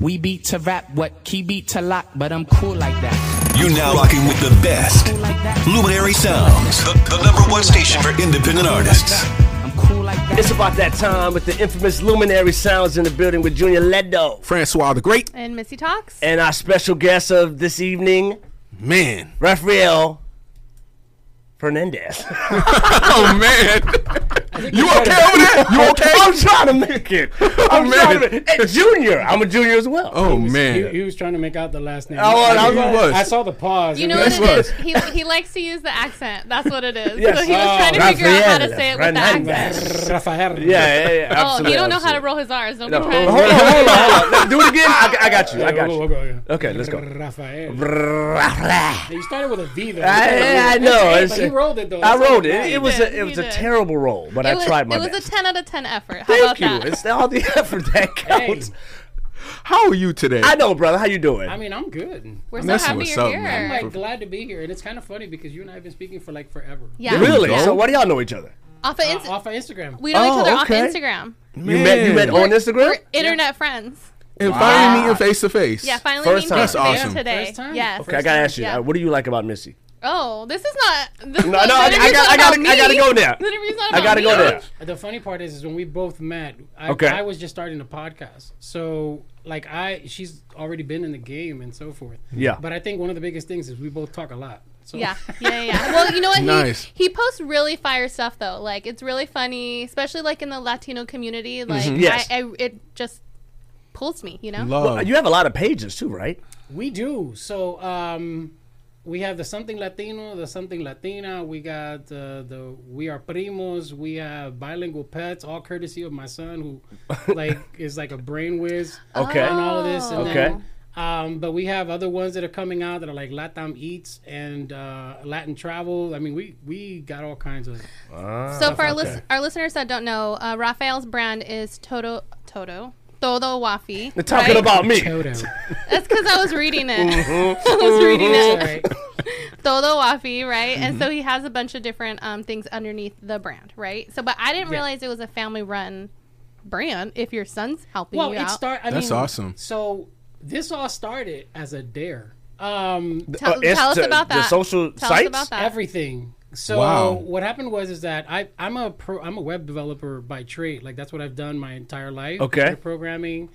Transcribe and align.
We 0.00 0.16
beat 0.16 0.44
to 0.44 0.60
rap, 0.60 0.88
what 0.94 1.24
key 1.24 1.42
beat 1.42 1.66
to 1.68 1.80
lock, 1.80 2.06
but 2.14 2.30
I'm 2.30 2.44
cool 2.44 2.76
like 2.76 2.94
that. 3.00 3.56
You're 3.58 3.70
now 3.70 3.94
rocking 3.94 4.24
with 4.28 4.38
the 4.38 4.50
best. 4.62 5.06
Cool 5.06 5.18
like. 5.18 5.66
Luminary 5.66 6.12
Sounds, 6.12 6.84
the, 6.84 6.92
the 7.10 7.20
number 7.24 7.40
one 7.50 7.64
station 7.64 8.00
for 8.00 8.10
independent 8.10 8.68
artists. 8.68 9.24
I'm 9.64 9.72
cool 9.72 10.04
like 10.04 10.16
that. 10.28 10.38
It's 10.38 10.52
about 10.52 10.76
that 10.76 10.92
time 10.92 11.34
with 11.34 11.46
the 11.46 11.60
infamous 11.60 12.00
Luminary 12.00 12.52
Sounds 12.52 12.96
in 12.96 13.02
the 13.02 13.10
building 13.10 13.42
with 13.42 13.56
Junior 13.56 13.80
Ledo. 13.80 14.40
Francois 14.44 14.92
the 14.92 15.00
Great. 15.00 15.32
And 15.34 15.56
Missy 15.56 15.76
Talks. 15.76 16.22
And 16.22 16.40
our 16.40 16.52
special 16.52 16.94
guest 16.94 17.32
of 17.32 17.58
this 17.58 17.80
evening, 17.80 18.38
Man. 18.78 19.32
Rafael 19.40 20.22
Fernandez. 21.58 22.24
Oh, 23.10 23.36
man. 23.36 24.44
you 24.72 24.86
okay 24.88 24.98
over 24.98 25.38
there? 25.38 25.66
You 25.72 25.82
okay? 25.90 26.10
I'm 26.20 26.36
trying 26.36 26.66
to 26.68 26.74
make 26.74 27.12
it. 27.12 27.32
Oh, 27.70 27.82
I'm 27.82 27.90
man. 27.90 27.92
trying 28.00 28.20
to 28.20 28.30
make 28.30 28.48
it. 28.48 28.68
Junior. 28.68 29.20
I'm 29.20 29.42
a 29.42 29.46
junior 29.46 29.76
as 29.76 29.86
well. 29.86 30.10
Oh, 30.14 30.38
He, 30.38 30.48
man. 30.48 30.94
he 30.94 31.02
was 31.02 31.14
trying 31.14 31.32
to 31.34 31.38
make 31.38 31.54
out 31.56 31.70
the 31.72 31.80
last 31.80 32.08
name. 32.08 32.18
Oh, 32.22 32.34
well, 32.34 32.58
I 32.58 32.68
was- 32.70 32.78
He 32.78 32.96
was. 33.08 33.12
I 33.14 33.22
saw 33.24 33.42
the 33.42 33.52
pause. 33.52 33.98
You 34.00 34.08
know 34.08 34.16
what 34.18 34.32
it 34.32 34.40
was. 34.40 34.68
is? 34.68 34.72
He, 34.76 34.94
he 35.18 35.24
likes 35.24 35.52
to 35.52 35.60
use 35.60 35.82
the 35.82 35.94
accent. 35.94 36.48
That's 36.48 36.68
what 36.70 36.84
it 36.84 36.96
is. 36.96 37.18
Yes. 37.18 37.38
So 37.38 37.44
he 37.44 37.52
was 37.52 37.60
Oh, 37.60 37.76
trying 37.76 37.92
to 37.94 38.00
oh, 38.02 38.08
figure 38.08 38.26
out 38.28 38.42
how 38.44 38.58
to 38.58 38.68
say 38.68 38.90
it 38.92 38.98
with 38.98 39.14
the 39.14 39.20
accent. 39.20 40.08
Rafael. 40.10 40.58
Yeah, 40.58 40.64
yeah, 40.64 41.12
yeah. 41.12 41.28
Oh, 41.30 41.34
Absolutely. 41.34 41.72
you 41.72 41.78
don't 41.78 41.90
know 41.90 41.98
how 41.98 42.12
to 42.12 42.20
roll 42.20 42.36
his 42.36 42.50
R's. 42.50 42.78
Don't 42.78 42.90
No, 42.90 43.00
be 43.00 43.04
hold 43.14 43.28
on, 43.28 43.34
hold 43.34 43.44
on, 43.44 43.58
hold 43.58 43.88
on. 44.24 44.30
Let- 44.32 44.50
Do 44.50 44.60
it 44.60 44.68
again. 44.70 44.86
I, 44.88 45.16
I 45.20 45.30
got 45.30 45.52
you. 45.54 45.62
I 45.64 45.72
got 45.72 45.90
you. 45.90 45.96
go, 45.96 45.98
we'll 45.98 46.08
go, 46.08 46.40
Okay, 46.50 46.72
let's 46.72 46.88
go. 46.88 47.00
Rafael. 47.00 47.74
I, 48.38 49.06
You 49.10 49.22
started 49.24 49.50
with 49.50 49.60
a 49.60 49.66
V 49.66 49.92
though. 49.92 50.02
I 50.02 50.78
know. 50.78 51.26
But 51.28 51.38
he 51.38 51.46
rolled 51.48 51.78
it 51.78 51.90
though. 51.90 52.00
I 52.00 52.16
rolled 52.16 52.46
it. 52.46 52.54
It 52.72 52.80
was 52.80 52.98
a 52.98 53.18
it 53.18 53.24
was 53.24 53.36
a 53.38 53.50
terrible 53.50 53.96
roll, 53.98 54.30
but 54.34 54.46
It 54.48 54.52
I 54.52 54.54
was, 54.56 54.64
tried 54.66 54.88
my 54.88 54.96
it 54.96 54.98
was 55.00 55.08
best. 55.08 55.28
a 55.28 55.30
10 55.30 55.46
out 55.46 55.56
of 55.56 55.64
10 55.64 55.86
effort. 55.86 56.18
How 56.18 56.24
Thank 56.24 56.44
about 56.44 56.60
you. 56.60 56.66
that? 56.80 56.86
It's 56.88 57.06
all 57.06 57.28
the 57.28 57.42
effort 57.56 57.84
that 57.92 58.16
counts. 58.16 58.70
How 59.64 59.88
are 59.88 59.94
you 59.94 60.12
today? 60.12 60.40
I 60.44 60.56
know, 60.56 60.74
brother. 60.74 60.98
How 60.98 61.06
you 61.06 61.18
doing? 61.18 61.48
I 61.48 61.56
mean, 61.56 61.72
I'm 61.72 61.90
good. 61.90 62.40
We're 62.50 62.62
so 62.62 62.76
happy 62.78 63.04
you're 63.06 63.20
up, 63.20 63.30
here. 63.30 63.40
man. 63.42 63.70
I'm 63.70 63.84
like 63.84 63.92
glad 63.92 64.20
to 64.20 64.26
be 64.26 64.44
here, 64.44 64.62
and 64.62 64.70
it's 64.72 64.82
kind 64.82 64.98
of 64.98 65.04
funny 65.04 65.26
because 65.26 65.52
you 65.52 65.62
and 65.62 65.70
I 65.70 65.74
have 65.74 65.82
been 65.82 65.92
speaking 65.92 66.20
for 66.20 66.32
like 66.32 66.50
forever. 66.50 66.86
yeah. 66.98 67.18
really? 67.18 67.48
So 67.60 67.74
what 67.74 67.86
do 67.86 67.92
y'all 67.92 68.06
know 68.06 68.20
each 68.20 68.32
other? 68.32 68.52
Off 68.84 68.98
of 68.98 69.04
Uh, 69.06 69.08
Inst- 69.10 69.28
off 69.28 69.46
of 69.46 69.52
Instagram. 69.52 70.00
we 70.00 70.12
know 70.12 70.20
Oh, 70.22 70.40
each 70.40 70.46
other 70.46 70.62
okay. 70.62 70.82
off 70.82 70.90
Instagram. 70.92 71.34
You 71.56 71.62
met 71.78 72.06
you 72.06 72.12
met 72.14 72.28
Man. 72.32 72.42
on 72.44 72.50
Instagram? 72.50 72.74
We're 72.90 72.98
internet 73.12 73.56
friends. 73.56 74.12
and 74.38 74.52
finally 74.54 75.00
meeting 75.02 75.16
face 75.16 75.40
to 75.40 75.48
face. 75.48 75.84
Yeah, 75.84 75.98
finally 75.98 76.24
First 76.24 76.44
meeting 76.50 76.56
time. 76.56 76.58
face 76.66 76.72
to 76.72 76.78
That's 76.78 76.88
face 76.90 77.00
awesome. 77.00 77.14
today. 77.14 77.44
First 77.46 77.56
time? 77.56 77.74
Yes. 77.74 78.00
Okay, 78.02 78.16
I 78.16 78.22
gotta 78.22 78.38
ask 78.40 78.56
you. 78.58 78.64
Yeah. 78.64 78.76
uh, 78.78 78.82
what 78.82 78.94
do 78.94 79.00
you 79.00 79.10
like 79.10 79.26
about 79.26 79.44
Missy? 79.44 79.76
Oh, 80.02 80.46
this 80.46 80.64
is 80.64 80.76
not. 80.86 81.34
This 81.34 81.44
No, 81.44 81.50
no, 81.50 81.58
I, 81.58 81.86
I, 81.86 82.12
got, 82.12 82.28
I, 82.28 82.36
gotta, 82.36 82.60
I 82.60 82.76
gotta 82.76 82.96
go 82.96 83.12
there. 83.12 83.36
The 83.38 83.46
interview's 83.46 83.76
not 83.76 83.94
I 83.94 84.00
gotta 84.02 84.22
go 84.22 84.30
me. 84.30 84.36
there. 84.36 84.86
The 84.86 84.96
funny 84.96 85.20
part 85.20 85.40
is, 85.40 85.54
is 85.54 85.64
when 85.64 85.74
we 85.74 85.84
both 85.84 86.20
met, 86.20 86.56
I, 86.76 86.90
Okay. 86.90 87.08
I 87.08 87.22
was 87.22 87.38
just 87.38 87.54
starting 87.54 87.80
a 87.80 87.84
podcast. 87.84 88.52
So, 88.60 89.24
like, 89.44 89.66
I 89.66 90.02
she's 90.06 90.42
already 90.54 90.82
been 90.82 91.04
in 91.04 91.12
the 91.12 91.18
game 91.18 91.60
and 91.62 91.74
so 91.74 91.92
forth. 91.92 92.18
Yeah. 92.32 92.56
But 92.60 92.72
I 92.72 92.78
think 92.78 93.00
one 93.00 93.08
of 93.10 93.14
the 93.16 93.20
biggest 93.20 93.48
things 93.48 93.68
is 93.68 93.78
we 93.78 93.88
both 93.88 94.12
talk 94.12 94.30
a 94.30 94.36
lot. 94.36 94.62
So 94.84 94.96
Yeah, 94.96 95.16
yeah, 95.40 95.50
yeah, 95.50 95.62
yeah. 95.62 95.92
Well, 95.92 96.14
you 96.14 96.20
know 96.20 96.30
what? 96.30 96.42
Nice. 96.42 96.84
He, 96.94 97.04
he 97.04 97.08
posts 97.10 97.40
really 97.42 97.76
fire 97.76 98.08
stuff 98.08 98.38
though. 98.38 98.60
Like 98.62 98.86
it's 98.86 99.02
really 99.02 99.26
funny, 99.26 99.82
especially 99.82 100.22
like 100.22 100.40
in 100.42 100.48
the 100.48 100.60
Latino 100.60 101.04
community. 101.04 101.64
Like 101.64 101.82
Mm-hmm. 101.84 102.00
Yes. 102.00 102.26
I, 102.30 102.42
I, 102.42 102.52
it 102.58 102.94
just 102.94 103.20
pulls 103.92 104.22
me. 104.24 104.38
You 104.42 104.52
know. 104.52 104.64
Love. 104.64 104.84
Well, 104.84 105.06
you 105.06 105.14
have 105.16 105.26
a 105.26 105.30
lot 105.30 105.44
of 105.46 105.52
pages 105.54 105.96
too, 105.96 106.08
right? 106.08 106.38
we 106.70 106.90
do. 106.90 107.32
So, 107.34 107.80
um, 107.82 108.52
we 109.04 109.20
have 109.20 109.36
the 109.36 109.44
something 109.44 109.78
Latino, 109.78 110.36
the 110.36 110.46
something 110.46 110.82
Latina. 110.82 111.42
We 111.44 111.60
got 111.60 112.12
uh, 112.12 112.42
the 112.42 112.76
we 112.86 113.08
are 113.08 113.18
primos. 113.18 113.92
We 113.92 114.14
have 114.16 114.58
bilingual 114.58 115.04
pets, 115.04 115.44
all 115.44 115.60
courtesy 115.60 116.02
of 116.02 116.12
my 116.12 116.26
son, 116.26 116.60
who 116.62 117.32
like 117.34 117.58
is 117.78 117.96
like 117.96 118.12
a 118.12 118.18
brain 118.18 118.58
whiz. 118.58 118.98
Okay. 119.16 119.40
and 119.40 119.58
all 119.58 119.78
of 119.78 119.84
this. 119.84 120.10
And 120.10 120.28
Okay. 120.28 120.34
Then, 120.34 120.64
um, 120.96 121.38
but 121.38 121.52
we 121.52 121.66
have 121.66 121.90
other 121.90 122.08
ones 122.08 122.34
that 122.34 122.42
are 122.42 122.48
coming 122.48 122.82
out 122.82 123.00
that 123.00 123.08
are 123.08 123.14
like 123.14 123.30
Latam 123.30 123.76
Eats 123.76 124.20
and 124.26 124.72
uh, 124.72 125.18
Latin 125.22 125.54
Travel. 125.54 126.12
I 126.14 126.18
mean, 126.18 126.34
we 126.34 126.56
we 126.66 127.00
got 127.00 127.22
all 127.22 127.36
kinds 127.36 127.68
of. 127.68 127.80
So 128.10 128.74
for 128.74 128.82
our, 128.82 128.92
lis- 128.92 129.22
our 129.30 129.40
listeners 129.40 129.74
that 129.74 129.86
don't 129.86 130.04
know, 130.04 130.34
uh, 130.34 130.56
Rafael's 130.58 131.06
brand 131.06 131.44
is 131.44 131.78
Toto 131.78 132.22
Toto 132.46 132.94
Todo 133.20 133.60
Wafi. 133.60 134.12
They're 134.14 134.22
talking 134.22 134.54
right? 134.54 134.62
about 134.62 134.86
me. 134.86 135.00
Toto. 135.00 135.32
That's 135.90 136.06
because 136.06 136.26
I 136.26 136.36
was 136.42 136.52
reading 136.54 136.88
it. 136.90 136.98
Mm-hmm. 136.98 137.68
I 137.68 137.74
was 137.76 138.04
reading 138.04 138.28
All 138.28 138.56
it. 138.56 138.64
right. 138.84 138.84
Todo 139.64 139.96
Wafi, 139.96 140.46
right? 140.48 140.78
And 140.78 140.94
Mm-hmm. 140.94 141.02
so 141.02 141.10
he 141.10 141.22
has 141.22 141.44
a 141.44 141.50
bunch 141.50 141.74
of 141.74 141.82
different 141.82 142.20
um, 142.22 142.44
things 142.44 142.66
underneath 142.68 143.14
the 143.20 143.38
brand, 143.38 143.72
right? 143.76 144.12
So, 144.14 144.22
but 144.22 144.36
I 144.38 144.52
didn't 144.52 144.68
Yeah. 144.68 144.74
realize 144.76 145.02
it 145.02 145.08
was 145.08 145.20
a 145.20 145.26
family-run 145.26 146.10
brand. 146.64 147.12
If 147.14 147.32
your 147.32 147.44
son's 147.44 147.86
helping 147.92 148.18
Well, 148.18 148.28
you 148.30 148.36
it 148.36 148.42
out, 148.42 148.50
start. 148.50 148.80
I 148.84 148.90
That's 148.90 149.10
mean, 149.10 149.18
awesome. 149.18 149.54
So 149.56 150.08
this 150.40 150.70
all 150.70 150.88
started 150.88 151.48
as 151.54 151.72
a 151.72 151.82
dare. 151.82 152.34
Um, 152.60 153.22
tell, 153.36 153.54
Uh, 153.58 153.60
tell 153.74 153.88
us 153.90 153.96
the- 153.96 154.04
about 154.06 154.28
the 154.28 154.34
that. 154.36 154.50
social 154.50 154.92
tell 154.92 155.08
sites? 155.08 155.22
us 155.24 155.28
about 155.28 155.50
that. 155.50 155.62
everything. 155.64 156.34
So 156.54 156.78
Wow. 156.78 157.12
what 157.12 157.42
happened 157.42 157.70
was 157.70 157.90
is 157.90 158.00
that 158.02 158.24
I 158.28 158.48
I'm 158.58 158.76
a 158.76 158.90
pro 158.90 159.20
I'm 159.20 159.36
a 159.36 159.40
web 159.40 159.66
developer 159.66 160.20
by 160.20 160.42
trade. 160.44 160.82
Like 160.82 160.96
that's 160.96 161.12
what 161.12 161.20
I've 161.20 161.36
done 161.36 161.58
my 161.58 161.74
entire 161.74 162.10
life. 162.10 162.40
Okay. 162.40 162.74
Programming. 162.76 163.50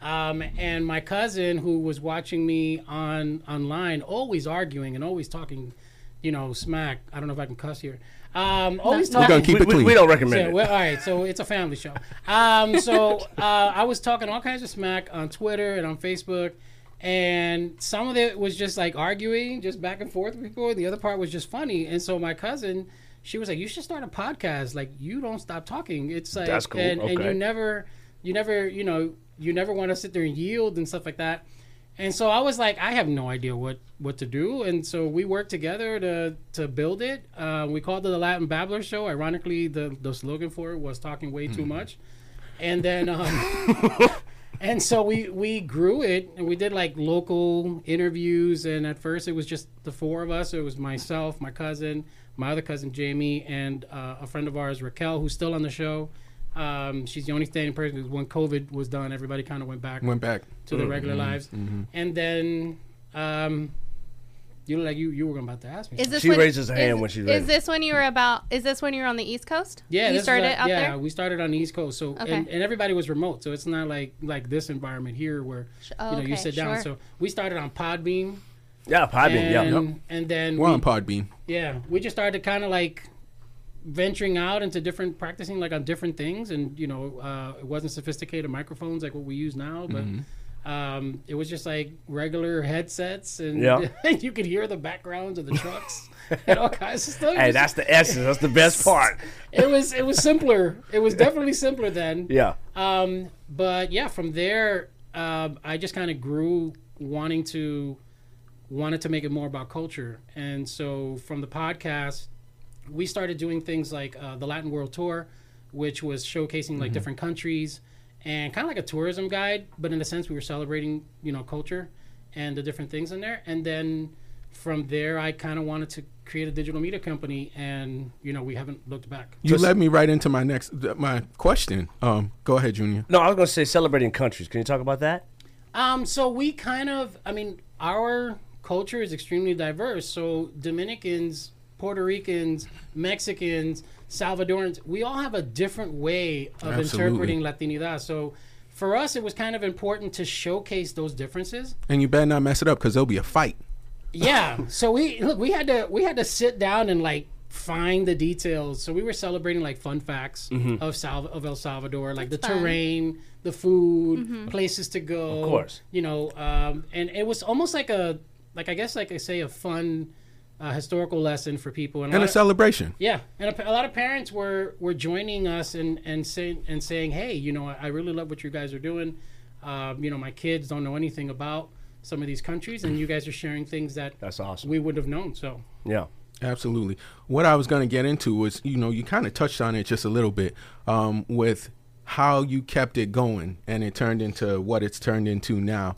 Um, 0.00 0.42
and 0.58 0.84
my 0.84 0.98
cousin 1.00 1.58
who 1.58 1.78
was 1.78 2.00
watching 2.00 2.44
me 2.44 2.82
on 2.88 3.44
online, 3.48 4.02
always 4.02 4.48
arguing 4.48 4.96
and 4.96 5.04
always 5.04 5.28
talking, 5.28 5.72
you 6.22 6.32
know, 6.32 6.52
smack. 6.52 6.98
I 7.12 7.18
don't 7.20 7.28
know 7.28 7.34
if 7.34 7.38
I 7.38 7.46
can 7.46 7.54
cuss 7.54 7.80
here. 7.80 8.00
Um, 8.34 8.80
always 8.82 9.10
No. 9.12 9.20
We're 9.20 9.26
talking. 9.28 9.44
keep 9.44 9.58
we, 9.60 9.66
it 9.66 9.68
clean. 9.68 9.84
we 9.84 9.94
don't 9.94 10.08
recommend 10.08 10.40
Yeah, 10.42 10.48
it. 10.48 10.52
well, 10.54 10.66
all 10.66 10.74
right, 10.74 11.00
so 11.00 11.22
it's 11.22 11.38
a 11.38 11.44
family 11.44 11.76
show. 11.76 11.92
Um, 12.26 12.80
so 12.80 13.18
uh, 13.38 13.72
I 13.76 13.84
was 13.84 14.00
talking 14.00 14.28
all 14.28 14.40
kinds 14.40 14.62
of 14.64 14.70
smack 14.70 15.08
on 15.12 15.28
Twitter 15.28 15.74
and 15.76 15.86
on 15.86 15.96
Facebook, 15.98 16.52
and 17.02 17.74
some 17.82 18.06
of 18.08 18.16
it 18.16 18.38
was 18.38 18.56
just 18.56 18.76
like 18.76 18.94
arguing, 18.96 19.60
just 19.60 19.80
back 19.80 20.00
and 20.00 20.10
forth 20.10 20.36
with 20.36 20.44
people. 20.44 20.68
And 20.68 20.78
The 20.78 20.86
other 20.86 20.96
part 20.96 21.18
was 21.18 21.30
just 21.30 21.50
funny, 21.50 21.86
and 21.86 22.00
so 22.00 22.18
my 22.18 22.32
cousin, 22.32 22.86
she 23.22 23.38
was 23.38 23.48
like, 23.48 23.58
"You 23.58 23.66
should 23.68 23.82
start 23.82 24.04
a 24.04 24.06
podcast. 24.06 24.74
Like, 24.74 24.92
you 25.00 25.20
don't 25.20 25.40
stop 25.40 25.66
talking. 25.66 26.10
It's 26.10 26.34
like, 26.36 26.46
That's 26.46 26.66
cool. 26.66 26.80
and, 26.80 27.02
and 27.02 27.22
you 27.24 27.34
never, 27.34 27.86
you 28.22 28.32
never, 28.32 28.68
you 28.68 28.84
know, 28.84 29.14
you 29.38 29.52
never 29.52 29.72
want 29.72 29.90
to 29.90 29.96
sit 29.96 30.12
there 30.12 30.22
and 30.22 30.36
yield 30.36 30.78
and 30.78 30.88
stuff 30.88 31.04
like 31.04 31.16
that." 31.16 31.44
And 31.98 32.14
so 32.14 32.30
I 32.30 32.40
was 32.40 32.58
like, 32.58 32.78
I 32.78 32.92
have 32.92 33.06
no 33.08 33.28
idea 33.28 33.54
what 33.54 33.78
what 33.98 34.18
to 34.18 34.26
do, 34.26 34.62
and 34.62 34.86
so 34.86 35.06
we 35.06 35.24
worked 35.24 35.50
together 35.50 35.98
to 36.00 36.36
to 36.54 36.68
build 36.68 37.02
it. 37.02 37.26
Uh, 37.36 37.66
we 37.68 37.80
called 37.80 38.06
it 38.06 38.10
the 38.10 38.18
Latin 38.18 38.46
Babbler 38.46 38.82
Show. 38.82 39.08
Ironically, 39.08 39.66
the 39.66 39.96
the 40.00 40.14
slogan 40.14 40.50
for 40.50 40.70
it 40.72 40.78
was 40.78 40.98
talking 40.98 41.32
way 41.32 41.48
too 41.48 41.66
much, 41.66 41.98
and 42.60 42.82
then. 42.82 43.08
Um, 43.08 43.26
And 44.62 44.80
so 44.80 45.02
we 45.02 45.28
we 45.28 45.60
grew 45.60 46.02
it, 46.02 46.30
and 46.36 46.46
we 46.46 46.54
did 46.54 46.72
like 46.72 46.94
local 46.96 47.82
interviews. 47.84 48.64
And 48.64 48.86
at 48.86 48.96
first, 48.96 49.26
it 49.26 49.32
was 49.32 49.44
just 49.44 49.66
the 49.82 49.90
four 49.90 50.22
of 50.22 50.30
us. 50.30 50.54
It 50.54 50.60
was 50.60 50.76
myself, 50.78 51.40
my 51.40 51.50
cousin, 51.50 52.04
my 52.36 52.52
other 52.52 52.62
cousin 52.62 52.92
Jamie, 52.92 53.42
and 53.48 53.84
uh, 53.90 54.16
a 54.20 54.26
friend 54.26 54.46
of 54.46 54.56
ours, 54.56 54.80
Raquel, 54.80 55.18
who's 55.20 55.32
still 55.32 55.52
on 55.52 55.62
the 55.62 55.70
show. 55.70 56.08
Um, 56.54 57.06
she's 57.06 57.26
the 57.26 57.32
only 57.32 57.46
standing 57.46 57.74
person. 57.74 58.02
'cause 58.02 58.10
When 58.10 58.26
COVID 58.26 58.70
was 58.70 58.86
done, 58.88 59.12
everybody 59.12 59.42
kind 59.42 59.62
of 59.62 59.68
went 59.68 59.82
back 59.82 60.02
Went 60.04 60.20
back. 60.20 60.42
to 60.66 60.76
their 60.76 60.86
regular 60.86 61.16
lives. 61.16 61.48
And 61.92 62.14
then, 62.14 62.78
um, 63.14 63.70
you 64.66 64.76
look 64.76 64.86
like 64.86 64.96
you 64.96 65.10
you 65.10 65.26
were 65.26 65.38
about 65.38 65.60
to 65.62 65.68
ask 65.68 65.90
me. 65.90 65.98
Is 65.98 66.08
this 66.08 66.22
She 66.22 66.28
when, 66.28 66.38
raises 66.38 66.68
her 66.68 66.74
hand 66.76 67.00
when 67.00 67.10
she's 67.10 67.24
ready. 67.24 67.38
Is 67.40 67.46
this 67.46 67.66
when 67.66 67.82
you 67.82 67.94
were 67.94 68.02
about? 68.02 68.44
Is 68.50 68.62
this 68.62 68.80
when 68.80 68.94
you 68.94 69.02
were 69.02 69.08
on 69.08 69.16
the 69.16 69.24
East 69.24 69.46
Coast? 69.46 69.82
Yeah, 69.88 70.06
you 70.08 70.12
this 70.14 70.18
is 70.20 70.24
started 70.24 70.48
what- 70.50 70.58
out 70.58 70.68
yeah, 70.68 70.80
there. 70.90 70.98
we 70.98 71.10
started 71.10 71.40
on 71.40 71.50
the 71.50 71.58
East 71.58 71.74
Coast, 71.74 71.98
so 71.98 72.10
Okay. 72.12 72.32
and, 72.32 72.48
and 72.48 72.62
everybody 72.62 72.94
was 72.94 73.08
remote, 73.08 73.42
so 73.42 73.52
it's 73.52 73.66
not 73.66 73.88
like 73.88 74.14
like 74.22 74.48
this 74.48 74.70
environment 74.70 75.16
here 75.16 75.42
where 75.42 75.66
oh, 75.98 76.10
you 76.10 76.16
know 76.22 76.28
you 76.28 76.36
sit 76.36 76.54
down. 76.54 76.74
sure. 76.76 76.82
So 76.82 76.98
we 77.18 77.28
started 77.28 77.58
on 77.58 77.70
Podbean, 77.70 78.36
Yeah, 78.86 79.06
probably. 79.06 79.38
and 79.38 79.50
Yeah. 79.50 79.94
and 80.08 80.28
then 80.28 80.56
We're 80.58 80.68
we, 80.68 80.74
on 80.74 80.80
Podbean. 80.80 81.26
yeah, 81.48 81.78
we 81.88 81.98
just 81.98 82.14
started 82.14 82.42
kind 82.44 82.62
of 82.62 82.70
like 82.70 83.02
venturing 83.84 84.38
out 84.38 84.62
into 84.62 84.80
different 84.80 85.18
practicing 85.18 85.58
like 85.58 85.72
on 85.72 85.82
different 85.82 86.16
things, 86.16 86.52
and 86.52 86.78
you 86.78 86.86
know 86.86 87.18
uh, 87.18 87.54
it 87.58 87.66
wasn't 87.66 87.90
sophisticated 87.92 88.48
microphones 88.50 89.02
like 89.02 89.14
what 89.14 89.24
we 89.24 89.34
use 89.34 89.56
now, 89.56 89.86
but. 89.90 90.04
Mm-hmm. 90.04 90.20
Um, 90.64 91.22
it 91.26 91.34
was 91.34 91.48
just 91.50 91.66
like 91.66 91.90
regular 92.06 92.62
headsets, 92.62 93.40
and 93.40 93.60
Yeah. 93.60 93.88
you 94.10 94.30
could 94.32 94.46
hear 94.46 94.66
the 94.66 94.76
backgrounds 94.76 95.38
of 95.38 95.46
the 95.46 95.52
trucks 95.52 96.08
and 96.46 96.58
all 96.58 96.68
kinds 96.68 97.08
of 97.08 97.14
stuff. 97.14 97.34
Hey, 97.34 97.46
Just- 97.50 97.54
that's 97.54 97.72
the 97.74 97.92
essence. 97.92 98.24
That's 98.24 98.38
the 98.38 98.48
best 98.48 98.84
part. 98.84 99.18
it 99.50 99.68
was 99.68 99.92
it 99.92 100.06
was 100.06 100.18
simpler. 100.22 100.76
It 100.92 101.00
was 101.00 101.14
definitely 101.14 101.52
simpler 101.54 101.90
then. 101.90 102.26
Yeah. 102.30 102.54
Um, 102.76 103.28
but 103.48 103.90
yeah, 103.90 104.06
from 104.08 104.32
there, 104.32 104.90
um, 105.14 105.58
I 105.64 105.76
just 105.78 105.94
kind 105.94 106.10
of 106.10 106.20
grew 106.20 106.74
wanting 107.00 107.42
to 107.44 107.96
wanted 108.70 109.00
to 109.02 109.08
make 109.08 109.24
it 109.24 109.30
more 109.32 109.46
about 109.48 109.68
culture, 109.68 110.20
and 110.36 110.66
so 110.68 111.16
from 111.26 111.40
the 111.40 111.46
podcast, 111.48 112.28
we 112.88 113.04
started 113.04 113.36
doing 113.36 113.60
things 113.60 113.92
like 113.92 114.16
uh, 114.20 114.36
the 114.36 114.46
Latin 114.46 114.70
World 114.70 114.92
Tour, 114.92 115.26
which 115.72 116.02
was 116.02 116.24
showcasing 116.24 116.78
like 116.80 116.92
different 116.92 117.18
countries 117.18 117.80
and 118.24 118.52
kind 118.52 118.64
of 118.64 118.68
like 118.68 118.78
a 118.78 118.86
tourism 118.86 119.28
guide, 119.28 119.66
but 119.78 119.92
in 119.92 120.00
a 120.00 120.04
sense 120.04 120.28
we 120.28 120.34
were 120.34 120.40
celebrating 120.40 121.04
you 121.22 121.32
know 121.32 121.42
culture 121.42 121.90
and 122.34 122.56
the 122.56 122.62
different 122.62 122.90
things 122.90 123.12
in 123.12 123.20
there, 123.20 123.42
and 123.46 123.64
then 123.64 124.10
from 124.50 124.86
there 124.88 125.18
I 125.18 125.32
kind 125.32 125.58
of 125.58 125.64
wanted 125.64 125.90
to 125.90 126.04
create 126.24 126.48
a 126.48 126.50
digital 126.50 126.80
media 126.80 126.98
company, 126.98 127.52
and 127.56 128.10
you 128.22 128.32
know 128.32 128.42
we 128.42 128.54
haven't 128.54 128.88
looked 128.88 129.08
back. 129.08 129.36
You 129.42 129.56
led 129.56 129.76
me 129.76 129.88
right 129.88 130.08
into 130.08 130.28
my 130.28 130.44
next 130.44 130.72
my 130.96 131.22
question. 131.38 131.88
Um, 132.00 132.32
go 132.44 132.58
ahead, 132.58 132.74
Junior. 132.74 133.04
No, 133.08 133.20
I 133.20 133.26
was 133.26 133.36
going 133.36 133.46
to 133.46 133.52
say 133.52 133.64
celebrating 133.64 134.10
countries. 134.10 134.48
Can 134.48 134.58
you 134.58 134.64
talk 134.64 134.80
about 134.80 135.00
that? 135.00 135.26
Um, 135.74 136.04
so 136.04 136.28
we 136.28 136.52
kind 136.52 136.90
of, 136.90 137.16
I 137.24 137.32
mean, 137.32 137.60
our 137.80 138.38
culture 138.62 139.02
is 139.02 139.12
extremely 139.12 139.54
diverse. 139.54 140.08
So 140.08 140.50
Dominicans, 140.58 141.52
Puerto 141.78 142.04
Ricans, 142.04 142.68
Mexicans, 142.94 143.82
Salvadorans, 144.12 144.78
we 144.86 145.02
all 145.02 145.18
have 145.18 145.34
a 145.34 145.42
different 145.42 145.94
way 145.94 146.48
of 146.62 146.74
Absolutely. 146.74 147.06
interpreting 147.06 147.40
Latinidad. 147.40 148.00
So 148.00 148.34
for 148.68 148.94
us, 148.94 149.16
it 149.16 149.22
was 149.22 149.32
kind 149.34 149.56
of 149.56 149.62
important 149.62 150.12
to 150.14 150.24
showcase 150.24 150.92
those 150.92 151.14
differences. 151.14 151.74
And 151.88 152.02
you 152.02 152.08
better 152.08 152.26
not 152.26 152.42
mess 152.42 152.62
it 152.62 152.68
up 152.68 152.78
because 152.78 152.94
there'll 152.94 153.06
be 153.06 153.16
a 153.16 153.22
fight. 153.22 153.56
Yeah. 154.12 154.58
so 154.68 154.92
we 154.92 155.20
look, 155.20 155.38
we 155.38 155.50
had 155.50 155.66
to 155.68 155.86
we 155.90 156.02
had 156.04 156.16
to 156.16 156.24
sit 156.24 156.58
down 156.58 156.88
and 156.90 157.02
like 157.02 157.26
find 157.48 158.06
the 158.06 158.14
details. 158.14 158.82
So 158.82 158.92
we 158.92 159.02
were 159.02 159.12
celebrating 159.12 159.62
like 159.62 159.78
fun 159.78 160.00
facts 160.00 160.50
of 160.80 160.94
Sal- 160.94 161.26
of 161.28 161.44
El 161.44 161.56
Salvador, 161.56 162.14
like 162.14 162.28
the 162.30 162.38
fun. 162.38 162.58
terrain, 162.58 163.18
the 163.42 163.52
food, 163.52 164.50
places 164.50 164.88
to 164.90 165.00
go. 165.00 165.42
Of 165.42 165.48
course. 165.48 165.80
You 165.90 166.02
know, 166.02 166.30
um, 166.36 166.84
and 166.92 167.08
it 167.10 167.26
was 167.26 167.42
almost 167.42 167.72
like 167.72 167.88
a 167.88 168.18
like 168.54 168.68
I 168.68 168.74
guess 168.74 168.94
like 168.94 169.10
I 169.10 169.16
say 169.16 169.40
a 169.40 169.48
fun 169.48 170.12
uh, 170.62 170.72
historical 170.72 171.20
lesson 171.20 171.58
for 171.58 171.70
people. 171.70 172.04
And 172.04 172.14
a 172.14 172.18
lot 172.18 172.24
of- 172.24 172.30
celebration. 172.30 172.94
yeah, 172.98 173.20
and 173.38 173.50
a, 173.50 173.68
a 173.68 173.72
lot 173.72 173.84
of 173.84 173.92
parents 173.92 174.30
were 174.32 174.74
were 174.80 174.94
joining 174.94 175.46
us 175.46 175.74
and 175.74 176.00
and 176.04 176.26
saying 176.26 176.64
and 176.68 176.82
saying, 176.82 177.10
hey, 177.10 177.34
you 177.34 177.52
know, 177.52 177.68
I, 177.68 177.76
I 177.82 177.86
really 177.88 178.12
love 178.12 178.30
what 178.30 178.42
you 178.44 178.50
guys 178.50 178.72
are 178.72 178.78
doing. 178.78 179.18
Um, 179.62 180.02
you 180.02 180.10
know, 180.10 180.18
my 180.18 180.30
kids 180.30 180.68
don't 180.68 180.84
know 180.84 180.96
anything 180.96 181.28
about 181.30 181.68
some 182.02 182.20
of 182.20 182.26
these 182.26 182.40
countries, 182.40 182.84
and 182.84 182.98
you 182.98 183.06
guys 183.06 183.28
are 183.28 183.32
sharing 183.32 183.64
things 183.64 183.94
that 183.94 184.12
That's 184.18 184.40
awesome. 184.40 184.70
we 184.70 184.78
would 184.78 184.96
have 184.96 185.06
known. 185.06 185.34
So 185.34 185.60
yeah. 185.84 186.06
Absolutely. 186.40 186.96
What 187.28 187.46
I 187.46 187.54
was 187.54 187.68
going 187.68 187.82
to 187.82 187.86
get 187.86 188.04
into 188.04 188.34
was, 188.34 188.60
you 188.64 188.76
know, 188.76 188.90
you 188.90 189.04
kind 189.04 189.26
of 189.28 189.32
touched 189.34 189.60
on 189.60 189.76
it 189.76 189.84
just 189.84 190.04
a 190.04 190.08
little 190.08 190.32
bit 190.32 190.54
um, 190.88 191.24
with 191.28 191.70
how 192.04 192.42
you 192.42 192.62
kept 192.62 192.98
it 192.98 193.12
going 193.12 193.58
and 193.68 193.84
it 193.84 193.94
turned 193.94 194.20
into 194.20 194.60
what 194.60 194.82
it's 194.82 194.98
turned 194.98 195.28
into 195.28 195.60
now. 195.60 195.94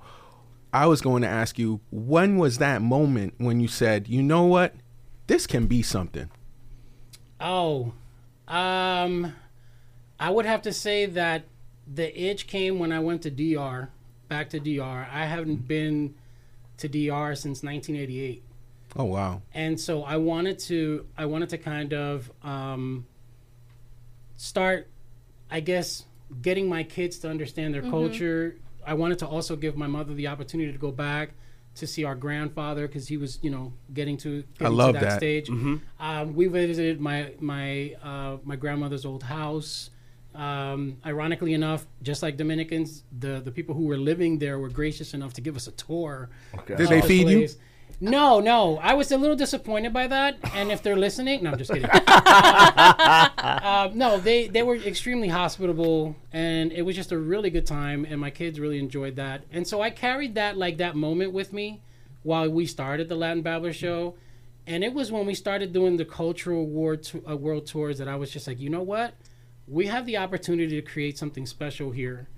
I 0.75 0.87
was 0.87 1.01
going 1.01 1.23
to 1.23 1.29
ask 1.29 1.57
you, 1.57 1.81
when 1.93 2.37
was 2.37 2.59
that 2.59 2.83
moment 2.83 3.35
when 3.39 3.61
you 3.61 3.69
said, 3.69 4.09
you 4.09 4.25
know 4.25 4.43
what, 4.43 4.75
this 5.29 5.47
can 5.47 5.69
be 5.69 5.83
something? 5.83 6.29
Oh, 7.41 7.93
um, 8.49 9.35
I 10.19 10.31
would 10.31 10.47
have 10.47 10.63
to 10.63 10.73
say 10.73 11.07
that 11.07 11.45
the 11.87 12.21
itch 12.21 12.49
came 12.49 12.81
when 12.81 12.91
I 12.91 12.99
went 12.99 13.23
to 13.23 13.31
DR, 13.31 13.91
back 14.29 14.51
to 14.51 14.59
DR. 14.59 15.07
I 15.13 15.27
haven't 15.27 15.69
been 15.69 16.17
to 16.79 16.89
DR 16.89 17.37
since 17.37 17.63
1988, 17.63 18.43
Oh, 18.97 19.05
wow. 19.05 19.43
and 19.55 19.79
so 19.81 20.03
I 20.03 20.17
wanted 20.17 20.59
to, 20.61 21.07
I 21.17 21.27
wanted 21.27 21.51
to 21.51 21.59
kind 21.59 21.95
of 21.95 22.33
um, 22.43 23.07
start, 24.37 24.89
I 25.53 25.61
guess, 25.61 26.05
getting 26.43 26.69
my 26.69 26.83
kids 26.83 27.19
to 27.21 27.31
understand 27.31 27.75
their 27.75 27.83
culture. 27.83 28.57
I 28.87 28.95
wanted 28.95 29.19
to 29.21 29.27
also 29.27 29.57
give 29.57 29.77
my 29.77 29.87
mother 29.87 30.15
the 30.15 30.29
opportunity 30.29 30.73
to 30.73 30.79
go 30.79 30.93
back 30.93 31.31
to 31.77 31.87
see 31.87 32.05
our 32.05 32.15
grandfather 32.15 32.87
because 32.87 33.09
he 33.09 33.17
was, 33.17 33.39
you 33.43 33.51
know, 33.51 33.73
getting 33.93 34.17
to, 34.19 34.45
getting 34.59 34.77
to 34.77 34.93
that, 34.93 35.01
that. 35.01 35.17
stage. 35.17 35.49
Um, 35.51 36.35
we 36.35 36.47
visited 36.47 37.01
my 37.01 37.33
my 37.41 37.95
uh, 38.03 38.37
my 38.45 38.57
grandmother's 38.57 39.05
old 39.05 39.23
house. 39.23 39.91
Um, 40.35 40.97
ironically 41.07 41.55
enough, 41.55 41.87
just 42.03 42.21
like 42.23 42.37
Dominicans, 42.37 43.05
the 43.19 43.41
the 43.41 43.53
people 43.53 43.75
who 43.75 43.85
were 43.85 43.97
living 43.97 44.39
there 44.39 44.59
were 44.59 44.69
gracious 44.69 45.15
enough 45.15 45.33
to 45.35 45.41
give 45.41 45.57
us 45.57 45.67
a 45.69 45.73
tour. 45.73 46.29
Okay. 46.59 46.77
Did 46.77 46.89
they 46.89 47.01
the 47.01 47.07
feed 47.07 47.29
you? 47.29 47.49
No, 48.01 48.41
no. 48.41 48.79
I 48.79 48.95
was 48.95 49.13
a 49.13 49.17
little 49.17 49.37
disappointed 49.37 49.93
by 49.93 50.09
that. 50.09 50.39
And 50.55 50.73
if 50.73 50.83
they're 50.83 50.97
listening, 50.97 51.45
no, 51.45 51.53
I'm 51.53 51.59
just 51.59 51.73
kidding. 51.73 51.89
Uh, 51.91 53.91
no, 53.95 54.19
they 54.19 54.49
they 54.49 54.63
were 54.63 54.77
extremely 54.77 55.29
hospitable, 55.29 56.17
and 56.33 56.73
it 56.73 56.83
was 56.83 56.97
just 56.97 57.13
a 57.13 57.19
really 57.19 57.51
good 57.51 57.67
time, 57.67 58.05
and 58.05 58.21
my 58.21 58.31
kids 58.31 58.61
really 58.61 58.79
enjoyed 58.79 59.17
that. 59.17 59.45
And 59.53 59.67
so 59.67 59.81
I 59.81 59.91
carried 59.91 60.35
that 60.35 60.57
like 60.57 60.79
that 60.79 60.97
moment 60.97 61.33
with 61.33 61.53
me 61.53 61.81
while 62.23 62.49
we 62.49 62.67
started 62.67 63.09
the 63.09 63.17
Latin 63.17 63.43
Babbler 63.43 63.73
show, 63.73 64.15
and 64.67 64.83
it 64.83 64.95
was 64.95 65.13
when 65.13 65.27
we 65.27 65.35
started 65.35 65.73
doing 65.73 65.97
the 65.97 66.05
cultural 66.05 66.67
war 66.67 66.97
to, 66.97 67.23
uh, 67.29 67.37
world 67.37 67.67
tours 67.67 67.99
that 67.99 68.09
I 68.09 68.17
was 68.17 68.31
just 68.31 68.47
like, 68.47 68.61
you 68.61 68.71
know 68.71 68.83
what, 68.83 69.15
we 69.69 69.87
have 69.87 70.07
the 70.07 70.17
opportunity 70.17 70.81
to 70.81 70.83
create 70.83 71.19
something 71.19 71.47
special 71.47 71.91
here. 71.91 72.29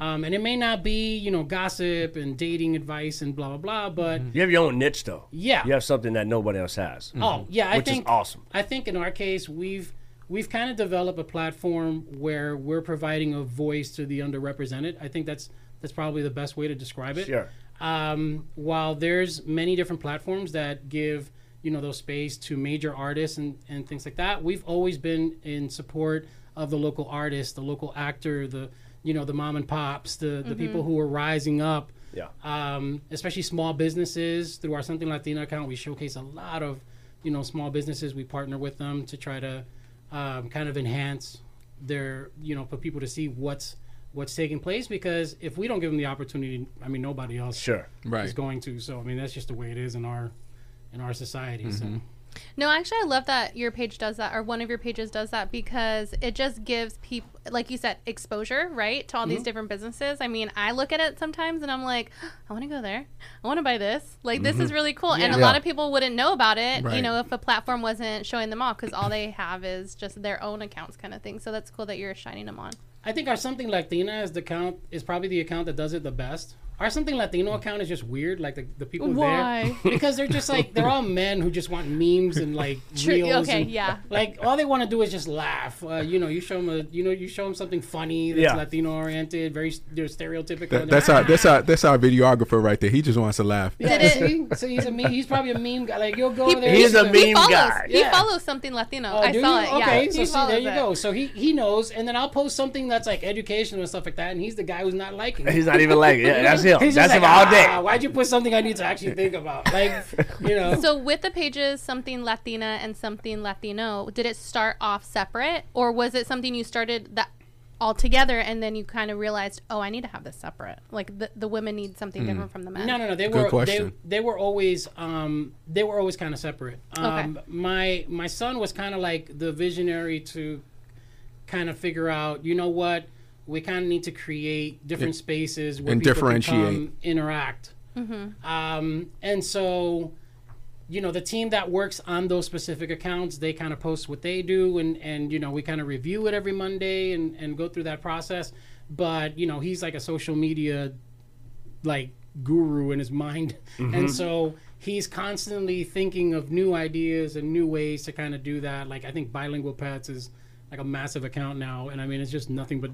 Um, 0.00 0.24
and 0.24 0.34
it 0.34 0.40
may 0.42 0.56
not 0.56 0.82
be, 0.82 1.16
you 1.16 1.30
know, 1.30 1.42
gossip 1.44 2.16
and 2.16 2.36
dating 2.36 2.74
advice 2.76 3.22
and 3.22 3.34
blah 3.34 3.48
blah 3.48 3.58
blah, 3.58 3.90
but 3.90 4.22
You 4.34 4.40
have 4.40 4.50
your 4.50 4.64
own 4.64 4.78
niche 4.78 5.04
though. 5.04 5.24
Yeah. 5.30 5.64
You 5.64 5.72
have 5.72 5.84
something 5.84 6.12
that 6.14 6.26
nobody 6.26 6.58
else 6.58 6.74
has. 6.76 7.12
Oh 7.20 7.46
yeah, 7.48 7.70
I 7.70 7.76
Which 7.78 7.88
is 7.88 7.92
think 7.94 8.08
awesome. 8.08 8.42
I 8.52 8.62
think 8.62 8.88
in 8.88 8.96
our 8.96 9.10
case 9.10 9.48
we've 9.48 9.92
we've 10.28 10.48
kind 10.48 10.70
of 10.70 10.76
developed 10.76 11.18
a 11.18 11.24
platform 11.24 12.06
where 12.18 12.56
we're 12.56 12.82
providing 12.82 13.34
a 13.34 13.42
voice 13.42 13.90
to 13.92 14.06
the 14.06 14.20
underrepresented. 14.20 14.96
I 15.00 15.08
think 15.08 15.26
that's 15.26 15.50
that's 15.80 15.92
probably 15.92 16.22
the 16.22 16.30
best 16.30 16.56
way 16.56 16.66
to 16.68 16.74
describe 16.74 17.18
it. 17.18 17.26
Sure. 17.26 17.48
Um, 17.80 18.46
while 18.54 18.94
there's 18.94 19.44
many 19.46 19.76
different 19.76 20.00
platforms 20.00 20.52
that 20.52 20.88
give 20.88 21.30
you 21.62 21.70
know 21.70 21.80
those 21.80 21.98
space 21.98 22.36
to 22.36 22.56
major 22.56 22.94
artists 22.94 23.38
and, 23.38 23.58
and 23.68 23.86
things 23.88 24.04
like 24.04 24.16
that, 24.16 24.42
we've 24.42 24.64
always 24.64 24.98
been 24.98 25.36
in 25.44 25.70
support 25.70 26.26
of 26.56 26.70
the 26.70 26.76
local 26.78 27.06
artist, 27.08 27.54
the 27.54 27.62
local 27.62 27.92
actor, 27.96 28.46
the 28.46 28.70
you 29.04 29.14
know 29.14 29.24
the 29.24 29.32
mom 29.34 29.54
and 29.56 29.68
pops, 29.68 30.16
the 30.16 30.42
the 30.46 30.56
people 30.56 30.82
who 30.82 30.98
are 30.98 31.06
rising 31.06 31.60
up 31.62 31.92
Yeah. 32.14 32.28
um, 32.42 33.02
especially 33.10 33.42
small 33.42 33.72
businesses 33.74 34.56
through 34.56 34.74
our 34.74 34.82
Something 34.82 35.08
Latina 35.08 35.42
account. 35.42 35.68
We 35.68 35.76
showcase 35.76 36.16
a 36.16 36.22
lot 36.22 36.62
of, 36.62 36.80
you 37.22 37.30
know, 37.30 37.42
small 37.42 37.70
businesses. 37.70 38.14
We 38.14 38.24
partner 38.24 38.56
with 38.58 38.78
them 38.78 39.04
to 39.06 39.16
try 39.16 39.38
to 39.40 39.64
um, 40.10 40.48
kind 40.48 40.68
of 40.68 40.76
enhance 40.76 41.38
their, 41.82 42.30
you 42.40 42.54
know, 42.56 42.64
for 42.64 42.76
people 42.76 43.00
to 43.00 43.06
see 43.06 43.28
what's 43.28 43.76
what's 44.12 44.34
taking 44.34 44.60
place. 44.60 44.86
Because 44.86 45.36
if 45.40 45.58
we 45.58 45.66
don't 45.68 45.80
give 45.80 45.90
them 45.90 45.98
the 45.98 46.06
opportunity, 46.06 46.66
I 46.82 46.88
mean, 46.88 47.02
nobody 47.02 47.36
else 47.36 47.56
Sure. 47.58 47.88
Right. 48.06 48.24
is 48.24 48.32
going 48.32 48.60
to. 48.60 48.78
So 48.80 49.00
I 49.00 49.02
mean, 49.02 49.16
that's 49.18 49.32
just 49.34 49.48
the 49.48 49.54
way 49.54 49.70
it 49.70 49.76
is 49.78 49.94
in 49.96 50.04
our 50.04 50.30
in 50.94 51.00
our 51.00 51.12
society. 51.12 51.70
So 51.72 51.86
No, 52.56 52.70
actually, 52.70 52.98
I 53.02 53.06
love 53.06 53.26
that 53.26 53.56
your 53.56 53.70
page 53.70 53.98
does 53.98 54.16
that, 54.16 54.34
or 54.34 54.42
one 54.42 54.60
of 54.60 54.68
your 54.68 54.78
pages 54.78 55.10
does 55.10 55.30
that, 55.30 55.50
because 55.50 56.14
it 56.20 56.34
just 56.34 56.64
gives 56.64 56.98
people, 56.98 57.30
like 57.50 57.70
you 57.70 57.76
said, 57.76 57.98
exposure, 58.06 58.68
right, 58.72 59.06
to 59.08 59.18
all 59.18 59.26
these 59.26 59.38
mm-hmm. 59.38 59.44
different 59.44 59.68
businesses. 59.68 60.18
I 60.20 60.28
mean, 60.28 60.50
I 60.56 60.72
look 60.72 60.92
at 60.92 61.00
it 61.00 61.18
sometimes 61.18 61.62
and 61.62 61.70
I'm 61.70 61.84
like, 61.84 62.10
I 62.48 62.52
want 62.52 62.64
to 62.64 62.68
go 62.68 62.80
there. 62.82 63.06
I 63.42 63.46
want 63.46 63.58
to 63.58 63.62
buy 63.62 63.78
this. 63.78 64.18
Like, 64.22 64.42
this 64.42 64.58
is 64.58 64.66
mm-hmm. 64.66 64.74
really 64.74 64.92
cool. 64.94 65.14
And 65.14 65.34
a 65.34 65.38
Yeah. 65.38 65.44
lot 65.44 65.56
of 65.56 65.62
people 65.62 65.92
wouldn't 65.92 66.14
know 66.16 66.32
about 66.32 66.58
it, 66.58 66.84
you 66.92 67.02
know, 67.02 67.18
if 67.18 67.30
a 67.32 67.38
platform 67.38 67.82
wasn't 67.82 68.26
showing 68.26 68.50
them 68.50 68.62
off, 68.62 68.76
because 68.76 68.92
all 68.92 69.08
they 69.08 69.30
have 69.30 69.64
is 69.64 69.94
just 69.94 70.22
their 70.22 70.42
own 70.42 70.62
accounts, 70.62 70.96
kind 70.96 71.14
of 71.14 71.22
thing. 71.22 71.38
So 71.38 71.52
that's 71.52 71.70
cool 71.70 71.86
that 71.86 71.98
you're 71.98 72.14
shining 72.14 72.46
them 72.46 72.58
on. 72.58 72.72
I 73.04 73.12
think 73.12 73.28
our 73.28 73.36
Something 73.36 73.68
Latina 73.68 74.22
is 74.22 74.32
the 74.32 74.40
account 74.40 74.76
is 74.90 75.02
probably 75.02 75.28
the 75.28 75.40
account 75.40 75.66
that 75.66 75.76
does 75.76 75.92
it 75.92 76.02
the 76.02 76.10
best. 76.10 76.56
Our 76.80 76.90
Something 76.90 77.14
Latino 77.16 77.52
account 77.52 77.82
is 77.82 77.88
just 77.88 78.02
weird, 78.02 78.40
like 78.40 78.56
the, 78.56 78.66
the 78.78 78.84
people 78.86 79.12
Why? 79.12 79.76
there 79.84 79.92
because 79.92 80.16
they're 80.16 80.26
just 80.26 80.48
like 80.48 80.74
they're 80.74 80.88
all 80.88 81.02
men 81.02 81.40
who 81.40 81.50
just 81.50 81.70
want 81.70 81.86
memes 81.88 82.36
and 82.36 82.56
like 82.56 82.78
True. 82.96 83.14
reels. 83.14 83.48
Okay, 83.48 83.62
and, 83.62 83.70
yeah. 83.70 83.98
Like 84.10 84.38
all 84.42 84.56
they 84.56 84.64
want 84.64 84.82
to 84.82 84.88
do 84.88 85.00
is 85.02 85.10
just 85.12 85.28
laugh. 85.28 85.82
Uh, 85.84 85.96
you 85.96 86.18
know, 86.18 86.26
you 86.26 86.40
show 86.40 86.56
them 86.60 86.68
a 86.68 86.82
you 86.90 87.04
know 87.04 87.10
you 87.10 87.28
show 87.28 87.44
them 87.44 87.54
something 87.54 87.80
funny 87.80 88.32
that's 88.32 88.42
Yeah. 88.42 88.56
Latino 88.56 88.92
oriented, 88.92 89.54
very 89.54 89.70
you 89.70 90.02
know, 90.02 90.02
stereotypical. 90.04 90.70
That, 90.70 90.90
that's 90.90 91.06
they're, 91.06 91.16
our 91.16 91.24
that's 91.24 91.46
our 91.46 91.62
that's 91.62 91.84
our 91.84 91.96
videographer 91.96 92.60
right 92.62 92.80
there. 92.80 92.90
He 92.90 93.02
just 93.02 93.18
wants 93.18 93.36
to 93.36 93.44
laugh. 93.44 93.76
yeah, 93.78 93.98
Did 93.98 94.12
see? 94.12 94.46
So 94.56 94.66
he's 94.66 94.84
a 94.86 94.90
meme. 94.90 95.10
He's 95.12 95.26
probably 95.26 95.52
a 95.52 95.58
meme 95.58 95.86
guy. 95.86 95.98
Like 95.98 96.16
you'll 96.16 96.30
go 96.30 96.46
over 96.46 96.60
there. 96.60 96.74
he's 96.74 96.92
and 96.94 97.06
a 97.08 97.12
see- 97.12 97.18
He 97.26 97.34
Meme 97.34 97.36
follows. 97.36 97.50
guy. 97.50 97.86
He 97.88 98.04
follows 98.04 98.42
something 98.42 98.72
Latino. 98.72 99.10
Oh, 99.12 99.18
I 99.18 99.32
saw 99.32 99.60
you? 99.60 99.66
it. 99.66 99.72
Okay, 99.82 100.04
yeah, 100.06 100.10
so 100.10 100.18
he 100.20 100.26
see, 100.26 100.32
there 100.32 100.40
follows 100.48 100.62
you 100.62 100.68
it. 100.70 100.74
go. 100.74 100.94
So 100.94 101.12
he 101.12 101.26
he 101.28 101.52
knows, 101.52 101.92
and 101.92 102.08
then 102.08 102.16
I'll 102.16 102.30
post 102.30 102.56
something 102.56 102.88
that's 102.88 103.06
like 103.06 103.22
educational 103.22 103.80
and 103.82 103.88
stuff 103.88 104.06
like 104.06 104.16
that, 104.16 104.32
and 104.32 104.40
he's 104.40 104.56
the 104.56 104.64
guy 104.64 104.82
who's 104.82 104.92
not 104.94 105.14
liking. 105.14 105.46
it. 105.46 105.54
He's 105.54 105.66
not 105.66 105.80
even 105.80 105.98
liking. 105.98 106.24
it. 106.24 106.28
Yeah, 106.28 106.42
that's 106.42 106.63
him. 106.64 106.80
He's 106.80 106.94
That's 106.94 107.08
just 107.08 107.16
him 107.16 107.22
like, 107.22 107.30
all 107.30 107.46
"Ah, 107.46 107.50
day. 107.50 107.82
Why'd 107.82 108.02
you 108.02 108.10
put 108.10 108.26
something 108.26 108.54
I 108.54 108.60
need 108.60 108.76
to 108.76 108.84
actually 108.84 109.12
think 109.14 109.34
about? 109.34 109.72
Like, 109.72 110.04
you 110.40 110.56
know. 110.56 110.74
So 110.80 110.96
with 110.96 111.22
the 111.22 111.30
pages, 111.30 111.80
something 111.80 112.22
Latina 112.24 112.78
and 112.80 112.96
something 112.96 113.42
Latino, 113.42 114.08
did 114.10 114.26
it 114.26 114.36
start 114.36 114.76
off 114.80 115.04
separate, 115.04 115.64
or 115.74 115.92
was 115.92 116.14
it 116.14 116.26
something 116.26 116.54
you 116.54 116.64
started 116.64 117.14
that 117.16 117.28
all 117.80 117.92
together 117.92 118.38
and 118.38 118.62
then 118.62 118.76
you 118.76 118.84
kind 118.84 119.10
of 119.10 119.18
realized, 119.18 119.60
oh, 119.68 119.80
I 119.80 119.90
need 119.90 120.02
to 120.02 120.08
have 120.08 120.22
this 120.24 120.36
separate? 120.36 120.78
Like 120.92 121.18
the, 121.18 121.28
the 121.34 121.48
women 121.48 121.74
need 121.76 121.98
something 121.98 122.24
different 122.24 122.50
from 122.52 122.62
the 122.62 122.70
men. 122.70 122.86
no, 122.86 122.96
no, 122.96 123.08
no. 123.08 123.14
They 123.16 123.28
Good 123.28 123.42
were 123.42 123.48
question. 123.50 123.92
they, 124.04 124.16
they 124.18 124.20
were 124.20 124.38
always 124.38 124.88
um 124.96 125.52
they 125.66 125.82
were 125.82 125.98
always 125.98 126.16
kind 126.16 126.32
of 126.32 126.38
separate. 126.40 126.78
Um, 126.96 127.04
Okay. 127.36 127.44
My 127.48 128.04
my 128.08 128.28
son 128.28 128.58
was 128.58 128.72
kind 128.72 128.94
of 128.94 129.00
like 129.00 129.38
the 129.38 129.50
visionary 129.52 130.20
to 130.20 130.62
kind 131.46 131.68
of 131.68 131.76
figure 131.76 132.08
out. 132.08 132.44
You 132.44 132.54
know 132.54 132.68
what? 132.68 133.06
We 133.46 133.60
kind 133.60 133.78
of 133.78 133.84
need 133.84 134.04
to 134.04 134.12
create 134.12 134.86
different 134.86 135.14
spaces 135.16 135.80
where 135.82 135.92
and 135.92 136.00
people 136.00 136.14
differentiate. 136.14 136.64
can 136.64 136.86
come 136.86 136.96
interact. 137.02 137.74
Um, 138.42 139.10
and 139.22 139.44
so, 139.44 140.12
you 140.88 141.00
know, 141.00 141.12
the 141.12 141.20
team 141.20 141.50
that 141.50 141.70
works 141.70 142.00
on 142.06 142.28
those 142.28 142.46
specific 142.46 142.90
accounts, 142.90 143.38
they 143.38 143.52
kind 143.52 143.72
of 143.72 143.80
post 143.80 144.08
what 144.08 144.22
they 144.22 144.42
do, 144.42 144.78
and 144.78 144.96
and 144.98 145.32
you 145.32 145.38
know, 145.38 145.50
we 145.50 145.62
kind 145.62 145.80
of 145.80 145.86
review 145.86 146.26
it 146.26 146.34
every 146.34 146.52
Monday 146.52 147.12
and 147.12 147.36
and 147.36 147.56
go 147.56 147.68
through 147.68 147.84
that 147.84 148.02
process. 148.02 148.52
But 148.90 149.38
you 149.38 149.46
know, 149.46 149.60
he's 149.60 149.82
like 149.82 149.94
a 149.94 150.00
social 150.00 150.36
media 150.36 150.92
like 151.84 152.10
guru 152.42 152.90
in 152.90 152.98
his 152.98 153.10
mind, 153.10 153.56
and 153.78 154.10
so 154.10 154.54
he's 154.78 155.06
constantly 155.06 155.84
thinking 155.84 156.34
of 156.34 156.50
new 156.50 156.74
ideas 156.74 157.36
and 157.36 157.52
new 157.52 157.66
ways 157.66 158.02
to 158.04 158.12
kind 158.12 158.34
of 158.34 158.42
do 158.42 158.60
that. 158.60 158.88
Like 158.88 159.04
I 159.04 159.10
think 159.10 159.32
bilingual 159.32 159.72
pets 159.72 160.08
is 160.08 160.30
like 160.70 160.80
a 160.80 160.84
massive 160.84 161.24
account 161.24 161.58
now, 161.58 161.90
and 161.90 162.00
I 162.00 162.06
mean, 162.06 162.20
it's 162.20 162.30
just 162.30 162.50
nothing 162.50 162.80
but 162.80 162.90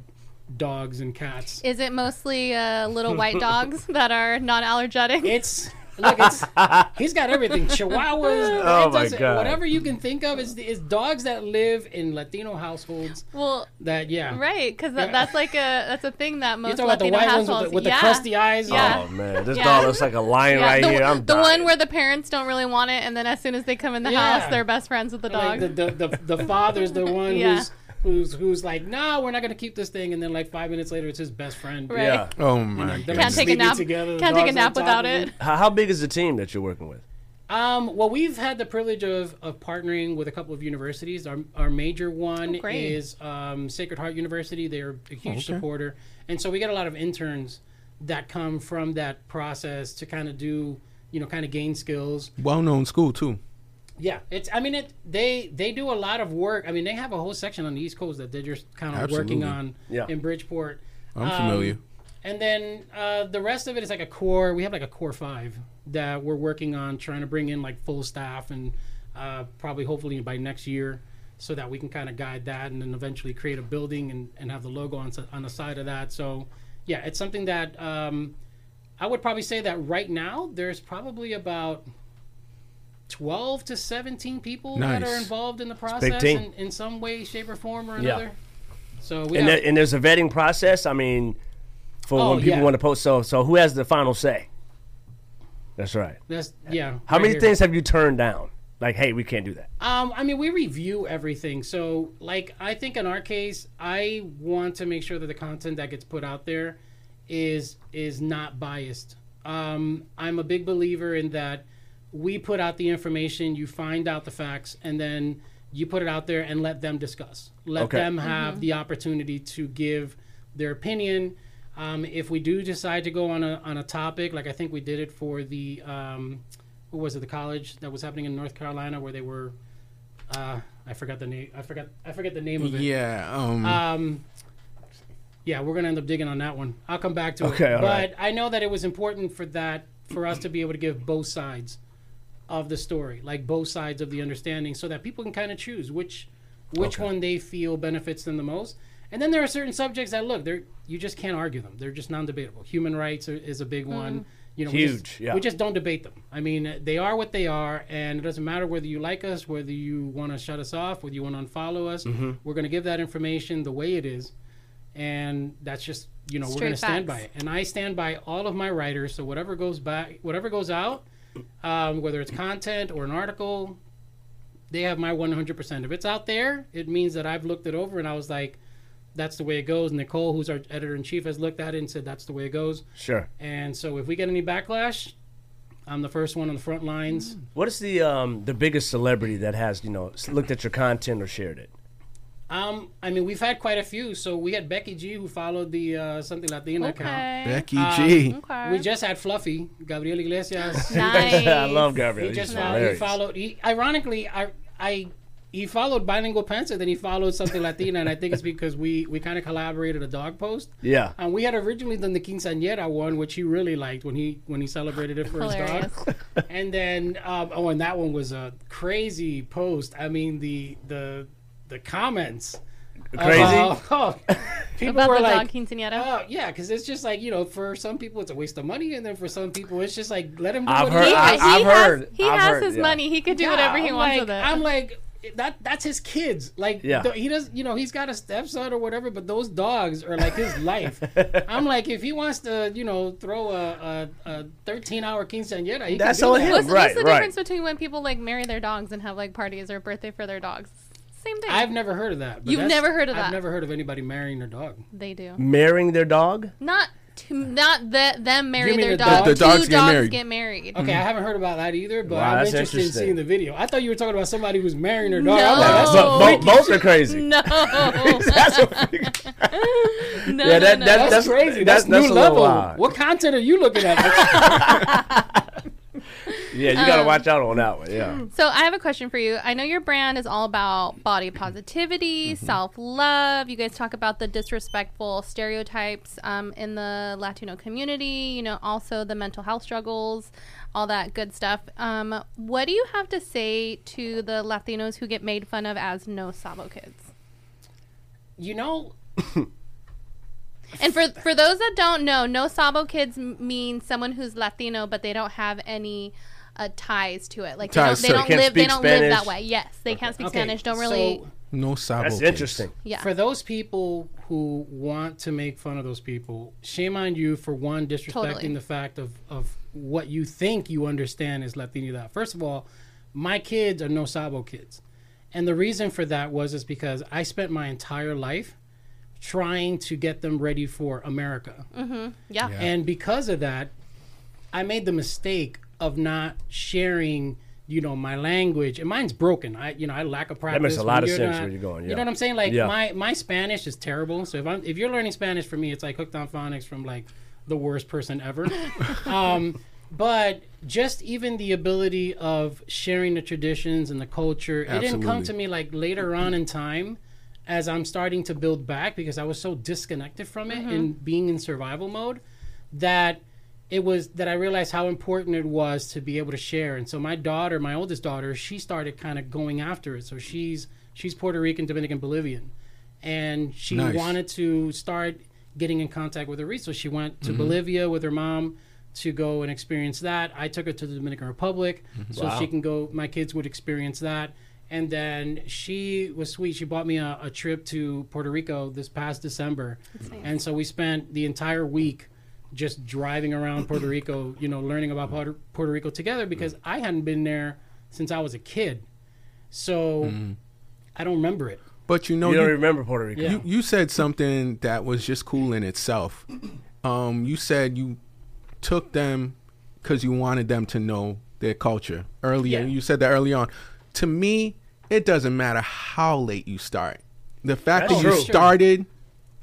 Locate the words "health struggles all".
289.42-290.86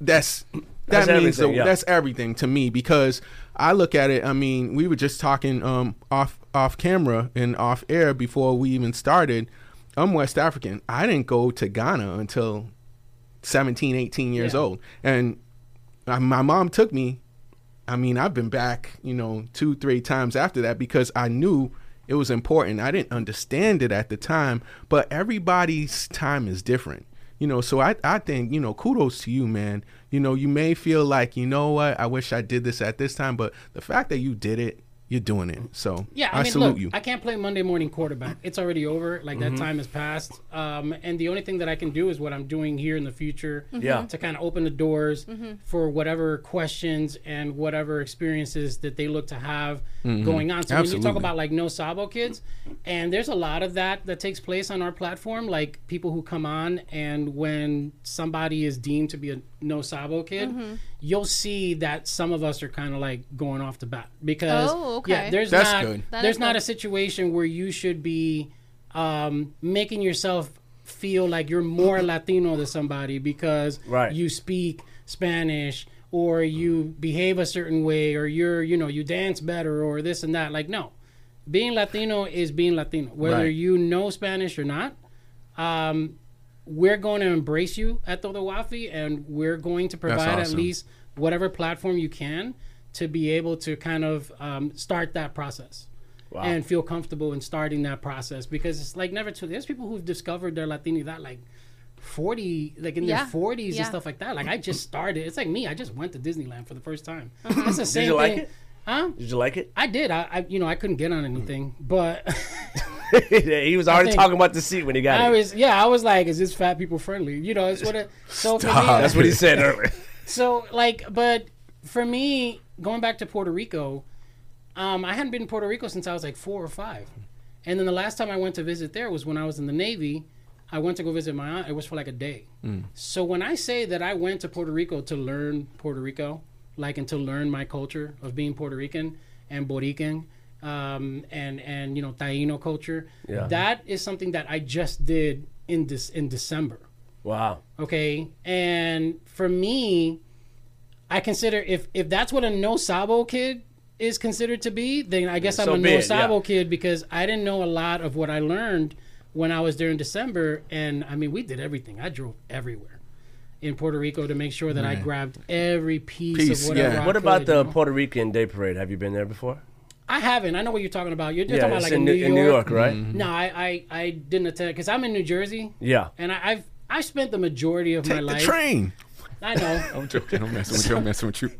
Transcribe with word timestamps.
that's 0.01 0.45
that 0.87 1.05
That's 1.07 1.21
means 1.23 1.37
the, 1.37 1.49
yeah. 1.49 1.63
that's 1.65 1.83
everything 1.87 2.33
to 2.35 2.47
me 2.47 2.69
because 2.69 3.21
I 3.55 3.73
look 3.73 3.93
at 3.95 4.09
it. 4.09 4.23
I 4.23 4.33
mean, 4.33 4.73
we 4.75 4.87
were 4.87 4.95
just 4.95 5.19
talking 5.19 5.63
um, 5.63 5.95
off 6.09 6.39
off 6.53 6.77
camera 6.77 7.29
and 7.35 7.55
off 7.57 7.83
air 7.89 8.13
before 8.13 8.57
we 8.57 8.69
even 8.71 8.93
started. 8.93 9.49
I'm 9.95 10.13
West 10.13 10.37
African. 10.37 10.81
I 10.87 11.05
didn't 11.07 11.27
go 11.27 11.51
to 11.51 11.67
Ghana 11.67 12.17
until 12.19 12.69
17, 13.41 13.95
18 13.95 14.33
years 14.33 14.53
Yeah. 14.53 14.59
old, 14.59 14.79
and 15.03 15.39
uh, 16.07 16.19
my 16.19 16.41
mom 16.41 16.69
took 16.69 16.91
me. 16.93 17.19
I 17.87 17.95
mean, 17.95 18.17
I've 18.17 18.33
been 18.33 18.49
back, 18.49 18.91
you 19.01 19.13
know, 19.13 19.45
two, 19.53 19.75
three 19.75 20.01
times 20.01 20.35
after 20.35 20.61
that 20.61 20.77
because 20.77 21.09
I 21.15 21.29
knew 21.29 21.71
it 22.07 22.15
was 22.15 22.29
important. 22.29 22.79
I 22.81 22.91
didn't 22.91 23.11
understand 23.13 23.81
it 23.81 23.91
at 23.93 24.09
the 24.09 24.17
time, 24.17 24.61
but 24.89 25.11
everybody's 25.11 26.07
time 26.09 26.47
is 26.49 26.61
different. 26.61 27.05
You 27.39 27.47
know, 27.47 27.61
so 27.61 27.79
I, 27.79 27.95
I 28.03 28.19
think, 28.19 28.51
you 28.51 28.59
know, 28.59 28.73
kudos 28.73 29.19
to 29.19 29.31
you, 29.31 29.47
man. 29.47 29.85
You 30.09 30.19
know, 30.19 30.33
you 30.33 30.47
may 30.47 30.73
feel 30.73 31.03
like, 31.05 31.35
you 31.35 31.45
know 31.45 31.69
what, 31.71 31.99
I 31.99 32.05
wish 32.07 32.31
I 32.33 32.41
did 32.41 32.63
this 32.63 32.81
at 32.81 32.97
this 32.97 33.13
time, 33.15 33.35
but 33.35 33.53
the 33.73 33.81
fact 33.81 34.09
that 34.09 34.19
you 34.19 34.35
did 34.35 34.59
it, 34.59 34.79
you're 35.09 35.21
doing 35.21 35.49
it. 35.49 35.61
So 35.71 36.05
Yeah, 36.13 36.29
I, 36.33 36.41
I, 36.41 36.43
mean, 36.43 36.51
salute 36.51 36.67
look, 36.67 36.79
you. 36.79 36.89
I 36.91 36.99
can't 36.99 37.21
play 37.21 37.37
Monday 37.37 37.61
morning 37.61 37.89
quarterback. 37.89 38.35
It's 38.43 38.59
already 38.59 38.85
over. 38.85 39.21
Like 39.23 39.37
Mm-hmm. 39.37 39.55
that 39.55 39.57
time 39.57 39.77
has 39.77 39.87
passed. 39.87 40.41
Um, 40.51 40.93
and 41.01 41.17
the 41.17 41.29
only 41.29 41.41
thing 41.43 41.59
that 41.59 41.69
I 41.69 41.77
can 41.77 41.91
do 41.91 42.09
is 42.09 42.19
what 42.19 42.33
I'm 42.33 42.45
doing 42.45 42.77
here 42.77 42.97
in 42.97 43.05
the 43.05 43.11
future. 43.13 43.67
Yeah. 43.71 44.05
To 44.05 44.17
kind 44.17 44.35
of 44.35 44.43
open 44.43 44.65
the 44.65 44.69
doors 44.69 45.25
for 45.63 45.89
whatever 45.89 46.39
questions 46.39 47.17
and 47.25 47.55
whatever 47.55 48.01
experiences 48.01 48.79
that 48.79 48.97
they 48.97 49.07
look 49.07 49.27
to 49.27 49.35
have 49.35 49.81
going 50.03 50.51
on. 50.51 50.63
So 50.67 50.75
when 50.75 50.85
you 50.85 50.99
talk 51.01 51.15
about 51.15 51.37
like 51.37 51.51
no 51.51 51.69
sabo 51.69 52.07
kids, 52.07 52.41
and 52.83 53.13
there's 53.13 53.29
a 53.29 53.35
lot 53.35 53.63
of 53.63 53.75
that 53.75 54.05
that 54.07 54.19
takes 54.19 54.41
place 54.41 54.69
on 54.69 54.81
our 54.81 54.91
platform. 54.91 55.47
Like 55.47 55.79
people 55.87 56.11
who 56.11 56.21
come 56.21 56.45
on 56.45 56.79
and 56.91 57.33
when 57.33 57.93
somebody 58.03 58.65
is 58.65 58.77
deemed 58.77 59.09
to 59.11 59.17
be 59.17 59.29
a 59.31 59.39
no 59.61 59.81
sabo 59.81 60.23
kid, 60.23 60.53
you'll 60.99 61.25
see 61.25 61.73
that 61.75 62.07
some 62.07 62.31
of 62.31 62.43
us 62.43 62.61
are 62.61 62.69
kind 62.69 62.93
of 62.93 62.99
like 62.99 63.21
going 63.35 63.61
off 63.61 63.79
the 63.79 63.85
bat 63.85 64.09
because 64.23 64.69
Oh, 64.73 64.97
okay. 64.97 65.11
yeah, 65.11 65.29
there's 65.29 65.49
That's 65.51 65.71
not 65.71 65.83
good. 65.85 66.03
There's 66.11 66.37
not 66.39 66.53
good. 66.53 66.57
a 66.57 66.61
situation 66.61 67.33
where 67.33 67.45
you 67.45 67.71
should 67.71 68.03
be 68.03 68.51
um, 68.91 69.53
making 69.61 70.01
yourself 70.01 70.51
feel 70.83 71.27
like 71.27 71.49
you're 71.49 71.61
more 71.63 72.01
Latino 72.13 72.55
than 72.55 72.65
somebody 72.67 73.17
because 73.19 73.79
Right. 73.87 74.13
you 74.13 74.29
speak 74.29 74.81
Spanish 75.05 75.87
or 76.11 76.41
you 76.43 76.95
behave 76.99 77.37
a 77.39 77.45
certain 77.45 77.83
way 77.83 78.15
or 78.15 78.25
you're 78.27 78.63
you 78.63 78.77
know 78.77 78.87
you 78.87 79.03
dance 79.03 79.39
better 79.41 79.83
or 79.83 80.01
this 80.01 80.23
and 80.23 80.33
that. 80.35 80.51
Like 80.51 80.69
no, 80.69 80.91
being 81.49 81.73
Latino 81.73 82.25
is 82.25 82.51
being 82.51 82.75
Latino, 82.75 83.09
whether 83.09 83.37
Right. 83.43 83.53
you 83.53 83.77
know 83.77 84.09
Spanish 84.09 84.57
or 84.59 84.63
not. 84.63 84.95
Um, 85.57 86.19
we're 86.67 86.97
going 86.97 87.21
to 87.21 87.27
embrace 87.27 87.77
you 87.77 88.01
at 88.05 88.21
the 88.21 88.29
Wafi, 88.29 88.89
and 88.93 89.25
we're 89.27 89.57
going 89.57 89.89
to 89.89 89.97
provide 89.97 90.39
at 90.39 90.51
least 90.51 90.85
whatever 91.15 91.49
platform 91.49 91.97
you 91.97 92.09
can 92.09 92.53
to 92.93 93.07
be 93.07 93.31
able 93.31 93.57
to 93.57 93.75
kind 93.75 94.03
of 94.05 94.31
um, 94.39 94.71
start 94.75 95.13
that 95.13 95.33
process 95.33 95.87
Wow. 96.29 96.41
and 96.43 96.65
feel 96.65 96.81
comfortable 96.83 97.31
in 97.31 97.39
starting 97.39 97.83
that 97.83 98.01
process 98.01 98.45
because 98.45 98.81
it's 98.81 98.97
like 98.97 99.13
never 99.13 99.31
too. 99.31 99.47
There's 99.47 99.65
people 99.65 99.87
who've 99.87 100.03
discovered 100.03 100.55
their 100.55 100.67
Latino 100.67 101.03
that 101.05 101.21
like. 101.21 101.39
40 101.99 102.75
like 102.79 102.95
in 102.95 103.03
Yeah. 103.05 103.23
their 103.23 103.31
40s 103.41 103.73
Yeah. 103.73 103.77
and 103.79 103.85
stuff 103.87 104.05
like 104.05 104.19
that 104.19 104.35
like 104.35 104.47
i 104.47 104.55
just 104.57 104.81
started 104.83 105.25
it's 105.25 105.35
like 105.35 105.47
me 105.47 105.67
i 105.67 105.73
just 105.73 105.95
went 105.95 106.13
to 106.13 106.19
disneyland 106.19 106.67
for 106.67 106.75
the 106.75 106.79
first 106.79 107.03
time 107.03 107.31
that's 107.43 107.77
the 107.77 107.85
same 107.85 108.01
Did 108.03 108.07
you 108.09 108.15
like 108.15 108.31
thing 108.33 108.39
it? 108.43 108.49
huh 108.85 109.09
Did 109.17 109.29
you 109.31 109.37
like 109.37 109.57
it? 109.57 109.71
i 109.75 109.87
did 109.87 110.11
I, 110.11 110.27
I 110.31 110.45
you 110.47 110.59
know 110.59 110.67
i 110.67 110.75
couldn't 110.75 110.97
get 110.97 111.11
on 111.11 111.25
anything 111.25 111.75
but 111.79 112.23
he 113.29 113.77
was 113.77 113.87
already 113.87 114.09
think- 114.09 114.19
talking 114.19 114.35
about 114.35 114.53
the 114.53 114.61
seat 114.61 114.83
when 114.83 114.95
he 114.95 115.01
got 115.01 115.19
i 115.21 115.27
it. 115.27 115.31
was 115.31 115.53
yeah 115.53 115.81
i 115.81 115.85
was 115.85 116.03
like 116.03 116.27
is 116.27 116.37
this 116.37 116.53
fat 116.53 116.77
people 116.77 116.99
friendly 116.99 117.37
you 117.39 117.53
know 117.53 117.67
it's 117.67 117.83
what 117.83 117.95
it 117.95 118.09
so 118.27 118.57
for 118.59 118.67
me 118.67 118.73
That's 118.73 119.15
what 119.15 119.25
he 119.25 119.31
said 119.31 119.59
earlier. 119.63 119.91
So 120.25 120.65
like, 120.71 121.03
but 121.09 121.45
for 121.85 122.05
me, 122.05 122.59
going 122.81 122.99
back 122.99 123.17
to 123.19 123.25
Puerto 123.25 123.49
Rico, 123.51 124.03
um, 124.75 125.05
I 125.05 125.13
hadn't 125.13 125.31
been 125.31 125.43
in 125.43 125.47
Puerto 125.47 125.67
Rico 125.67 125.87
since 125.87 126.05
I 126.05 126.11
was 126.11 126.21
like 126.23 126.35
four 126.35 126.61
or 126.61 126.67
five, 126.67 127.07
and 127.65 127.79
then 127.79 127.85
the 127.85 127.93
last 127.93 128.17
time 128.17 128.29
I 128.29 128.35
went 128.35 128.55
to 128.55 128.63
visit 128.63 128.91
there 128.91 129.09
was 129.09 129.25
when 129.25 129.37
I 129.37 129.45
was 129.45 129.57
in 129.57 129.67
the 129.67 129.73
Navy. 129.73 130.25
I 130.69 130.79
went 130.79 130.97
to 130.97 131.03
go 131.03 131.13
visit 131.13 131.33
my 131.33 131.47
aunt. 131.47 131.69
It 131.69 131.71
was 131.71 131.85
for 131.85 131.95
like 131.95 132.09
a 132.09 132.11
day. 132.11 132.43
So 132.93 133.23
when 133.23 133.41
I 133.41 133.55
say 133.55 133.85
that 133.85 134.01
I 134.01 134.13
went 134.15 134.41
to 134.41 134.49
Puerto 134.49 134.73
Rico 134.73 134.99
to 134.99 135.15
learn 135.15 135.67
Puerto 135.77 136.01
Rico, 136.01 136.41
like 136.75 136.97
and 136.97 137.07
to 137.07 137.15
learn 137.15 137.49
my 137.49 137.63
culture 137.63 138.13
of 138.21 138.35
being 138.35 138.53
Puerto 138.53 138.75
Rican 138.75 139.17
and 139.49 139.65
Borican, 139.65 140.25
um, 140.63 141.23
and 141.31 141.59
and 141.61 141.95
you 141.95 142.01
know 142.01 142.13
Taino 142.13 142.59
culture, 142.59 143.07
Yeah. 143.27 143.47
that 143.47 143.81
is 143.85 144.01
something 144.01 144.31
that 144.31 144.45
I 144.49 144.59
just 144.59 145.05
did 145.05 145.47
in 145.67 145.87
this 145.87 146.09
in 146.09 146.29
December 146.29 146.79
Wow. 147.23 147.59
okay 147.77 148.29
and 148.45 149.19
for 149.25 149.49
me 149.49 150.21
i 151.11 151.19
consider 151.19 151.57
if 151.59 151.87
if 151.93 152.07
that's 152.07 152.31
what 152.31 152.45
a 152.45 152.49
no 152.49 152.77
sabo 152.77 153.25
kid 153.25 153.63
is 153.99 154.17
considered 154.17 154.61
to 154.61 154.71
be 154.71 155.01
then 155.01 155.27
i 155.27 155.39
guess 155.39 155.57
So 155.57 155.63
i'm 155.63 155.79
a 155.79 155.83
be 155.83 155.89
no 155.91 155.97
it, 155.97 156.03
sabo 156.03 156.35
yeah. 156.35 156.41
kid 156.43 156.69
because 156.69 157.03
i 157.11 157.25
didn't 157.25 157.43
know 157.43 157.63
a 157.63 157.65
lot 157.65 157.99
of 157.99 158.15
what 158.15 158.29
i 158.29 158.39
learned 158.39 158.95
when 159.33 159.51
i 159.51 159.59
was 159.59 159.75
there 159.75 159.89
in 159.89 159.97
december 159.97 160.61
and 160.71 161.03
i 161.03 161.15
mean 161.15 161.33
we 161.33 161.43
did 161.43 161.59
everything 161.59 161.99
i 161.99 162.07
drove 162.07 162.35
everywhere 162.49 163.01
in 163.61 163.75
puerto 163.75 163.99
rico 163.99 164.25
to 164.25 164.35
make 164.35 164.53
sure 164.53 164.71
that 164.71 164.85
i 164.85 164.95
grabbed 164.95 165.37
every 165.49 165.99
piece, 165.99 166.37
Piece, 166.37 166.63
of 166.63 166.69
whatever 166.69 166.93
yeah. 166.95 167.03
I 167.03 167.05
What 167.05 167.17
about 167.17 167.39
could, 167.39 167.47
the 167.47 167.57
you 167.57 167.63
know? 167.65 167.71
Puerto 167.71 167.91
Rican 167.91 168.31
Day 168.31 168.45
Parade? 168.45 168.77
Have 168.77 168.89
you 168.89 168.95
been 168.97 169.11
there 169.11 169.25
before? 169.25 169.61
I 170.09 170.19
haven't 170.19 170.55
i 170.55 170.61
know 170.61 170.71
what 170.71 170.81
you're 170.81 170.89
talking 170.89 171.13
about 171.13 171.35
you're, 171.35 171.45
you're 171.45 171.55
yeah, 171.57 171.61
talking 171.61 171.73
about 171.77 171.83
like 171.83 171.91
in, 171.91 171.99
in, 171.99 172.05
New, 172.05 172.25
in 172.25 172.33
New 172.35 172.45
York, 172.45 172.69
right? 172.69 172.95
no 172.95 173.27
I, 173.27 173.51
I 173.91 173.99
i 174.01 174.09
didn't 174.11 174.47
attend 174.47 174.69
because 174.69 174.87
i'm 174.87 175.03
in 175.03 175.13
new 175.13 175.23
jersey 175.23 175.73
Yeah. 175.79 176.09
and 176.17 176.31
I, 176.31 176.39
i've 176.43 176.63
i 176.89 177.01
spent 177.01 177.31
the 177.31 177.37
majority 177.37 177.93
of 177.95 178.05
my 178.07 178.15
Take 178.15 178.19
the 178.21 178.25
life 178.33 178.43
train. 178.43 178.93
I 179.39 179.53
know. 179.53 179.83
I'm 179.93 180.07
joking. 180.07 180.41
I'm 180.41 180.51
messing 180.51 180.77
with 180.77 180.89
you. 180.89 180.97
I'm 180.97 181.03
messing 181.03 181.27
with 181.27 181.41
you. 181.43 181.51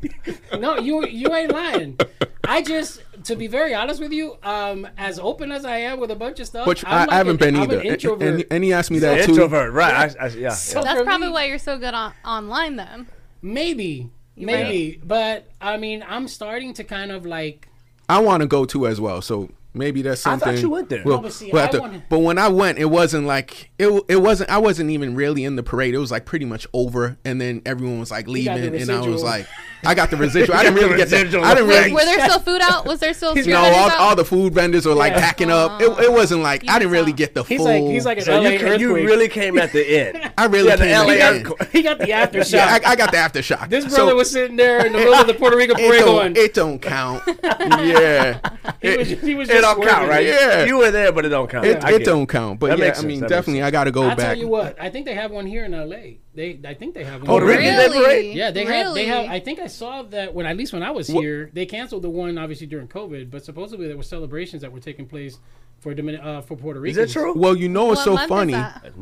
No, 0.58 0.78
you 0.78 1.06
you 1.06 1.32
ain't 1.32 1.52
lying. 1.52 1.96
I 2.44 2.60
just, 2.60 3.02
to 3.24 3.36
be 3.36 3.46
very 3.46 3.72
honest 3.72 4.00
with 4.00 4.10
you, 4.10 4.36
um, 4.42 4.88
as 4.96 5.20
open 5.20 5.52
as 5.52 5.64
I 5.64 5.76
am 5.76 6.00
with 6.00 6.10
a 6.10 6.16
bunch 6.16 6.40
of 6.40 6.46
stuff, 6.48 6.66
But 6.66 6.82
I'm 6.84 6.92
I, 6.92 7.00
like 7.02 7.10
I 7.12 7.14
haven't 7.18 7.30
an- 7.34 7.36
been 7.36 7.56
I'm 7.56 7.62
either. 7.62 7.74
An 7.76 7.80
And, 7.82 7.90
introvert. 7.90 8.28
and, 8.28 8.44
and 8.50 8.64
he 8.64 8.72
asked 8.72 8.90
me 8.90 8.98
that 8.98 9.26
too. 9.26 9.32
Introvert, 9.32 9.72
right? 9.74 10.16
I, 10.18 10.24
I, 10.24 10.28
yeah. 10.30 10.48
So 10.54 10.82
That's 10.82 11.02
probably 11.02 11.28
me- 11.28 11.32
why 11.34 11.44
you're 11.44 11.58
so 11.58 11.78
good 11.78 11.94
on 11.94 12.14
online 12.24 12.74
then. 12.74 13.06
Maybe, 13.42 14.10
maybe, 14.34 15.00
but 15.04 15.48
I 15.60 15.76
mean, 15.76 16.04
I'm 16.08 16.26
starting 16.26 16.74
to 16.74 16.84
kind 16.84 17.12
of 17.12 17.24
like. 17.26 17.68
I 18.08 18.20
want 18.20 18.40
to 18.40 18.46
go 18.46 18.64
to 18.64 18.86
as 18.86 19.00
well. 19.00 19.20
So 19.20 19.50
maybe 19.74 20.02
that's 20.02 20.26
I 20.26 20.30
thought 20.32 20.40
something. 20.40 20.62
you 20.62 20.70
went 20.70 20.88
there. 20.88 21.02
We'll- 21.04 21.16
No, 21.16 21.22
but 21.22 21.32
see, 21.32 21.50
we'll 21.52 21.62
have 21.62 21.70
to- 21.72 21.80
wanna- 21.80 22.02
but 22.08 22.18
when 22.20 22.38
I 22.38 22.48
went, 22.48 22.78
it 22.78 22.86
wasn't 22.86 23.26
like 23.26 23.70
it. 23.78 23.88
It 24.08 24.16
wasn't. 24.16 24.50
I 24.50 24.58
wasn't 24.58 24.90
even 24.90 25.14
really 25.14 25.44
in 25.44 25.56
the 25.56 25.62
parade. 25.62 25.94
It 25.94 25.98
was 25.98 26.10
like 26.10 26.24
pretty 26.24 26.44
much 26.44 26.66
over, 26.72 27.16
and 27.24 27.40
then 27.40 27.62
everyone 27.66 28.00
was 28.00 28.10
like 28.10 28.26
leaving, 28.28 28.74
and 28.74 28.90
I 28.90 29.00
was 29.00 29.22
like, 29.22 29.46
I 29.84 29.94
got 29.94 30.10
the 30.10 30.16
residual. 30.16 30.56
I 30.56 30.62
didn't 30.64 30.76
really 30.76 30.96
get 30.96 31.08
that. 31.10 31.26
I 31.34 31.54
didn't 31.54 31.68
really. 31.68 31.92
Were 31.92 32.04
there 32.04 32.20
still 32.28 32.40
food 32.40 32.60
out? 32.62 32.86
Was 32.86 32.98
there 33.00 33.14
still 33.14 33.30
street 33.32 33.46
No, 33.48 33.58
all, 33.58 33.90
out? 33.90 33.98
all 34.00 34.16
the 34.16 34.24
food 34.24 34.52
vendors 34.54 34.84
were 34.86 34.94
like 34.94 35.12
Yeah. 35.12 35.20
packing 35.20 35.50
up. 35.50 35.80
It, 35.80 35.90
it 36.00 36.12
wasn't 36.12 36.42
like 36.42 36.68
I 36.68 36.78
didn't 36.78 36.92
really 36.92 37.12
get 37.12 37.34
the 37.34 37.42
He's 37.44 37.58
full. 37.58 37.66
like 37.66 37.82
he's 37.82 38.04
like 38.04 38.18
an 38.18 38.24
So 38.24 38.40
LA 38.40 38.48
you, 38.50 38.58
ca- 38.58 38.74
you 38.74 38.94
really 38.94 39.28
came 39.28 39.58
at 39.58 39.72
the 39.72 39.86
end. 39.86 40.32
I 40.38 40.46
really 40.46 40.68
yeah, 40.68 40.76
the 40.76 40.84
came 40.84 40.94
at 40.94 41.06
the 41.06 41.24
end. 41.24 41.70
he 41.72 41.82
got 41.82 41.98
the 41.98 42.06
aftershock. 42.06 42.52
yeah, 42.52 42.78
I, 42.84 42.90
I 42.92 42.96
got 42.96 43.10
the 43.12 43.16
aftershock. 43.18 43.68
this 43.68 43.84
So, 43.84 43.96
brother 43.96 44.14
was 44.16 44.30
sitting 44.30 44.56
there 44.56 44.84
in 44.84 44.92
the 44.92 44.98
middle 44.98 45.14
of 45.14 45.26
the 45.26 45.34
Puerto 45.34 45.56
Rico 45.56 45.74
parade 45.76 46.04
going. 46.04 46.36
it 46.36 46.54
don't 46.54 46.80
count. 46.80 47.22
yeah, 47.42 48.40
he 48.82 49.34
was, 49.34 49.48
it, 49.58 49.64
he 49.64 49.78
was 49.78 49.78
It 49.78 49.84
just 49.84 49.86
don't 49.86 49.88
count, 49.88 50.08
right? 50.08 50.26
Yeah. 50.26 50.64
You 50.64 50.76
were 50.78 50.90
there, 50.90 51.12
but 51.12 51.24
it 51.24 51.28
don't 51.30 51.48
count. 51.50 51.66
it, 51.66 51.84
I 51.84 51.92
it 51.94 52.04
don't 52.04 52.26
count. 52.26 52.60
But 52.60 52.70
That 52.70 52.78
yeah, 52.78 52.94
I 52.98 53.02
mean, 53.06 53.20
That 53.20 53.28
definitely, 53.28 53.62
I 53.62 53.70
got 53.70 53.84
to 53.84 53.90
go 53.90 54.02
back. 54.02 54.10
I'll 54.10 54.16
back. 54.16 54.26
tell 54.28 54.38
you 54.38 54.48
what. 54.48 54.80
I 54.80 54.90
think 54.90 55.06
they 55.06 55.14
have 55.14 55.30
one 55.30 55.46
here 55.46 55.64
in 55.64 55.74
L.A. 55.74 56.18
They, 56.34 56.60
I 56.64 56.74
think 56.74 56.94
they 56.94 57.04
have 57.04 57.22
one. 57.22 57.30
Oh, 57.30 57.38
here. 57.38 57.46
really? 57.48 57.62
Did 57.64 57.92
they 57.92 58.02
parade? 58.04 58.36
Yeah, 58.36 58.50
they 58.50 58.64
really? 58.66 58.76
have. 58.76 58.94
They 58.94 59.06
have. 59.06 59.26
I 59.30 59.40
think 59.40 59.58
I 59.58 59.66
saw 59.66 60.02
that 60.04 60.34
when 60.34 60.46
at 60.46 60.56
least 60.56 60.72
when 60.72 60.82
I 60.82 60.90
was 60.90 61.06
here, 61.08 61.50
they 61.52 61.66
canceled 61.66 62.02
the 62.02 62.10
one 62.10 62.38
obviously 62.38 62.66
during 62.66 62.88
COVID, 62.88 63.30
but 63.30 63.44
supposedly 63.44 63.88
there 63.88 63.96
were 63.96 64.02
celebrations 64.02 64.62
that 64.62 64.72
were 64.72 64.80
taking 64.80 65.06
place 65.06 65.38
for 65.80 65.94
Dominic 65.94 66.20
uh, 66.22 66.40
for 66.42 66.56
Puerto 66.56 66.80
Rico. 66.80 66.90
Is 66.90 66.96
Ricans. 66.96 67.14
that 67.14 67.20
true? 67.20 67.34
Well, 67.34 67.56
you 67.56 67.68
know 67.68 67.86
what's 67.86 68.06
What 68.06 68.20
so 68.22 68.28
funny. 68.28 68.52
that? 68.52 68.92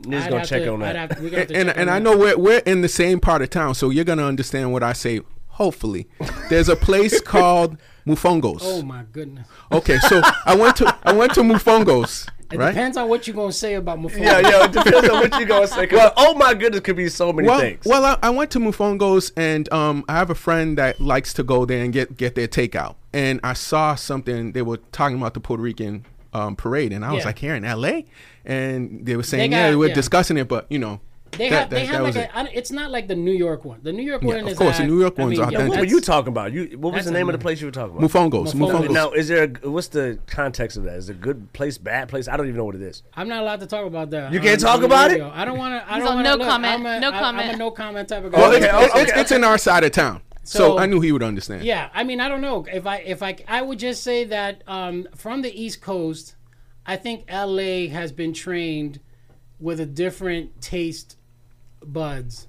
Niggas 0.00 0.22
I'd 0.24 0.30
gonna 0.30 0.44
check 0.44 0.62
to- 0.64 0.72
on 0.74 0.80
that. 0.80 0.94
have- 1.12 1.20
we 1.20 1.34
and 1.34 1.70
and 1.70 1.88
I 1.90 1.98
know 1.98 2.16
we're 2.16 2.36
we're 2.36 2.58
in 2.66 2.82
the 2.82 2.88
same 2.88 3.18
part 3.20 3.40
of 3.40 3.48
town, 3.50 3.74
so 3.74 3.88
you're 3.90 4.04
gonna 4.04 4.26
understand 4.26 4.72
what 4.72 4.82
I 4.82 4.92
say. 4.92 5.20
Hopefully, 5.56 6.06
there's 6.50 6.68
a 6.68 6.76
place 6.76 7.20
called 7.34 7.76
Mofongos. 8.06 8.60
Oh 8.62 8.82
my 8.82 9.04
goodness! 9.12 9.48
Okay, 9.72 9.98
so 9.98 10.20
I 10.44 10.54
went 10.54 10.76
to 10.76 10.96
I 11.02 11.12
went 11.12 11.32
to 11.34 11.40
Mofongos, 11.40 12.28
It 12.52 12.58
right? 12.58 12.68
depends 12.72 12.96
on 12.96 13.08
what 13.08 13.26
you're 13.26 13.34
gonna 13.36 13.52
say 13.52 13.74
about 13.74 13.98
Mufasa. 13.98 14.18
Yeah, 14.20 14.38
yeah. 14.40 14.64
It 14.64 14.72
depends 14.72 15.08
on 15.08 15.20
what 15.20 15.38
you're 15.38 15.48
gonna 15.48 15.66
say. 15.66 15.86
'Cause, 15.86 16.10
oh 16.16 16.34
my 16.34 16.52
goodness, 16.54 16.80
could 16.82 16.96
be 16.96 17.08
so 17.08 17.32
many 17.32 17.48
Well, 17.48 17.60
things. 17.60 17.84
well, 17.86 18.04
I, 18.04 18.18
I 18.22 18.30
went 18.30 18.50
to 18.52 18.58
Mofongos, 18.60 19.32
and 19.36 19.72
um, 19.72 20.04
I 20.08 20.12
have 20.14 20.30
a 20.30 20.34
friend 20.34 20.76
that 20.78 21.00
likes 21.00 21.32
to 21.34 21.42
go 21.42 21.64
there 21.64 21.82
and 21.82 21.92
get 21.92 22.16
get 22.16 22.34
their 22.34 22.48
takeout. 22.48 22.96
And 23.12 23.40
I 23.42 23.54
saw 23.54 23.94
something 23.94 24.52
they 24.52 24.62
were 24.62 24.78
talking 24.92 25.16
about 25.16 25.32
the 25.34 25.40
Puerto 25.40 25.62
Rican 25.62 26.04
um, 26.34 26.54
parade, 26.54 26.92
and 26.92 27.02
I 27.04 27.12
was 27.12 27.24
like, 27.24 27.38
here 27.38 27.54
in 27.54 27.64
L.A. 27.64 28.04
And 28.44 29.06
they 29.06 29.16
were 29.16 29.22
saying, 29.22 29.50
got- 29.52 29.56
yeah, 29.56 29.74
we're 29.74 29.88
yeah. 29.88 29.94
discussing 29.94 30.36
it, 30.36 30.48
but 30.48 30.66
you 30.70 30.78
know, 30.78 31.00
They 31.38 31.48
that- 31.50 31.58
have. 31.60 31.70
They 31.70 31.76
that- 31.76 31.86
have 31.86 31.92
that 31.94 32.02
like 32.02 32.34
was 32.36 32.46
a. 32.48 32.52
it. 32.52 32.58
It's 32.58 32.70
not 32.70 32.90
like 32.90 33.08
the 33.08 33.14
New 33.14 33.32
York 33.32 33.64
one. 33.64 33.80
The 33.82 33.92
New 33.92 34.02
York 34.02 34.22
Yeah, 34.22 34.28
one 34.28 34.36
of 34.38 34.48
is. 34.48 34.58
course, 34.58 34.78
the 34.78 34.84
New 34.86 35.00
York 35.00 35.14
I 35.18 35.22
one's 35.22 35.30
mean, 35.38 35.40
authentic. 35.48 35.68
what 35.70 35.78
were 35.80 35.84
you 35.86 36.00
talking 36.00 36.28
about? 36.28 36.52
You 36.52 36.78
what 36.78 36.94
was 36.94 37.04
the 37.04 37.10
name 37.10 37.28
of 37.28 37.32
the 37.34 37.38
place 37.38 37.60
you 37.60 37.66
were 37.66 37.70
talking 37.72 37.96
about? 37.96 38.10
Mofongos, 38.10 38.52
Mofongos. 38.54 38.86
Mofongos. 38.86 38.90
Now, 38.90 39.10
is 39.12 39.28
there 39.28 39.44
a, 39.62 39.68
what's 39.70 39.88
the 39.88 40.18
context 40.26 40.76
of 40.76 40.84
that? 40.84 40.96
Is 40.96 41.08
it 41.10 41.12
a 41.16 41.18
good 41.18 41.52
place, 41.52 41.78
bad 41.78 42.08
place? 42.08 42.28
I 42.28 42.36
don't 42.36 42.46
even 42.46 42.56
know 42.58 42.64
what 42.64 42.74
it 42.74 42.82
is. 42.82 43.02
I'm 43.14 43.28
not 43.28 43.42
allowed 43.42 43.60
to 43.60 43.66
talk 43.66 43.86
about 43.86 44.10
that. 44.10 44.32
You 44.32 44.40
can't 44.40 44.60
talk 44.60 44.82
about 44.82 45.10
it? 45.10 45.20
I 45.22 45.44
don't 45.44 45.58
want 45.58 45.82
to. 45.82 45.92
I 45.92 45.98
don't 45.98 46.08
on 46.08 46.14
want 46.16 46.24
no 46.26 46.34
look, 46.36 46.48
comment, 46.48 46.86
a, 46.86 47.00
no 47.00 47.10
I- 47.10 47.14
I'm 47.16 47.22
comment. 47.22 47.54
a 47.54 47.56
no 47.56 47.70
comment 47.70 48.08
type 48.08 48.24
of 48.24 48.32
guy. 48.32 48.38
Well, 48.38 48.54
Okay, 48.54 48.64
it's, 48.66 48.74
okay, 48.74 48.84
it's, 49.02 49.10
it's, 49.12 49.20
it's 49.20 49.32
in 49.32 49.44
our 49.44 49.58
side 49.58 49.84
of 49.84 49.92
town, 49.92 50.22
so, 50.44 50.58
So- 50.58 50.78
I 50.78 50.86
knew 50.86 51.00
he 51.00 51.12
would 51.12 51.22
understand. 51.22 51.64
Yeah, 51.64 51.88
I 51.94 52.04
mean, 52.04 52.20
I 52.20 52.28
don't 52.28 52.40
know 52.40 52.66
if 52.72 52.86
I 52.86 52.96
if 52.98 53.22
I 53.22 53.36
I 53.48 53.62
would 53.62 53.78
just 53.78 54.02
say 54.02 54.24
that 54.24 54.62
um, 54.66 55.06
from 55.14 55.42
the 55.42 55.50
East 55.60 55.80
Coast, 55.80 56.36
I 56.86 56.96
think 56.96 57.24
LA 57.30 57.88
has 57.88 58.12
been 58.12 58.32
trained 58.32 59.00
with 59.58 59.80
a 59.80 59.86
different 59.86 60.60
taste 60.60 61.15
buds 61.92 62.46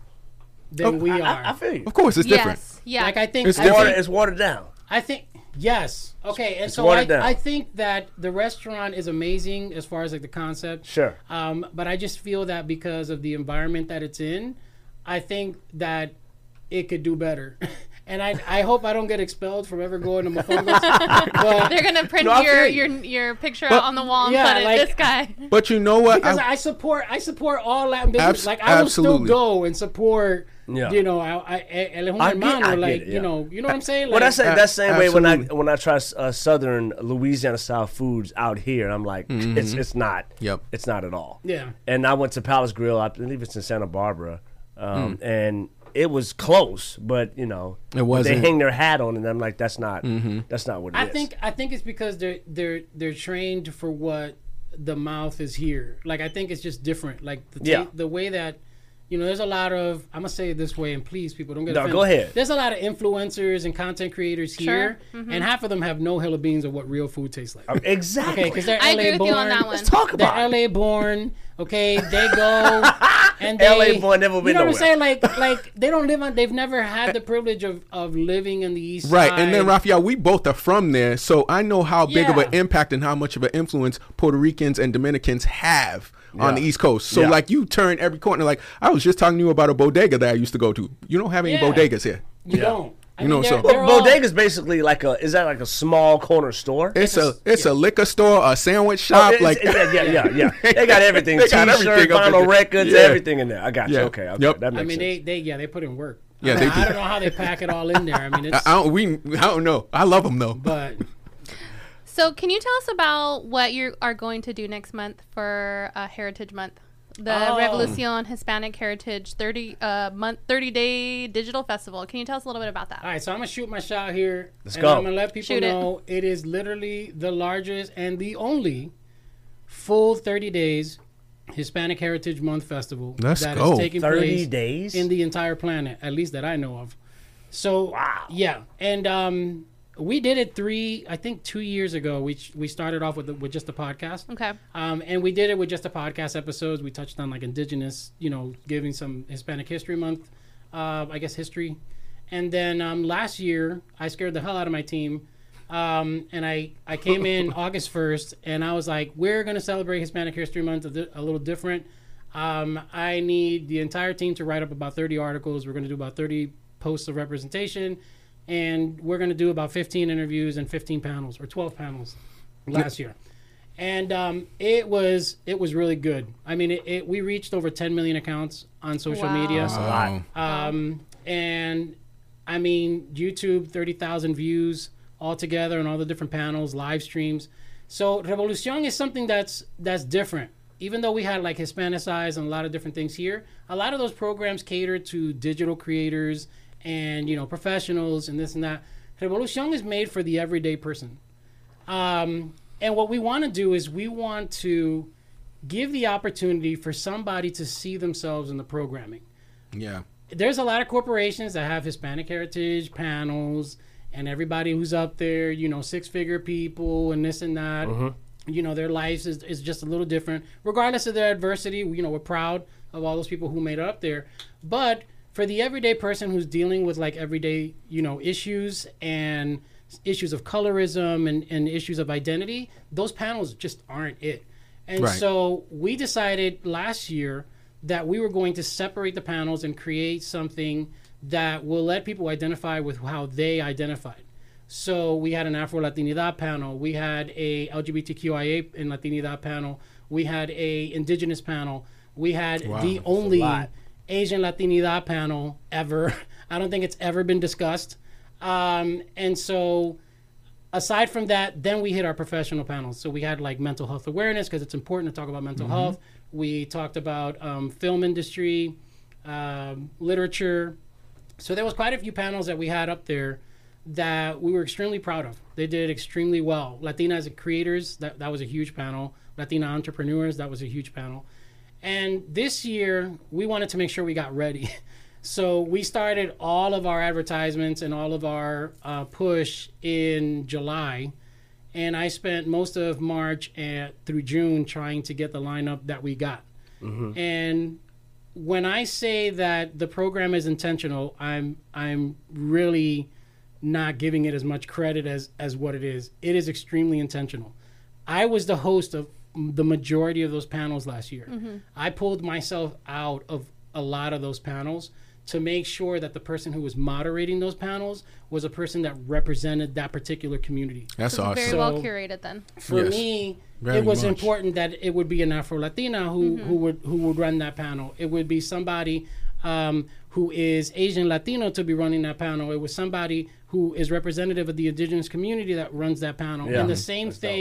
than 0.72 1.00
we 1.00 1.12
I, 1.12 1.20
are. 1.20 1.44
I, 1.44 1.50
I 1.52 1.54
feel 1.54 1.74
you. 1.76 1.84
Of 1.86 1.94
course, 1.94 2.18
it's 2.18 2.28
different. 2.28 2.60
Yes. 2.60 2.82
Yeah. 2.84 3.04
like 3.04 3.18
I 3.18 3.26
think 3.26 3.48
It's 3.48 3.60
I. 3.60 3.72
Water, 3.72 3.86
think, 3.86 3.98
it's 3.98 4.08
watered 4.08 4.38
down. 4.38 4.66
I 4.90 5.02
think 5.02 5.26
yes. 5.58 6.16
Okay, 6.24 6.56
and 6.56 6.72
so 6.72 6.88
I, 6.90 7.06
down. 7.06 7.22
I 7.22 7.34
think 7.34 7.76
that 7.76 8.10
the 8.18 8.32
restaurant 8.32 8.96
is 8.96 9.08
amazing 9.08 9.74
as 9.74 9.86
far 9.86 10.04
as 10.04 10.12
like 10.12 10.22
the 10.22 10.28
concept. 10.28 10.86
Sure. 10.86 11.18
Um, 11.30 11.66
but 11.74 11.88
I 11.88 11.98
just 11.98 12.20
feel 12.20 12.46
that 12.46 12.68
because 12.68 13.10
of 13.10 13.22
the 13.22 13.34
environment 13.34 13.88
that 13.90 14.04
it's 14.04 14.20
in, 14.20 14.56
I 15.06 15.20
think 15.20 15.58
that 15.74 16.14
it 16.70 16.84
could 16.84 17.04
do 17.04 17.16
better. 17.16 17.58
and 18.08 18.22
I, 18.24 18.36
I 18.48 18.62
hope 18.62 18.86
I 18.86 18.94
don't 18.94 19.08
get 19.08 19.20
expelled 19.20 19.68
from 19.68 19.82
ever 19.82 19.98
going 20.00 20.26
to 20.26 20.32
Mofongos. 20.32 20.82
but 21.34 21.70
They're 21.70 21.84
gonna 21.84 22.08
print 22.08 22.26
No, 22.26 22.40
your, 22.42 22.66
your 22.68 22.88
your 22.88 23.36
picture 23.36 23.68
But- 23.70 23.78
out 23.78 23.84
on 23.84 23.96
the 23.96 24.04
wall 24.04 24.26
and 24.28 24.34
Yeah, 24.34 24.54
put 24.54 24.62
it. 24.62 24.66
like- 24.66 24.80
this 24.88 24.96
guy. 24.96 25.36
But 25.50 25.70
you 25.70 25.80
know 25.80 26.00
what? 26.00 26.22
because 26.22 26.38
I- 26.38 26.52
I, 26.52 26.56
support 26.56 27.06
I 27.10 27.20
support 27.20 27.62
all 27.64 27.90
Latin 27.90 28.12
business. 28.12 28.30
Abs- 28.30 28.46
like 28.46 28.62
I 28.62 28.82
will 28.82 28.90
still 28.90 29.20
go 29.20 29.64
and 29.66 29.76
support. 29.76 30.48
Yeah. 30.70 30.92
You 30.92 31.02
know, 31.02 31.22
I, 31.22 31.38
I, 31.56 31.90
El 31.94 32.06
Hijo 32.08 32.20
I 32.20 32.34
get- 32.34 32.44
Hermano, 32.44 32.68
I 32.68 32.70
get 32.72 32.80
like 32.80 33.02
it, 33.04 33.08
you 33.08 33.22
know, 33.22 33.48
you 33.50 33.62
know 33.62 33.70
what 33.70 33.76
I'm 33.76 33.80
saying. 33.82 34.08
Well, 34.08 34.16
Like, 34.16 34.24
that's 34.24 34.38
that 34.38 34.56
that 34.58 34.70
same 34.70 34.96
A- 34.96 35.00
way 35.00 35.10
when 35.10 35.26
I 35.26 35.38
when 35.38 35.70
I 35.70 35.78
try 35.78 35.96
uh, 36.18 36.32
Southern 36.34 36.92
Louisiana 37.02 37.58
style 37.58 37.88
foods 37.88 38.34
out 38.36 38.60
here, 38.60 38.90
I'm 38.90 39.04
like, 39.06 39.28
it's 39.30 39.72
it's 39.74 39.96
not. 39.96 40.26
Yep. 40.40 40.64
It's 40.74 40.86
not 40.86 41.06
at 41.06 41.14
all. 41.14 41.40
Yeah. 41.46 41.70
And 41.88 42.06
I 42.06 42.16
went 42.16 42.34
to 42.34 42.42
Palace 42.42 42.74
Grill. 42.74 43.00
I 43.00 43.08
believe 43.08 43.42
it's 43.42 43.56
in 43.56 43.62
Santa 43.62 43.88
Barbara, 43.88 44.42
um, 44.76 45.16
Hmm. 45.16 45.24
and 45.24 45.70
it 45.94 46.10
was 46.12 46.34
close, 46.34 46.98
but 46.98 47.38
you 47.38 47.46
know, 47.46 47.78
It 47.96 48.02
wasn't- 48.04 48.36
They 48.42 48.48
hang 48.48 48.58
their 48.58 48.72
hat 48.72 49.02
on, 49.02 49.16
it, 49.16 49.20
and 49.20 49.28
I'm 49.28 49.40
like, 49.40 49.58
that's 49.58 49.80
not. 49.80 50.04
That's 50.50 50.68
not 50.68 50.82
what 50.82 50.94
it 50.96 50.98
is. 50.98 51.10
I 51.10 51.12
think 51.12 51.36
I 51.42 51.52
think 51.52 51.72
it's 51.74 51.84
because 51.84 52.18
they're 52.18 52.40
they're 52.48 52.82
they're 52.96 53.14
trained 53.14 53.74
for 53.74 53.90
what 53.92 54.38
the 54.78 54.96
mouth 54.96 55.40
is 55.42 55.56
here. 55.56 56.00
Like 56.06 56.22
I 56.22 56.30
think 56.30 56.52
it's 56.52 56.62
just 56.62 56.84
different. 56.84 57.24
Like 57.24 57.50
the 57.52 57.60
ta- 57.60 57.66
Yeah. 57.66 57.86
the 57.94 58.08
way 58.08 58.30
that 58.30 58.60
you 59.10 59.18
know, 59.18 59.24
there's 59.24 59.40
a 59.40 59.46
lot 59.46 59.72
of 59.72 60.06
I'm 60.14 60.20
gonna 60.24 60.28
say 60.30 60.50
it 60.50 60.58
this 60.58 60.78
way, 60.78 60.94
and 60.94 61.04
please, 61.04 61.34
people 61.34 61.56
don't 61.56 61.64
get 61.64 61.76
No, 61.76 61.80
offended. 61.80 61.94
go 61.94 62.04
ahead. 62.04 62.32
There's 62.34 62.50
a 62.50 62.56
lot 62.56 62.74
of 62.74 62.80
influencers 62.80 63.64
and 63.64 63.74
content 63.74 64.14
creators 64.14 64.54
here, 64.54 65.00
Mm-hmm. 65.14 65.32
and 65.32 65.44
half 65.46 65.64
of 65.64 65.70
them 65.70 65.82
have 65.82 66.02
no 66.02 66.20
hella 66.20 66.38
beans 66.38 66.66
of 66.66 66.74
what 66.74 66.90
real 66.90 67.08
food 67.08 67.32
tastes 67.32 67.56
like. 67.56 67.66
exactly. 67.86 68.34
Okay, 68.34 68.50
because 68.50 68.66
they're 68.66 68.82
I 68.82 68.94
LA 68.96 69.00
agree 69.00 69.10
with 69.12 69.20
born. 69.20 69.30
you 69.30 69.36
on 69.38 69.48
that 69.50 69.62
one. 69.62 69.70
Let's 69.78 69.90
talk 69.90 70.08
They're 70.12 70.28
about 70.28 70.54
it. 70.54 70.62
LA 70.64 70.68
born. 70.68 71.32
Okay, 71.58 71.98
they 72.12 72.28
go 72.36 72.82
and 73.40 73.60
they, 73.60 73.94
LA 73.94 74.00
born, 74.00 74.20
never 74.20 74.40
been 74.42 74.48
You 74.48 74.54
know 74.54 74.60
what 74.66 74.70
I'm 74.70 74.74
saying? 74.76 75.00
Like, 75.00 75.38
like 75.38 75.72
they 75.76 75.90
don't 75.90 76.08
live 76.08 76.22
on. 76.22 76.36
They've 76.36 76.52
never 76.52 76.82
had 76.84 77.16
the 77.16 77.22
privilege 77.22 77.64
of 77.64 77.84
of 77.92 78.16
living 78.16 78.62
in 78.64 78.74
the 78.74 78.82
East 78.82 79.12
Right, 79.12 79.30
Side. 79.30 79.40
and 79.40 79.54
then 79.54 79.66
Rafael, 79.66 80.02
we 80.02 80.16
both 80.16 80.48
are 80.48 80.54
from 80.54 80.92
there, 80.92 81.18
so 81.18 81.46
I 81.50 81.62
know 81.62 81.84
how 81.84 82.06
big 82.06 82.30
of 82.30 82.38
an 82.38 82.54
impact 82.54 82.94
and 82.94 83.04
how 83.04 83.16
much 83.16 83.36
of 83.36 83.44
an 83.44 83.52
influence 83.54 84.00
Puerto 84.18 84.38
Ricans 84.38 84.80
and 84.80 84.92
Dominicans 84.94 85.46
have 85.46 86.12
on 86.40 86.56
the 86.56 86.62
East 86.62 86.80
Coast. 86.80 87.08
So, 87.10 87.22
Yeah. 87.22 87.30
like, 87.30 87.50
you 87.50 87.66
turn 87.66 87.98
every 88.00 88.20
corner. 88.20 88.44
Like, 88.44 88.60
I 88.82 88.90
was 88.92 89.04
just 89.04 89.18
talking 89.18 89.40
to 89.40 89.44
you 89.44 89.50
about 89.50 89.72
a 89.72 89.74
bodega 89.74 90.18
that 90.20 90.30
I 90.30 90.34
used 90.34 90.54
to 90.54 90.60
go 90.60 90.72
to. 90.72 90.88
You 91.08 91.18
don't 91.18 91.32
have 91.32 91.46
any 91.46 91.56
Yeah. 91.56 91.62
bodegas 91.62 92.04
here. 92.04 92.22
You 92.46 92.58
Yeah. 92.58 92.64
don't. 92.66 92.94
I 93.20 93.24
You 93.24 93.30
know, 93.30 93.42
they're- 93.42 93.50
so- 93.50 93.62
Well, 93.62 93.74
they're 93.74 93.82
all- 93.84 94.00
bodega's 94.04 94.32
basically 94.32 94.82
like 94.82 95.04
a. 95.04 95.14
Is 95.24 95.32
that 95.32 95.44
like 95.46 95.60
a 95.60 95.66
small 95.66 96.20
corner 96.20 96.52
store? 96.52 96.92
It's 96.96 97.18
a 97.18 97.34
it's 97.46 97.66
a 97.66 97.74
liquor 97.74 98.06
store, 98.06 98.42
a 98.46 98.56
sandwich 98.56 99.00
shop, 99.00 99.34
It's- 99.34 99.42
like 99.42 99.64
yeah, 99.64 99.92
yeah, 99.92 100.04
yeah, 100.04 100.28
yeah. 100.36 100.52
They 100.74 100.86
got 100.86 101.02
everything. 101.02 101.38
They 101.40 101.48
got 101.48 101.68
everything 101.68 102.08
vinyl 102.10 102.32
there. 102.32 102.48
records, 102.48 102.92
Yeah. 102.92 103.00
everything 103.00 103.40
in 103.40 103.48
there. 103.48 103.62
I 103.62 103.72
got 103.72 103.90
you. 103.90 104.00
Okay, 104.02 104.30
okay. 104.30 104.44
Yep. 104.46 104.60
That 104.60 104.74
makes 104.74 104.82
I 104.82 104.84
mean, 104.86 104.90
sense. 104.90 105.00
they, 105.00 105.20
they, 105.20 105.38
yeah, 105.40 105.58
they 105.58 105.68
put 105.68 105.84
in 105.84 105.96
work. 105.98 106.22
Yeah, 106.42 106.54
I, 106.54 106.56
they 106.58 106.62
mean, 106.66 106.72
I 106.72 106.76
do. 106.76 106.86
don't 106.90 106.94
know 106.98 107.04
how 107.04 107.20
they 107.20 107.30
pack 107.32 107.62
it 107.64 107.70
all 107.72 107.90
in 107.90 108.06
there. 108.06 108.16
I 108.16 108.30
mean, 108.30 108.46
it's, 108.54 108.68
I 108.68 108.74
don't 108.74 108.92
we 108.92 109.14
I 109.38 109.42
don't 109.42 109.64
know. 109.64 109.88
I 109.92 110.04
love 110.04 110.24
them 110.24 110.38
though. 110.38 110.54
but 110.54 110.96
So, 112.06 112.32
can 112.34 112.50
you 112.50 112.60
tell 112.60 112.74
us 112.78 112.88
about 112.92 113.46
what 113.46 113.74
you 113.74 113.94
are 114.02 114.14
going 114.16 114.42
to 114.44 114.54
do 114.54 114.68
next 114.68 114.92
month 114.94 115.22
for 115.32 115.92
uh, 115.96 116.08
Heritage 116.08 116.52
Month? 116.52 116.80
The 117.18 117.34
Oh. 117.52 117.58
Revolucion 117.58 118.26
Hispanic 118.28 118.76
Heritage 118.76 119.34
30 119.34 119.78
uh, 119.82 120.12
month 120.14 120.40
30 120.48 120.72
day 120.72 121.28
digital 121.28 121.64
festival. 121.64 122.06
Can 122.06 122.20
you 122.20 122.26
tell 122.26 122.38
us 122.38 122.46
a 122.46 122.48
little 122.48 122.62
bit 122.62 122.70
about 122.70 122.90
that? 122.90 123.00
all 123.04 123.10
right, 123.10 123.22
so 123.22 123.32
I'm 123.32 123.40
gonna 123.40 123.48
shoot 123.48 123.68
my 123.70 123.80
shot 123.80 124.14
here. 124.14 124.52
Let's 124.64 124.76
and 124.76 124.84
go. 124.84 124.98
I'm 124.98 125.04
gonna 125.04 125.16
let 125.16 125.34
people 125.34 125.46
Shoot 125.56 125.64
it. 125.64 125.72
know 125.72 126.02
it 126.08 126.24
is 126.24 126.46
literally 126.46 127.12
the 127.16 127.32
largest 127.32 127.92
and 127.96 128.20
the 128.20 128.36
only 128.36 128.92
full 129.66 130.16
30 130.16 130.50
days 130.52 131.00
Hispanic 131.54 132.00
Heritage 132.00 132.42
Month 132.42 132.66
festival 132.66 133.16
Let's 133.20 133.42
that 133.42 133.58
go. 133.58 133.74
is 133.74 133.80
taking 133.80 134.02
30 134.02 134.20
place 134.20 134.48
days? 134.48 134.96
in 134.96 135.08
the 135.08 135.22
entire 135.24 135.56
planet, 135.56 135.98
at 136.02 136.14
least 136.14 136.34
that 136.34 136.46
I 136.46 136.56
know 136.56 136.78
of. 136.78 136.96
So 137.50 137.96
yeah, 138.30 138.62
and 138.80 139.08
um, 139.08 139.66
we 140.00 140.20
did 140.20 140.38
it 140.38 140.56
three, 140.56 141.06
I 141.10 141.16
think, 141.16 141.44
two 141.44 141.60
years 141.60 141.94
ago. 141.94 142.22
We 142.22 142.38
we 142.56 142.68
started 142.68 143.04
off 143.04 143.18
with 143.18 143.28
the, 143.28 143.34
with 143.34 143.52
just 143.52 143.70
a 143.70 143.74
podcast. 143.74 144.30
Okay. 144.32 144.54
Um, 144.74 145.04
and 145.06 145.22
we 145.22 145.32
did 145.32 145.50
it 145.50 145.58
with 145.58 145.70
just 145.70 145.86
a 145.86 145.90
podcast 145.90 146.36
episodes. 146.36 146.82
We 146.82 146.92
touched 146.92 147.20
on 147.20 147.30
like 147.30 147.44
indigenous, 147.44 148.12
you 148.20 148.30
know, 148.30 148.54
giving 148.68 148.94
some 148.94 149.26
Hispanic 149.28 149.68
History 149.68 149.96
Month, 149.96 150.30
uh, 150.74 151.06
I 151.10 151.20
guess 151.20 151.34
history. 151.36 151.76
And 152.32 152.52
then 152.52 152.82
um, 152.82 153.04
last 153.04 153.40
year, 153.40 153.82
I 154.00 154.10
scared 154.10 154.34
the 154.34 154.42
hell 154.42 154.58
out 154.58 154.68
of 154.68 154.74
my 154.74 154.82
team. 154.82 155.28
Um, 155.70 156.28
and 156.32 156.46
I, 156.46 156.72
I 156.86 156.98
came 156.98 157.26
in 157.26 157.52
August 157.56 157.94
1st, 157.94 158.36
and 158.44 158.64
I 158.64 158.74
was 158.74 158.88
like, 158.88 159.12
we're 159.16 159.44
going 159.44 159.56
to 159.56 159.62
celebrate 159.62 160.00
Hispanic 160.00 160.36
History 160.36 160.62
Month 160.62 160.86
a, 160.86 161.10
a 161.14 161.22
little 161.22 161.40
different. 161.40 161.86
Um, 162.34 162.80
I 162.94 163.20
need 163.20 163.68
the 163.68 163.80
entire 163.80 164.14
team 164.14 164.36
to 164.36 164.46
write 164.46 164.64
up 164.64 164.72
about 164.72 164.96
30 164.96 165.18
articles. 165.18 165.66
We're 165.66 165.74
going 165.74 165.84
to 165.84 165.90
do 165.90 165.96
about 165.96 166.16
30 166.16 166.52
posts 166.80 167.08
of 167.08 167.16
representation, 167.16 167.98
and 168.48 169.00
we're 169.02 169.18
going 169.18 169.30
to 169.30 169.36
do 169.36 169.50
about 169.50 169.72
15 169.72 170.10
interviews 170.10 170.58
and 170.58 170.70
15 170.70 171.02
panels 171.02 171.40
or 171.40 171.48
12 171.48 171.76
panels 171.76 172.16
last 172.68 173.00
year. 173.00 173.14
And 173.78 174.12
um, 174.12 174.48
it 174.58 174.88
was 174.88 175.38
it 175.46 175.60
was 175.60 175.76
really 175.76 175.96
good. 175.96 176.34
I 176.46 176.56
mean, 176.56 176.72
it, 176.72 176.82
it, 176.86 177.08
we 177.08 177.22
reached 177.22 177.54
over 177.54 177.70
10 177.70 177.94
million 177.94 178.16
accounts 178.16 178.66
on 178.82 178.98
social 178.98 179.24
Wow. 179.28 179.42
media. 179.42 179.62
That's 179.62 179.76
a 179.76 179.80
lot. 179.82 180.22
Um, 180.36 181.02
and 181.28 181.96
I 182.48 182.58
mean, 182.58 183.10
YouTube, 183.14 183.68
30,000 183.70 184.34
views 184.34 184.90
altogether 185.22 185.80
on 185.80 185.86
all 185.86 185.98
the 185.98 186.06
different 186.06 186.32
panels, 186.32 186.74
live 186.74 187.04
streams. 187.04 187.50
So 187.88 188.24
Revolucion 188.24 188.84
is 188.86 188.96
something 188.96 189.28
that's 189.28 189.64
that's 189.78 190.04
different. 190.04 190.50
Even 190.80 191.02
though 191.02 191.12
we 191.12 191.24
had 191.24 191.44
like 191.44 191.58
Hispanicize 191.58 192.38
and 192.38 192.48
a 192.48 192.50
lot 192.50 192.66
of 192.66 192.72
different 192.72 192.96
things 192.96 193.16
here, 193.16 193.46
a 193.70 193.76
lot 193.76 193.94
of 193.94 194.00
those 194.00 194.12
programs 194.12 194.64
cater 194.64 194.98
to 194.98 195.34
digital 195.34 195.76
creators 195.76 196.48
and 196.88 197.30
you 197.30 197.36
know 197.36 197.46
professionals 197.46 198.30
and 198.30 198.40
this 198.40 198.56
and 198.56 198.64
that. 198.64 198.84
Revolucion 199.22 199.74
is 199.74 199.84
made 199.84 200.10
for 200.12 200.22
the 200.24 200.40
everyday 200.40 200.76
person. 200.76 201.18
Um, 201.88 202.54
and 202.82 202.96
what 202.96 203.10
we 203.10 203.20
want 203.20 203.44
to 203.44 203.50
do 203.50 203.74
is 203.74 203.90
we 203.90 204.08
want 204.08 204.52
to 204.52 205.10
give 205.68 205.92
the 205.92 206.06
opportunity 206.08 206.76
for 206.76 206.94
somebody 206.94 207.50
to 207.52 207.66
see 207.66 207.98
themselves 207.98 208.50
in 208.52 208.58
the 208.58 208.64
programming 208.64 209.22
Yeah. 209.74 210.04
there's 210.30 210.60
a 210.60 210.64
lot 210.64 210.82
of 210.82 210.88
corporations 210.88 211.54
that 211.54 211.70
have 211.70 211.84
Hispanic 211.84 212.30
heritage 212.30 212.92
panels 212.92 213.78
and 214.14 214.28
everybody 214.28 214.72
who's 214.72 214.94
up 214.94 215.18
there, 215.18 215.52
you 215.52 215.68
know, 215.68 215.82
six 215.82 216.08
figure 216.08 216.40
people 216.40 217.12
and 217.12 217.26
this 217.26 217.42
and 217.42 217.58
that. 217.58 217.88
You 218.46 218.62
know, 218.62 218.74
their 218.76 218.88
lives 218.90 219.26
is, 219.28 219.44
is 219.44 219.62
just 219.62 219.84
a 219.84 219.86
little 219.86 220.06
different. 220.06 220.46
Regardless 220.64 221.06
of 221.08 221.16
their 221.16 221.32
adversity, 221.32 221.80
you 221.80 222.02
know, 222.02 222.10
we're 222.10 222.20
proud 222.20 222.64
of 222.94 223.04
all 223.04 223.16
those 223.18 223.28
people 223.28 223.50
who 223.50 223.60
made 223.60 223.80
it 223.80 223.84
up 223.90 224.00
there. 224.00 224.28
But 224.64 225.04
for 225.38 225.46
the 225.46 225.62
everyday 225.62 225.94
person 225.94 226.32
who's 226.32 226.48
dealing 226.48 226.84
with 226.84 226.98
like 226.98 227.16
everyday, 227.16 227.76
you 227.88 228.02
know, 228.02 228.20
issues 228.20 228.88
and 229.04 229.62
issues 230.04 230.34
of 230.34 230.44
colorism 230.44 231.30
and, 231.30 231.46
and 231.52 231.70
issues 231.70 232.00
of 232.00 232.10
identity, 232.10 232.72
those 232.92 233.12
panels 233.12 233.54
just 233.54 233.84
aren't 233.88 234.18
it. 234.20 234.44
And 234.88 235.04
Right. 235.04 235.20
so 235.20 235.66
we 235.70 235.96
decided 235.96 236.66
last 236.66 237.12
year 237.12 237.46
that 237.84 238.08
we 238.08 238.20
were 238.20 238.30
going 238.30 238.54
to 238.56 238.64
separate 238.64 239.14
the 239.14 239.22
panels 239.22 239.64
and 239.64 239.78
create 239.78 240.24
something 240.24 240.92
that 241.22 241.64
will 241.64 241.86
let 241.86 242.04
people 242.04 242.30
identify 242.30 242.80
with 242.80 242.98
how 242.98 243.28
they 243.28 243.62
identified. 243.62 244.24
So 244.68 245.18
we 245.18 245.34
had 245.34 245.46
an 245.46 245.54
Afro 245.54 245.80
Latinidad 245.82 246.38
panel, 246.38 246.80
we 246.80 246.94
had 246.94 247.32
a 247.36 247.68
LGBTQIA 247.68 248.74
and 248.74 248.90
Latinidad 248.90 249.42
panel, 249.42 249.82
we 250.10 250.24
had 250.24 250.50
a 250.50 250.92
Indigenous 250.92 251.42
panel, 251.42 251.86
we 252.16 252.34
had 252.34 252.68
Wow, 252.68 252.82
the 252.82 253.02
only. 253.06 253.44
Asian 254.10 254.42
Latinidad 254.42 255.06
panel 255.06 255.60
ever. 255.72 256.14
I 256.50 256.60
don't 256.60 256.70
think 256.70 256.84
it's 256.84 256.98
ever 257.00 257.24
been 257.24 257.40
discussed. 257.40 257.98
Um, 258.42 259.02
and 259.16 259.38
so 259.38 259.98
aside 260.74 261.10
from 261.10 261.28
that, 261.28 261.62
then 261.62 261.82
we 261.82 261.92
hit 261.92 262.06
our 262.06 262.14
professional 262.14 262.64
panels. 262.64 263.00
So 263.00 263.10
we 263.10 263.22
had 263.22 263.42
like 263.42 263.60
mental 263.60 263.88
health 263.88 264.08
awareness 264.08 264.48
because 264.48 264.62
it's 264.62 264.74
important 264.74 265.14
to 265.14 265.20
talk 265.20 265.30
about 265.30 265.44
mental 265.44 265.68
health. 265.68 266.00
We 266.32 266.66
talked 266.66 266.98
about 266.98 267.42
um, 267.42 267.70
film 267.70 268.04
industry, 268.04 268.76
um, 269.26 269.90
literature. 270.00 270.78
So 271.38 271.56
there 271.56 271.66
was 271.66 271.74
quite 271.74 271.94
a 271.94 271.98
few 271.98 272.12
panels 272.12 272.46
that 272.48 272.58
we 272.58 272.68
had 272.68 272.90
up 272.90 273.06
there 273.06 273.40
that 273.88 274.42
we 274.42 274.52
were 274.52 274.62
extremely 274.62 275.00
proud 275.00 275.26
of. 275.26 275.42
They 275.56 275.68
did 275.68 275.90
extremely 275.90 276.42
well. 276.42 276.78
Latina 276.82 277.16
as 277.16 277.30
creators, 277.38 277.98
that, 277.98 278.20
that 278.20 278.32
was 278.32 278.42
a 278.42 278.46
huge 278.46 278.76
panel. 278.76 279.16
Latina 279.38 279.68
entrepreneurs, 279.68 280.38
that 280.38 280.50
was 280.50 280.62
a 280.62 280.66
huge 280.66 280.94
panel. 280.94 281.26
And 281.82 282.24
this 282.28 282.66
year, 282.66 283.12
we 283.32 283.46
wanted 283.46 283.70
to 283.70 283.78
make 283.78 283.90
sure 283.90 284.04
we 284.04 284.14
got 284.14 284.36
ready. 284.36 284.70
So 285.24 285.60
we 285.60 285.84
started 285.84 286.36
all 286.40 286.74
of 286.74 286.86
our 286.86 287.02
advertisements 287.02 287.82
and 287.82 287.94
all 287.94 288.14
of 288.14 288.24
our 288.24 288.72
uh, 288.82 289.04
push 289.06 289.68
in 289.82 290.48
July. 290.48 291.12
And 291.74 291.98
I 291.98 292.08
spent 292.08 292.48
most 292.48 292.78
of 292.78 293.02
March 293.02 293.52
and 293.58 293.92
through 294.06 294.22
June 294.22 294.64
trying 294.64 295.04
to 295.04 295.14
get 295.14 295.34
the 295.34 295.42
lineup 295.42 295.82
that 295.88 296.02
we 296.02 296.16
got. 296.16 296.44
And 297.18 297.80
when 298.36 298.64
I 298.64 298.86
say 298.86 299.30
that 299.32 299.78
the 299.78 299.88
program 299.88 300.34
is 300.34 300.48
intentional, 300.48 301.14
I'm 301.20 301.58
I'm 301.74 302.16
really 302.32 303.10
not 303.62 303.98
giving 303.98 304.24
it 304.26 304.34
as 304.34 304.46
much 304.46 304.66
credit 304.66 305.06
as 305.06 305.30
as 305.40 305.58
what 305.58 305.76
it 305.76 305.84
is. 305.84 306.12
It 306.22 306.38
is 306.38 306.48
extremely 306.48 307.00
intentional. 307.00 307.54
I 308.08 308.28
was 308.28 308.46
the 308.46 308.58
host 308.58 308.94
of 308.94 309.08
the 309.38 309.64
majority 309.64 310.24
of 310.24 310.32
those 310.32 310.46
panels 310.46 310.88
last 310.88 311.12
year. 311.12 311.62
I 311.76 311.90
pulled 311.92 312.24
myself 312.24 312.74
out 312.88 313.24
of 313.30 313.46
a 313.76 313.82
lot 313.82 314.14
of 314.14 314.22
those 314.22 314.40
panels 314.40 314.92
to 315.28 315.40
make 315.42 315.66
sure 315.66 316.00
that 316.00 316.14
the 316.14 316.20
person 316.22 316.54
who 316.54 316.62
was 316.62 316.76
moderating 316.78 317.40
those 317.42 317.54
panels 317.54 318.04
was 318.30 318.46
a 318.46 318.50
person 318.50 318.82
that 318.84 318.96
represented 319.08 319.76
that 319.76 319.92
particular 319.92 320.38
community 320.38 320.88
That's 320.96 321.16
So 321.16 321.24
awesome. 321.24 321.44
Very 321.44 321.58
well 321.58 321.82
curated 321.82 322.22
then. 322.22 322.44
for 322.60 322.80
Yes, 322.86 322.92
me, 322.92 323.38
very 323.62 323.80
it 323.80 323.86
was 323.86 324.04
much. 324.04 324.10
important 324.14 324.56
that 324.56 324.74
it 324.82 324.94
would 324.94 325.10
be 325.10 325.22
an 325.22 325.34
Afro 325.34 325.60
Latina 325.60 326.10
who, 326.10 326.38
who 326.38 326.56
would 326.56 326.80
who 326.86 326.96
would 326.98 327.18
run 327.18 327.38
that 327.40 327.56
panel. 327.58 327.94
It 327.98 328.06
would 328.06 328.28
be 328.30 328.40
somebody 328.40 329.06
um, 329.44 329.88
who 330.12 330.32
is 330.32 330.72
Asian 330.76 331.10
Latino 331.10 331.50
to 331.52 331.64
be 331.64 331.74
running 331.74 332.02
that 332.04 332.18
panel. 332.18 332.52
It 332.54 332.62
was 332.62 332.74
somebody 332.74 333.30
who 333.48 333.74
is 333.76 333.92
representative 333.92 334.48
of 334.50 334.56
the 334.56 334.68
indigenous 334.70 335.10
community 335.10 335.54
that 335.56 335.74
runs 335.74 336.00
that 336.00 336.18
panel. 336.18 336.50
Yeah. 336.50 336.62
And 336.62 336.70
the 336.70 336.76
same 336.76 337.10
That's 337.10 337.20
dope. 337.20 337.32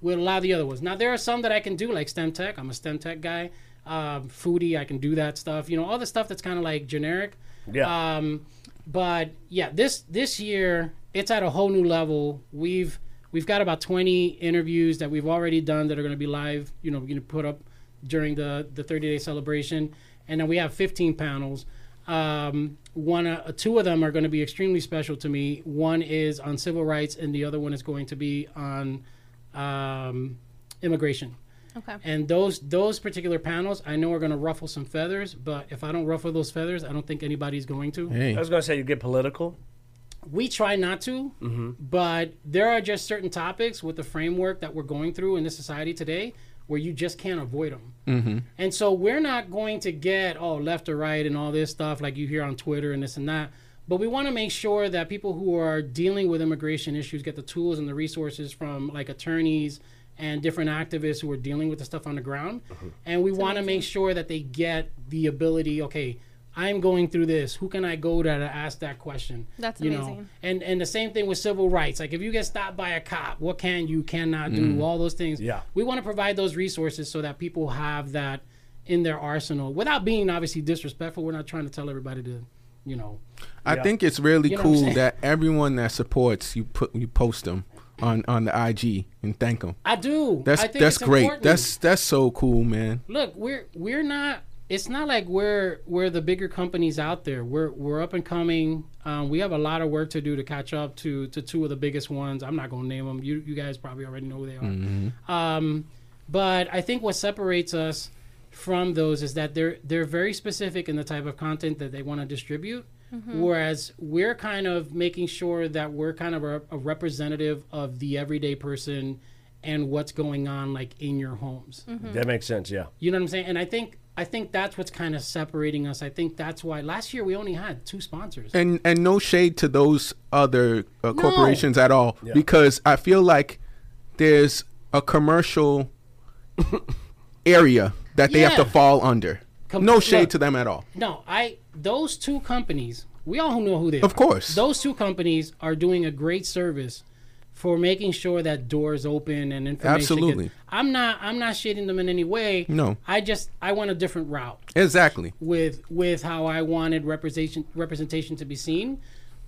With 0.00 0.18
a 0.18 0.22
lot 0.22 0.38
of 0.38 0.42
the 0.42 0.52
other 0.52 0.66
ones. 0.66 0.82
Now 0.82 0.96
there 0.96 1.12
are 1.12 1.18
some 1.18 1.42
that 1.42 1.52
I 1.52 1.60
can 1.60 1.76
do 1.76 1.92
like 1.92 2.08
STEM 2.08 2.32
tech. 2.32 2.58
I'm 2.58 2.70
a 2.70 2.74
STEM 2.74 2.98
tech 2.98 3.20
guy. 3.20 3.50
Um, 3.86 4.28
foodie, 4.28 4.78
I 4.78 4.84
can 4.84 4.98
do 4.98 5.14
that 5.14 5.38
stuff. 5.38 5.70
You 5.70 5.76
know, 5.76 5.84
all 5.84 5.98
the 5.98 6.06
stuff 6.06 6.28
that's 6.28 6.42
kind 6.42 6.58
of 6.58 6.64
like 6.64 6.86
generic. 6.86 7.36
Yeah. 7.72 8.16
Um, 8.16 8.46
but 8.86 9.30
yeah, 9.48 9.70
this 9.72 10.04
this 10.08 10.40
year 10.40 10.92
it's 11.14 11.30
at 11.30 11.42
a 11.42 11.50
whole 11.50 11.68
new 11.68 11.84
level. 11.84 12.42
We've 12.52 12.98
we've 13.32 13.46
got 13.46 13.60
about 13.60 13.80
20 13.80 14.26
interviews 14.28 14.98
that 14.98 15.10
we've 15.10 15.26
already 15.26 15.60
done 15.60 15.88
that 15.88 15.98
are 15.98 16.02
going 16.02 16.12
to 16.12 16.18
be 16.18 16.26
live. 16.26 16.72
You 16.82 16.90
know, 16.90 16.98
we're 16.98 17.06
going 17.06 17.20
to 17.20 17.26
put 17.26 17.44
up 17.44 17.60
during 18.06 18.34
the 18.34 18.68
the 18.74 18.82
30 18.82 19.08
day 19.08 19.18
celebration, 19.18 19.94
and 20.26 20.40
then 20.40 20.48
we 20.48 20.56
have 20.58 20.72
15 20.74 21.14
panels. 21.14 21.66
Um, 22.06 22.78
one, 22.94 23.26
uh, 23.26 23.52
two 23.54 23.78
of 23.78 23.84
them 23.84 24.02
are 24.02 24.10
going 24.10 24.22
to 24.22 24.30
be 24.30 24.42
extremely 24.42 24.80
special 24.80 25.14
to 25.16 25.28
me. 25.28 25.60
One 25.64 26.00
is 26.00 26.40
on 26.40 26.56
civil 26.56 26.84
rights, 26.84 27.16
and 27.16 27.34
the 27.34 27.44
other 27.44 27.60
one 27.60 27.74
is 27.74 27.82
going 27.82 28.06
to 28.06 28.16
be 28.16 28.48
on 28.56 29.04
um, 29.58 30.38
immigration. 30.82 31.36
Okay. 31.76 31.96
And 32.02 32.26
those 32.26 32.58
those 32.60 32.98
particular 32.98 33.38
panels, 33.38 33.82
I 33.86 33.96
know 33.96 34.12
are 34.12 34.18
going 34.18 34.30
to 34.30 34.36
ruffle 34.36 34.68
some 34.68 34.84
feathers. 34.84 35.34
But 35.34 35.66
if 35.70 35.84
I 35.84 35.92
don't 35.92 36.06
ruffle 36.06 36.32
those 36.32 36.50
feathers, 36.50 36.82
I 36.84 36.92
don't 36.92 37.06
think 37.06 37.22
anybody's 37.22 37.66
going 37.66 37.92
to. 37.92 38.08
Hey, 38.08 38.34
I 38.34 38.38
was 38.38 38.48
gonna 38.48 38.62
say 38.62 38.76
you 38.76 38.84
get 38.84 39.00
political. 39.00 39.56
We 40.30 40.48
try 40.48 40.76
not 40.76 41.00
to, 41.02 41.32
but 41.78 42.34
there 42.44 42.68
are 42.70 42.80
just 42.80 43.06
certain 43.06 43.30
topics 43.30 43.82
with 43.82 43.96
the 43.96 44.02
framework 44.02 44.60
that 44.60 44.74
we're 44.74 44.82
going 44.82 45.14
through 45.14 45.36
in 45.36 45.44
this 45.44 45.56
society 45.56 45.94
today 45.94 46.34
where 46.66 46.80
you 46.80 46.92
just 46.92 47.16
can't 47.16 47.40
avoid 47.40 47.72
them. 47.72 47.94
And 48.58 48.74
so 48.74 48.92
we're 48.92 49.20
not 49.20 49.50
going 49.50 49.80
to 49.80 49.92
get 49.92 50.36
oh 50.38 50.56
left 50.56 50.88
or 50.88 50.96
right 50.96 51.24
and 51.24 51.36
all 51.36 51.50
this 51.52 51.70
stuff 51.70 52.00
like 52.00 52.16
you 52.16 52.26
hear 52.26 52.42
on 52.42 52.56
Twitter 52.56 52.92
and 52.92 53.02
this 53.02 53.16
and 53.16 53.28
that. 53.28 53.50
But 53.88 53.96
we 53.96 54.06
want 54.06 54.28
to 54.28 54.32
make 54.32 54.50
sure 54.50 54.88
that 54.90 55.08
people 55.08 55.32
who 55.32 55.56
are 55.56 55.80
dealing 55.80 56.28
with 56.28 56.42
immigration 56.42 56.94
issues 56.94 57.22
get 57.22 57.36
the 57.36 57.42
tools 57.42 57.78
and 57.78 57.88
the 57.88 57.94
resources 57.94 58.52
from 58.52 58.88
like 58.88 59.08
attorneys 59.08 59.80
and 60.18 60.42
different 60.42 60.68
activists 60.68 61.20
who 61.20 61.30
are 61.32 61.36
dealing 61.36 61.68
with 61.68 61.78
the 61.78 61.84
stuff 61.84 62.06
on 62.06 62.14
the 62.14 62.20
ground. 62.20 62.60
Uh-huh. 62.70 62.86
And 63.06 63.22
we 63.22 63.32
want 63.32 63.56
to 63.56 63.62
make 63.62 63.82
sure 63.82 64.12
that 64.12 64.28
they 64.28 64.40
get 64.40 64.90
the 65.08 65.26
ability, 65.26 65.80
okay, 65.82 66.18
I'm 66.56 66.80
going 66.80 67.08
through 67.08 67.26
this. 67.26 67.54
Who 67.54 67.68
can 67.68 67.84
I 67.84 67.94
go 67.94 68.20
to 68.20 68.28
to 68.28 68.44
ask 68.44 68.80
that 68.80 68.98
question? 68.98 69.46
That's 69.60 69.80
you 69.80 69.90
Know? 69.90 70.02
amazing. 70.02 70.28
And 70.42 70.62
and 70.64 70.80
the 70.80 70.86
same 70.86 71.12
thing 71.12 71.26
with 71.26 71.38
civil 71.38 71.70
rights. 71.70 72.00
Like 72.00 72.12
if 72.12 72.20
you 72.20 72.32
get 72.32 72.46
stopped 72.46 72.76
by 72.76 72.90
a 72.90 73.00
cop, 73.00 73.40
what 73.40 73.58
can 73.58 73.86
you 73.86 74.02
cannot 74.02 74.52
do? 74.52 74.74
Mm. 74.74 74.82
All 74.82 74.98
those 74.98 75.14
things. 75.14 75.40
Yeah. 75.40 75.60
We 75.74 75.84
want 75.84 75.98
to 75.98 76.02
provide 76.02 76.34
those 76.34 76.56
resources 76.56 77.08
so 77.08 77.22
that 77.22 77.38
people 77.38 77.68
have 77.68 78.12
that 78.12 78.40
in 78.86 79.04
their 79.04 79.20
arsenal 79.20 79.72
without 79.72 80.04
being 80.04 80.28
obviously 80.28 80.60
disrespectful. 80.60 81.22
We're 81.22 81.32
not 81.32 81.46
trying 81.46 81.64
to 81.64 81.70
tell 81.70 81.88
everybody 81.88 82.22
to, 82.24 82.44
you 82.88 82.96
know. 82.96 83.20
I 83.64 83.76
think 83.76 84.02
it's 84.02 84.18
really 84.18 84.50
You 84.50 84.56
know 84.56 84.62
cool 84.62 84.92
that 84.94 85.16
everyone 85.22 85.76
that 85.76 85.92
supports 85.92 86.56
you 86.56 86.64
put 86.64 86.94
you 86.94 87.06
post 87.06 87.44
them 87.44 87.64
on 88.00 88.24
on 88.26 88.44
the 88.44 88.68
IG 88.68 89.06
and 89.22 89.38
thank 89.38 89.60
them. 89.60 89.76
I 89.84 89.96
do. 89.96 90.42
That's 90.44 90.62
I 90.62 90.68
think 90.68 90.80
that's 90.80 90.98
great. 90.98 91.22
important. 91.22 91.42
That's 91.42 91.76
that's 91.76 92.02
so 92.02 92.30
cool, 92.30 92.64
man. 92.64 93.02
look 93.08 93.34
we're 93.36 93.66
we're 93.74 94.02
not 94.02 94.42
it's 94.68 94.88
not 94.88 95.08
like 95.08 95.26
we're 95.26 95.80
we're 95.86 96.10
the 96.10 96.20
bigger 96.20 96.48
companies 96.48 96.98
out 96.98 97.24
there 97.24 97.44
we're 97.44 97.70
we're 97.70 98.02
up 98.02 98.12
and 98.12 98.24
coming 98.24 98.84
um, 99.04 99.28
we 99.28 99.38
have 99.38 99.52
a 99.52 99.58
lot 99.58 99.80
of 99.80 99.88
work 99.88 100.10
to 100.10 100.20
do 100.20 100.36
to 100.36 100.44
catch 100.44 100.74
up 100.74 100.94
to 100.96 101.26
to 101.28 101.40
two 101.40 101.64
of 101.64 101.70
the 101.70 101.76
biggest 101.76 102.10
ones 102.10 102.42
i'm 102.42 102.54
not 102.54 102.68
going 102.68 102.82
to 102.82 102.88
name 102.88 103.06
them 103.06 103.22
you 103.22 103.42
you 103.46 103.54
guys 103.54 103.78
probably 103.78 104.04
already 104.04 104.26
know 104.26 104.36
who 104.36 104.46
they 104.46 104.56
are 104.56 105.34
um, 105.34 105.84
but 106.28 106.68
i 106.72 106.80
think 106.80 107.02
what 107.02 107.16
separates 107.16 107.72
us 107.72 108.10
from 108.66 108.94
those 108.94 109.22
is 109.22 109.32
that 109.34 109.54
they're 109.54 109.76
they're 109.84 110.04
very 110.20 110.32
specific 110.42 110.88
in 110.88 110.96
the 110.96 111.04
type 111.04 111.26
of 111.30 111.34
content 111.36 111.78
that 111.78 111.90
they 111.92 112.02
want 112.02 112.20
to 112.20 112.26
distribute 112.26 112.84
whereas 113.44 113.92
we're 113.98 114.34
kind 114.34 114.66
of 114.66 114.92
making 114.92 115.26
sure 115.26 115.66
that 115.68 115.88
we're 115.98 116.12
kind 116.12 116.34
of 116.34 116.42
a, 116.44 116.60
a 116.70 116.76
representative 116.76 117.58
of 117.72 117.88
the 118.00 118.18
everyday 118.18 118.54
person 118.54 119.18
and 119.62 119.88
what's 119.88 120.12
going 120.12 120.46
on 120.46 120.74
like 120.74 120.92
in 121.00 121.18
your 121.18 121.36
homes 121.36 121.86
That 122.16 122.26
makes 122.26 122.46
sense. 122.46 122.70
Yeah. 122.70 122.86
you 122.98 123.10
know 123.10 123.16
what 123.18 123.22
I'm 123.22 123.28
saying? 123.28 123.46
And 123.46 123.58
I 123.58 123.64
think 123.64 123.98
I 124.22 124.24
think 124.24 124.50
that's 124.52 124.76
what's 124.76 124.90
kind 125.02 125.14
of 125.14 125.22
separating 125.22 125.86
us. 125.86 126.02
I 126.02 126.10
think 126.10 126.36
that's 126.36 126.62
why 126.64 126.80
last 126.82 127.14
year 127.14 127.22
we 127.24 127.34
only 127.36 127.54
had 127.54 127.86
two 127.86 128.00
sponsors. 128.00 128.50
and 128.54 128.80
and 128.84 128.96
no 129.10 129.18
shade 129.20 129.56
to 129.62 129.68
those 129.68 130.12
other 130.42 130.68
uh, 131.04 131.12
corporations 131.14 131.78
at 131.78 131.90
all 131.90 132.10
because 132.34 132.74
I 132.84 132.96
feel 132.96 133.22
like 133.22 133.50
there's 134.16 134.64
a 134.92 135.00
commercial 135.00 135.90
area 137.46 137.92
that 138.18 138.32
they 138.32 138.40
have 138.40 138.56
to 138.56 138.64
fall 138.64 139.02
under. 139.04 139.40
Com- 139.68 139.84
no 139.84 140.00
shade 140.00 140.20
look. 140.20 140.30
to 140.30 140.38
them 140.38 140.56
at 140.56 140.66
all. 140.66 140.84
No, 140.94 141.22
I 141.26 141.58
those 141.74 142.16
two 142.16 142.40
companies. 142.40 143.06
We 143.24 143.38
all 143.38 143.60
know 143.60 143.78
who 143.78 143.90
they 143.90 144.00
are. 144.00 144.04
Of 144.04 144.16
course. 144.16 144.54
those 144.54 144.80
two 144.80 144.94
companies 144.94 145.52
are 145.60 145.74
doing 145.76 146.06
a 146.06 146.10
great 146.10 146.46
service 146.46 147.04
for 147.52 147.76
making 147.76 148.12
sure 148.12 148.40
that 148.42 148.68
doors 148.68 149.04
open 149.04 149.52
and 149.52 149.68
information. 149.68 149.94
Absolutely. 150.00 150.44
Gets, 150.44 150.54
I'm 150.70 150.92
not. 150.92 151.18
I'm 151.20 151.38
not 151.38 151.56
shading 151.56 151.86
them 151.86 151.98
in 151.98 152.08
any 152.08 152.24
way. 152.24 152.64
No. 152.68 152.96
I 153.06 153.20
just 153.20 153.50
I 153.60 153.72
went 153.72 153.90
a 153.90 153.94
different 153.94 154.28
route 154.30 154.58
Exactly. 154.74 155.34
with 155.40 155.82
with 155.90 156.22
how 156.22 156.46
I 156.46 156.62
wanted 156.62 157.04
representation 157.04 157.64
representation 157.74 158.36
to 158.36 158.44
be 158.44 158.56
seen. 158.56 159.00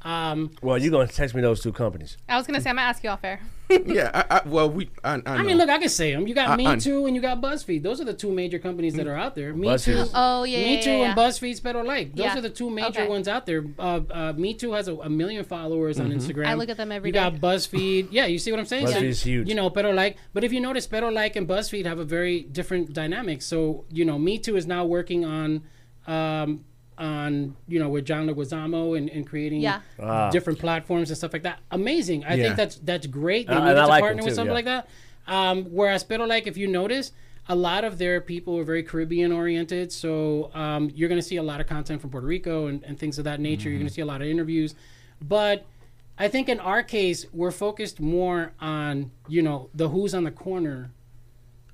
Um, 0.03 0.51
Well, 0.63 0.79
you're 0.79 0.91
gonna 0.91 1.07
text 1.09 1.35
me 1.35 1.43
those 1.43 1.61
two 1.63 1.73
companies. 1.73 2.17
I 2.29 2.37
was 2.37 2.47
gonna 2.47 2.61
say 2.61 2.71
I'm 2.71 2.77
gonna 2.77 2.89
ask 2.89 3.05
you 3.05 3.11
off 3.11 3.21
air. 3.23 3.41
yeah. 3.87 4.11
I, 4.13 4.39
I, 4.39 4.49
well, 4.49 4.69
we. 4.69 4.91
I, 5.05 5.17
I, 5.17 5.23
I 5.27 5.43
mean, 5.43 5.57
look, 5.59 5.69
I 5.69 5.79
can 5.79 5.89
say 5.91 6.13
them. 6.13 6.27
You 6.27 6.35
got 6.35 6.49
I- 6.51 6.57
Me 6.57 6.67
I- 6.67 6.77
Too 6.77 7.07
and 7.07 7.15
you 7.15 7.23
got 7.23 7.41
BuzzFeed. 7.41 7.83
Those 7.83 8.01
are 8.01 8.05
the 8.05 8.15
two 8.15 8.33
major 8.33 8.59
companies 8.59 8.95
that 8.95 9.07
are 9.07 9.15
out 9.17 9.35
there. 9.37 9.53
Me 9.55 9.69
BuzzFeed 9.69 10.05
Too. 10.07 10.11
Oh 10.15 10.45
yeah, 10.45 10.59
Me 10.59 10.75
yeah, 10.77 10.81
Too 10.81 10.91
yeah, 10.91 10.97
and 11.11 11.17
yeah. 11.19 11.25
BuzzFeed's 11.25 11.61
Pero 11.61 11.83
Like. 11.83 12.15
Those 12.17 12.25
Yeah. 12.25 12.39
are 12.39 12.41
the 12.41 12.51
two 12.51 12.71
major 12.71 12.89
Okay. 13.03 13.09
ones 13.09 13.29
out 13.29 13.47
there. 13.47 13.63
Uh, 13.79 13.83
uh, 14.11 14.33
Mitú 14.33 14.75
has 14.75 14.89
a, 14.89 14.95
a 14.97 15.09
million 15.11 15.45
followers 15.45 16.01
on 16.01 16.11
Instagram. 16.11 16.47
I 16.47 16.55
look 16.55 16.69
at 16.71 16.79
them 16.79 16.91
every 16.91 17.11
you 17.11 17.13
day. 17.13 17.21
got 17.21 17.35
BuzzFeed. 17.35 18.09
Yeah, 18.11 18.27
you 18.27 18.39
see 18.39 18.51
what 18.51 18.59
I'm 18.59 18.67
saying? 18.67 18.89
So, 18.89 18.95
BuzzFeed's 18.95 19.23
huge. 19.23 19.49
You 19.49 19.55
know, 19.55 19.69
Pero 19.71 19.91
Like. 19.93 20.17
But 20.33 20.43
if 20.45 20.53
you 20.53 20.61
notice, 20.61 20.87
Pero 20.89 21.09
Like 21.11 21.37
and 21.37 21.47
BuzzFeed 21.47 21.85
have 21.87 21.99
a 22.01 22.05
very 22.05 22.41
different 22.41 22.93
dynamic. 22.95 23.43
So, 23.43 23.85
you 23.91 24.05
know, 24.05 24.19
Mitú 24.19 24.57
is 24.57 24.67
now 24.67 24.85
working 24.85 25.25
on, 25.25 25.63
um, 26.09 26.65
on 27.01 27.57
you 27.67 27.81
know, 27.81 27.89
with 27.89 28.05
John 28.05 28.29
Leguizamo 28.29 28.97
and, 28.97 29.09
and 29.11 29.27
creating 29.27 29.61
Yeah. 29.63 29.81
different 30.31 30.59
platforms 30.59 31.11
and 31.11 31.17
stuff 31.17 31.33
like 31.33 31.43
that. 31.43 31.59
Amazing. 31.71 32.25
I 32.25 32.35
Yeah. 32.35 32.43
think 32.45 32.57
that's 32.57 32.77
that's 32.77 33.07
great. 33.07 33.49
They 33.49 33.55
Uh, 33.55 33.61
needed 33.61 33.79
and 33.79 33.85
to 33.85 33.89
like 33.89 34.01
partner 34.03 34.17
them 34.23 34.25
with 34.27 34.33
too, 34.33 34.37
something 34.37 34.51
yeah. 34.51 34.55
like 34.55 34.65
that. 34.67 34.89
Um, 35.27 35.65
whereas 35.71 36.05
Pero 36.05 36.25
like, 36.27 36.47
if 36.47 36.57
you 36.57 36.67
notice, 36.69 37.13
a 37.49 37.55
lot 37.57 37.85
of 37.85 37.99
their 37.99 38.21
people 38.21 38.57
are 38.59 38.65
very 38.65 38.83
Caribbean 38.83 39.33
oriented. 39.33 39.91
So 39.93 40.51
um, 40.55 40.91
you're 40.95 41.09
going 41.09 41.21
to 41.21 41.27
see 41.27 41.37
a 41.37 41.43
lot 41.43 41.61
of 41.61 41.67
content 41.67 42.01
from 42.01 42.11
Puerto 42.11 42.27
Rico 42.27 42.67
and, 42.67 42.85
and 42.85 42.99
things 42.99 43.19
of 43.19 43.25
that 43.25 43.41
nature. 43.41 43.69
You're 43.71 43.79
going 43.79 43.89
to 43.89 43.93
see 43.95 44.03
a 44.03 44.07
lot 44.07 44.21
of 44.23 44.29
interviews. 44.29 44.75
But 45.21 45.65
I 46.19 46.29
think 46.29 46.49
in 46.49 46.61
our 46.61 46.83
case, 46.83 47.27
we're 47.33 47.51
focused 47.51 47.99
more 47.99 48.53
on, 48.61 49.11
you 49.27 49.43
know, 49.43 49.69
the 49.75 49.89
who's 49.89 50.15
on 50.15 50.25
the 50.25 50.31
corner 50.31 50.91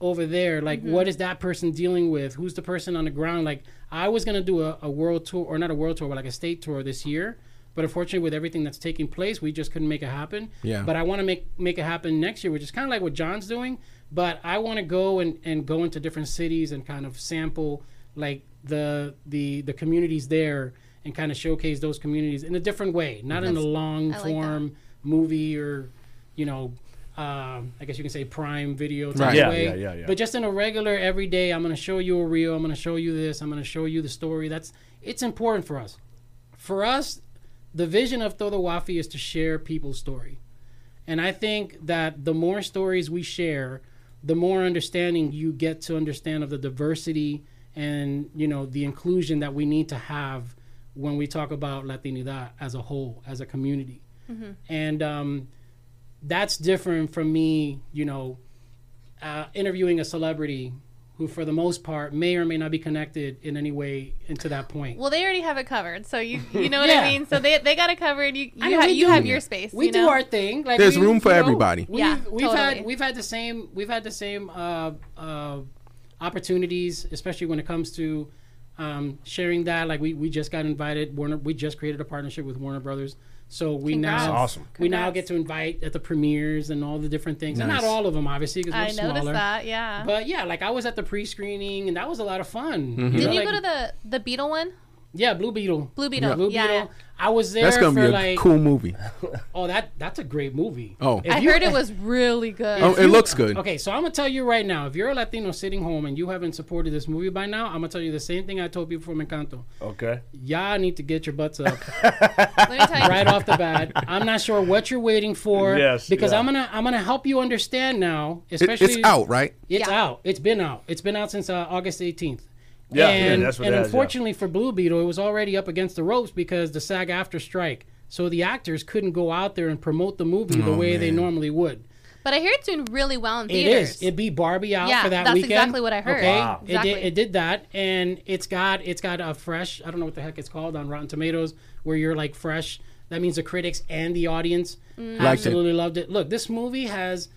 over 0.00 0.26
there. 0.26 0.60
Like, 0.60 0.80
mm-hmm. 0.80 0.92
what 0.92 1.08
is 1.08 1.16
that 1.18 1.40
person 1.40 1.70
dealing 1.72 2.10
with? 2.10 2.34
Who's 2.34 2.54
the 2.54 2.62
person 2.62 2.96
on 2.96 3.04
the 3.04 3.10
ground? 3.10 3.44
Like, 3.44 3.64
I 3.90 4.08
was 4.08 4.24
going 4.24 4.34
to 4.34 4.42
do 4.42 4.62
a, 4.62 4.78
a 4.82 4.90
world 4.90 5.26
tour, 5.26 5.44
or 5.44 5.58
not 5.58 5.70
a 5.70 5.74
world 5.74 5.96
tour, 5.96 6.08
but 6.08 6.16
like 6.16 6.26
a 6.26 6.32
state 6.32 6.62
tour 6.62 6.82
this 6.82 7.06
year. 7.06 7.38
But 7.74 7.84
unfortunately, 7.84 8.20
with 8.20 8.32
everything 8.32 8.64
that's 8.64 8.78
taking 8.78 9.06
place, 9.06 9.42
we 9.42 9.52
just 9.52 9.70
couldn't 9.70 9.88
make 9.88 10.02
it 10.02 10.08
happen. 10.08 10.50
Yeah. 10.62 10.82
But 10.82 10.96
I 10.96 11.02
want 11.02 11.18
to 11.18 11.24
make 11.24 11.46
make 11.58 11.78
it 11.78 11.82
happen 11.84 12.18
next 12.20 12.42
year, 12.42 12.50
which 12.50 12.62
is 12.62 12.70
kind 12.70 12.86
of 12.86 12.90
like 12.90 13.02
what 13.02 13.12
John's 13.12 13.46
doing. 13.46 13.78
But 14.10 14.40
I 14.42 14.58
want 14.58 14.78
to 14.78 14.82
go 14.82 15.18
and, 15.18 15.38
and 15.44 15.66
go 15.66 15.84
into 15.84 16.00
different 16.00 16.28
cities 16.28 16.72
and 16.72 16.86
kind 16.86 17.04
of 17.04 17.20
sample 17.20 17.82
like 18.14 18.42
the 18.64 19.14
the 19.26 19.60
the 19.60 19.74
communities 19.74 20.28
there 20.28 20.72
and 21.04 21.14
kind 21.14 21.30
of 21.30 21.36
showcase 21.36 21.78
those 21.78 21.98
communities 21.98 22.42
in 22.42 22.54
a 22.54 22.60
different 22.60 22.94
way, 22.94 23.20
not 23.22 23.44
in 23.44 23.56
a 23.56 23.60
long 23.60 24.12
I 24.14 24.18
like 24.20 24.32
form 24.32 24.76
movie 25.02 25.58
or 25.58 25.90
you 26.34 26.46
know. 26.46 26.72
Um, 27.16 27.72
I 27.80 27.86
guess 27.86 27.96
you 27.96 28.04
can 28.04 28.10
say 28.10 28.24
prime 28.24 28.76
video 28.76 29.10
type 29.10 29.20
Right. 29.28 29.36
Yeah, 29.36 29.48
way, 29.48 29.64
yeah, 29.64 29.74
yeah, 29.74 29.94
yeah. 29.94 30.06
but 30.06 30.18
just 30.18 30.34
in 30.34 30.44
a 30.44 30.50
regular 30.50 30.96
everyday. 30.96 31.50
I'm 31.50 31.62
going 31.62 31.74
to 31.74 31.80
show 31.80 31.98
you 31.98 32.18
a 32.20 32.26
reel. 32.26 32.54
I'm 32.54 32.62
going 32.62 32.74
to 32.74 32.80
show 32.80 32.96
you 32.96 33.16
this. 33.16 33.40
I'm 33.40 33.48
going 33.48 33.62
to 33.62 33.68
show 33.68 33.86
you 33.86 34.02
the 34.02 34.08
story. 34.08 34.48
That's 34.48 34.72
it's 35.02 35.22
important 35.22 35.66
for 35.66 35.78
us. 35.78 35.96
For 36.58 36.84
us, 36.84 37.22
the 37.74 37.86
vision 37.86 38.20
of 38.20 38.36
TodoWafi 38.36 38.98
is 38.98 39.08
to 39.08 39.18
share 39.18 39.58
people's 39.58 39.98
story. 39.98 40.40
And 41.06 41.20
I 41.20 41.32
think 41.32 41.86
that 41.86 42.24
the 42.24 42.34
more 42.34 42.60
stories 42.62 43.10
we 43.10 43.22
share, 43.22 43.80
the 44.22 44.34
more 44.34 44.62
understanding 44.62 45.32
you 45.32 45.52
get 45.52 45.80
to 45.82 45.96
understand 45.96 46.42
of 46.42 46.50
the 46.50 46.58
diversity 46.58 47.44
and 47.76 48.30
you 48.34 48.48
know 48.48 48.66
the 48.66 48.84
inclusion 48.84 49.40
that 49.40 49.54
we 49.54 49.66
need 49.66 49.88
to 49.90 49.96
have 49.96 50.56
when 50.94 51.16
we 51.16 51.26
talk 51.26 51.50
about 51.52 51.84
Latinidad 51.84 52.48
as 52.58 52.74
a 52.74 52.80
whole, 52.80 53.22
as 53.26 53.40
a 53.40 53.46
community. 53.46 54.00
And 54.68 55.02
um, 55.02 55.48
that's 56.22 56.56
different 56.56 57.12
from 57.12 57.32
me, 57.32 57.80
you 57.92 58.04
know, 58.04 58.38
uh, 59.22 59.46
interviewing 59.54 60.00
a 60.00 60.04
celebrity 60.04 60.72
who, 61.18 61.26
for 61.26 61.46
the 61.46 61.52
most 61.52 61.82
part, 61.82 62.12
may 62.12 62.36
or 62.36 62.44
may 62.44 62.58
not 62.58 62.70
be 62.70 62.78
connected 62.78 63.38
in 63.42 63.56
any 63.56 63.72
way 63.72 64.12
into 64.26 64.50
that 64.50 64.68
point. 64.68 64.98
Well, 64.98 65.08
they 65.08 65.22
already 65.24 65.40
have 65.40 65.56
it 65.56 65.64
covered, 65.64 66.04
so 66.04 66.18
you 66.18 66.42
you 66.52 66.68
know 66.68 66.80
what 66.80 66.90
Yeah. 66.90 67.00
I 67.00 67.04
mean. 67.10 67.26
So 67.26 67.38
they 67.38 67.56
they 67.58 67.74
got 67.74 67.88
it 67.88 67.98
covered. 67.98 68.36
You 68.36 68.50
I 68.60 68.68
you, 68.68 68.80
ha- 68.80 68.86
you 68.86 69.08
have 69.08 69.24
your 69.24 69.40
space. 69.40 69.72
we 69.72 69.86
you 69.86 69.92
do 69.92 70.08
our 70.08 70.22
thing. 70.22 70.64
Like 70.64 70.78
There's 70.78 70.98
we- 70.98 71.06
room 71.06 71.20
for 71.20 71.30
you 71.30 71.34
know, 71.36 71.40
everybody. 71.40 71.86
We've, 71.88 71.98
Yeah, 72.00 72.18
we've 72.30 72.46
totally. 72.46 72.76
had 72.76 72.84
we've 72.84 73.00
had 73.00 73.14
the 73.14 73.22
same 73.22 73.68
we've 73.72 73.88
had 73.88 74.04
the 74.04 74.10
same 74.10 74.50
uh, 74.50 74.92
uh, 75.16 75.60
opportunities, 76.20 77.06
especially 77.12 77.46
when 77.46 77.58
it 77.58 77.66
comes 77.66 77.92
to 77.92 78.28
um, 78.78 79.18
sharing 79.24 79.64
that. 79.64 79.88
Like 79.88 80.00
we, 80.00 80.14
we 80.14 80.30
just 80.30 80.50
got 80.50 80.64
invited. 80.66 81.16
Warner 81.16 81.36
we 81.36 81.54
just 81.54 81.78
created 81.78 82.00
a 82.00 82.04
partnership 82.04 82.44
with 82.44 82.56
Warner 82.56 82.80
Brothers, 82.80 83.16
so 83.48 83.74
we 83.74 83.92
Congrats. 83.92 84.26
now 84.26 84.32
awesome. 84.32 84.66
we 84.78 84.88
now 84.88 85.10
get 85.10 85.26
to 85.28 85.34
invite 85.34 85.82
at 85.82 85.92
the 85.92 86.00
premieres 86.00 86.70
and 86.70 86.84
all 86.84 86.98
the 86.98 87.08
different 87.08 87.38
things. 87.38 87.58
And 87.58 87.68
not 87.68 87.84
all 87.84 88.06
of 88.06 88.14
them, 88.14 88.26
obviously, 88.26 88.62
because 88.62 88.74
we're 88.74 88.84
I 88.86 88.88
smaller. 88.90 89.08
noticed 89.14 89.32
that. 89.32 89.64
Yeah. 89.66 90.02
But 90.04 90.26
yeah, 90.26 90.44
like 90.44 90.62
I 90.62 90.70
was 90.70 90.84
at 90.86 90.96
the 90.96 91.02
pre-screening, 91.02 91.88
and 91.88 91.96
that 91.96 92.08
was 92.08 92.18
a 92.18 92.24
lot 92.24 92.40
of 92.40 92.48
fun. 92.48 92.92
Mm-hmm. 92.96 93.00
You 93.02 93.10
Did 93.10 93.26
know, 93.26 93.32
you 93.32 93.38
like- 93.40 93.48
go 93.48 93.54
to 93.54 93.60
the 93.60 93.94
the 94.04 94.20
Beetle 94.20 94.48
one? 94.50 94.72
Yeah, 95.16 95.34
Blue 95.34 95.52
Beetle. 95.52 95.90
Blue 95.94 96.08
Beetle. 96.10 96.34
Blue 96.36 96.48
Beetle. 96.48 96.66
yeah. 96.66 96.86
I 97.18 97.30
was 97.30 97.54
there 97.54 97.64
That's 97.64 97.78
gonna 97.78 97.94
for 97.94 98.00
be 98.02 98.06
a 98.08 98.10
like. 98.10 98.38
cool 98.38 98.58
movie. 98.58 98.94
Oh, 99.54 99.66
that 99.66 99.92
that's 99.96 100.18
a 100.18 100.24
great 100.24 100.54
movie. 100.54 100.98
Oh. 101.00 101.22
If 101.24 101.32
I 101.34 101.38
you- 101.38 101.50
heard 101.50 101.62
it 101.62 101.72
was 101.80 101.90
really 101.90 102.50
good. 102.50 102.82
Oh, 102.82 102.92
it 102.94 103.06
looks 103.06 103.32
good. 103.32 103.56
Okay, 103.56 103.78
so 103.78 103.90
I'm 103.90 104.02
gonna 104.02 104.10
tell 104.12 104.28
you 104.28 104.44
right 104.44 104.66
now, 104.66 104.86
if 104.86 104.94
you're 104.94 105.08
a 105.08 105.14
Latino 105.14 105.50
sitting 105.50 105.82
home 105.82 106.04
and 106.04 106.18
you 106.18 106.28
haven't 106.28 106.52
supported 106.52 106.92
this 106.92 107.08
movie 107.08 107.30
by 107.30 107.46
now, 107.46 107.66
I'm 107.68 107.76
gonna 107.76 107.88
tell 107.88 108.02
you 108.02 108.12
the 108.12 108.20
same 108.20 108.44
thing 108.46 108.60
I 108.60 108.68
told 108.68 108.90
people 108.90 109.04
from 109.06 109.24
Encanto. 109.26 109.64
Okay. 109.80 110.20
Y'all 110.32 110.78
need 110.78 110.96
to 110.98 111.02
get 111.02 111.24
your 111.24 111.32
butts 111.32 111.58
up 111.58 111.78
Let 112.02 112.70
me 112.70 112.76
tell 112.78 113.02
you. 113.02 113.08
right 113.08 113.26
off 113.26 113.46
the 113.46 113.56
bat. 113.56 113.92
I'm 113.94 114.26
not 114.26 114.42
sure 114.42 114.60
what 114.60 114.90
you're 114.90 115.00
waiting 115.00 115.34
for. 115.34 115.78
Yes, 115.78 116.10
Because 116.10 116.32
yeah. 116.32 116.38
I'm 116.38 116.44
gonna 116.44 116.68
I'm 116.70 116.84
gonna 116.84 117.02
help 117.02 117.26
you 117.26 117.40
understand 117.40 117.98
now, 117.98 118.42
It, 118.50 118.60
especially 118.60 118.92
it's 118.96 119.04
out, 119.08 119.26
right? 119.30 119.54
It's 119.70 119.88
Yeah. 119.88 120.02
out. 120.04 120.20
It's 120.22 120.38
been 120.38 120.60
out. 120.60 120.82
It's 120.86 121.00
been 121.00 121.16
out 121.16 121.30
since 121.30 121.48
uh, 121.48 121.66
August 121.70 122.00
18th. 122.02 122.40
Yeah, 122.90 123.08
and, 123.08 123.40
yeah, 123.40 123.46
that's 123.46 123.58
what 123.58 123.66
and 123.66 123.74
it 123.74 123.78
has, 123.78 123.84
yeah. 123.84 123.86
unfortunately 123.86 124.32
for 124.32 124.46
Blue 124.48 124.70
Beetle, 124.72 125.00
it 125.00 125.04
was 125.04 125.18
already 125.18 125.56
up 125.56 125.66
against 125.68 125.96
the 125.96 126.04
ropes 126.04 126.30
because 126.30 126.70
the 126.72 126.80
SAG-AFTRA 126.80 127.40
strike. 127.40 127.86
So 128.08 128.28
the 128.28 128.44
actors 128.44 128.84
couldn't 128.84 129.12
go 129.12 129.32
out 129.32 129.56
there 129.56 129.68
and 129.68 129.80
promote 129.80 130.18
the 130.18 130.24
movie 130.24 130.60
the 130.60 130.70
Oh, 130.70 130.76
way 130.76 130.96
they 130.96 131.10
normally 131.10 131.50
would. 131.50 131.84
But 132.22 132.34
I 132.34 132.38
hear 132.38 132.52
it's 132.54 132.66
doing 132.66 132.84
really 132.86 133.16
well 133.16 133.40
in 133.40 133.48
theaters. 133.48 133.96
is. 133.96 134.02
It 134.02 134.14
beat 134.16 134.30
Barbie 134.36 134.74
out 134.76 134.88
Yeah, 134.88 135.02
for 135.02 135.10
that 135.10 135.24
that's 135.24 135.34
weekend. 135.34 135.52
exactly 135.52 135.80
what 135.80 135.92
I 135.92 136.00
heard. 136.00 136.16
Okay, 136.18 136.38
Wow. 136.38 136.60
it 136.66 136.82
did. 136.82 136.98
It 137.04 137.14
did 137.14 137.32
that, 137.34 137.66
and 137.72 138.20
it's 138.26 138.46
got 138.46 138.80
it's 138.84 139.00
got 139.00 139.20
a 139.20 139.34
fresh. 139.34 139.80
I 139.84 139.90
don't 139.90 139.98
know 140.00 140.06
what 140.06 140.14
the 140.16 140.22
heck 140.22 140.38
it's 140.38 140.48
called 140.48 140.76
on 140.76 140.88
Rotten 140.88 141.08
Tomatoes, 141.08 141.54
where 141.82 141.96
you're 141.96 142.16
like 142.16 142.34
fresh. 142.34 142.80
That 143.10 143.20
means 143.20 143.36
the 143.36 143.42
critics 143.44 143.82
and 143.88 144.14
the 144.14 144.26
audience 144.28 144.76
Mm. 144.98 145.18
Liked 145.20 145.42
it. 145.42 145.46
absolutely 145.48 145.72
loved 145.74 145.96
it. 145.98 146.10
Look, 146.10 146.30
this 146.30 146.48
movie 146.48 146.86
has, 146.86 147.28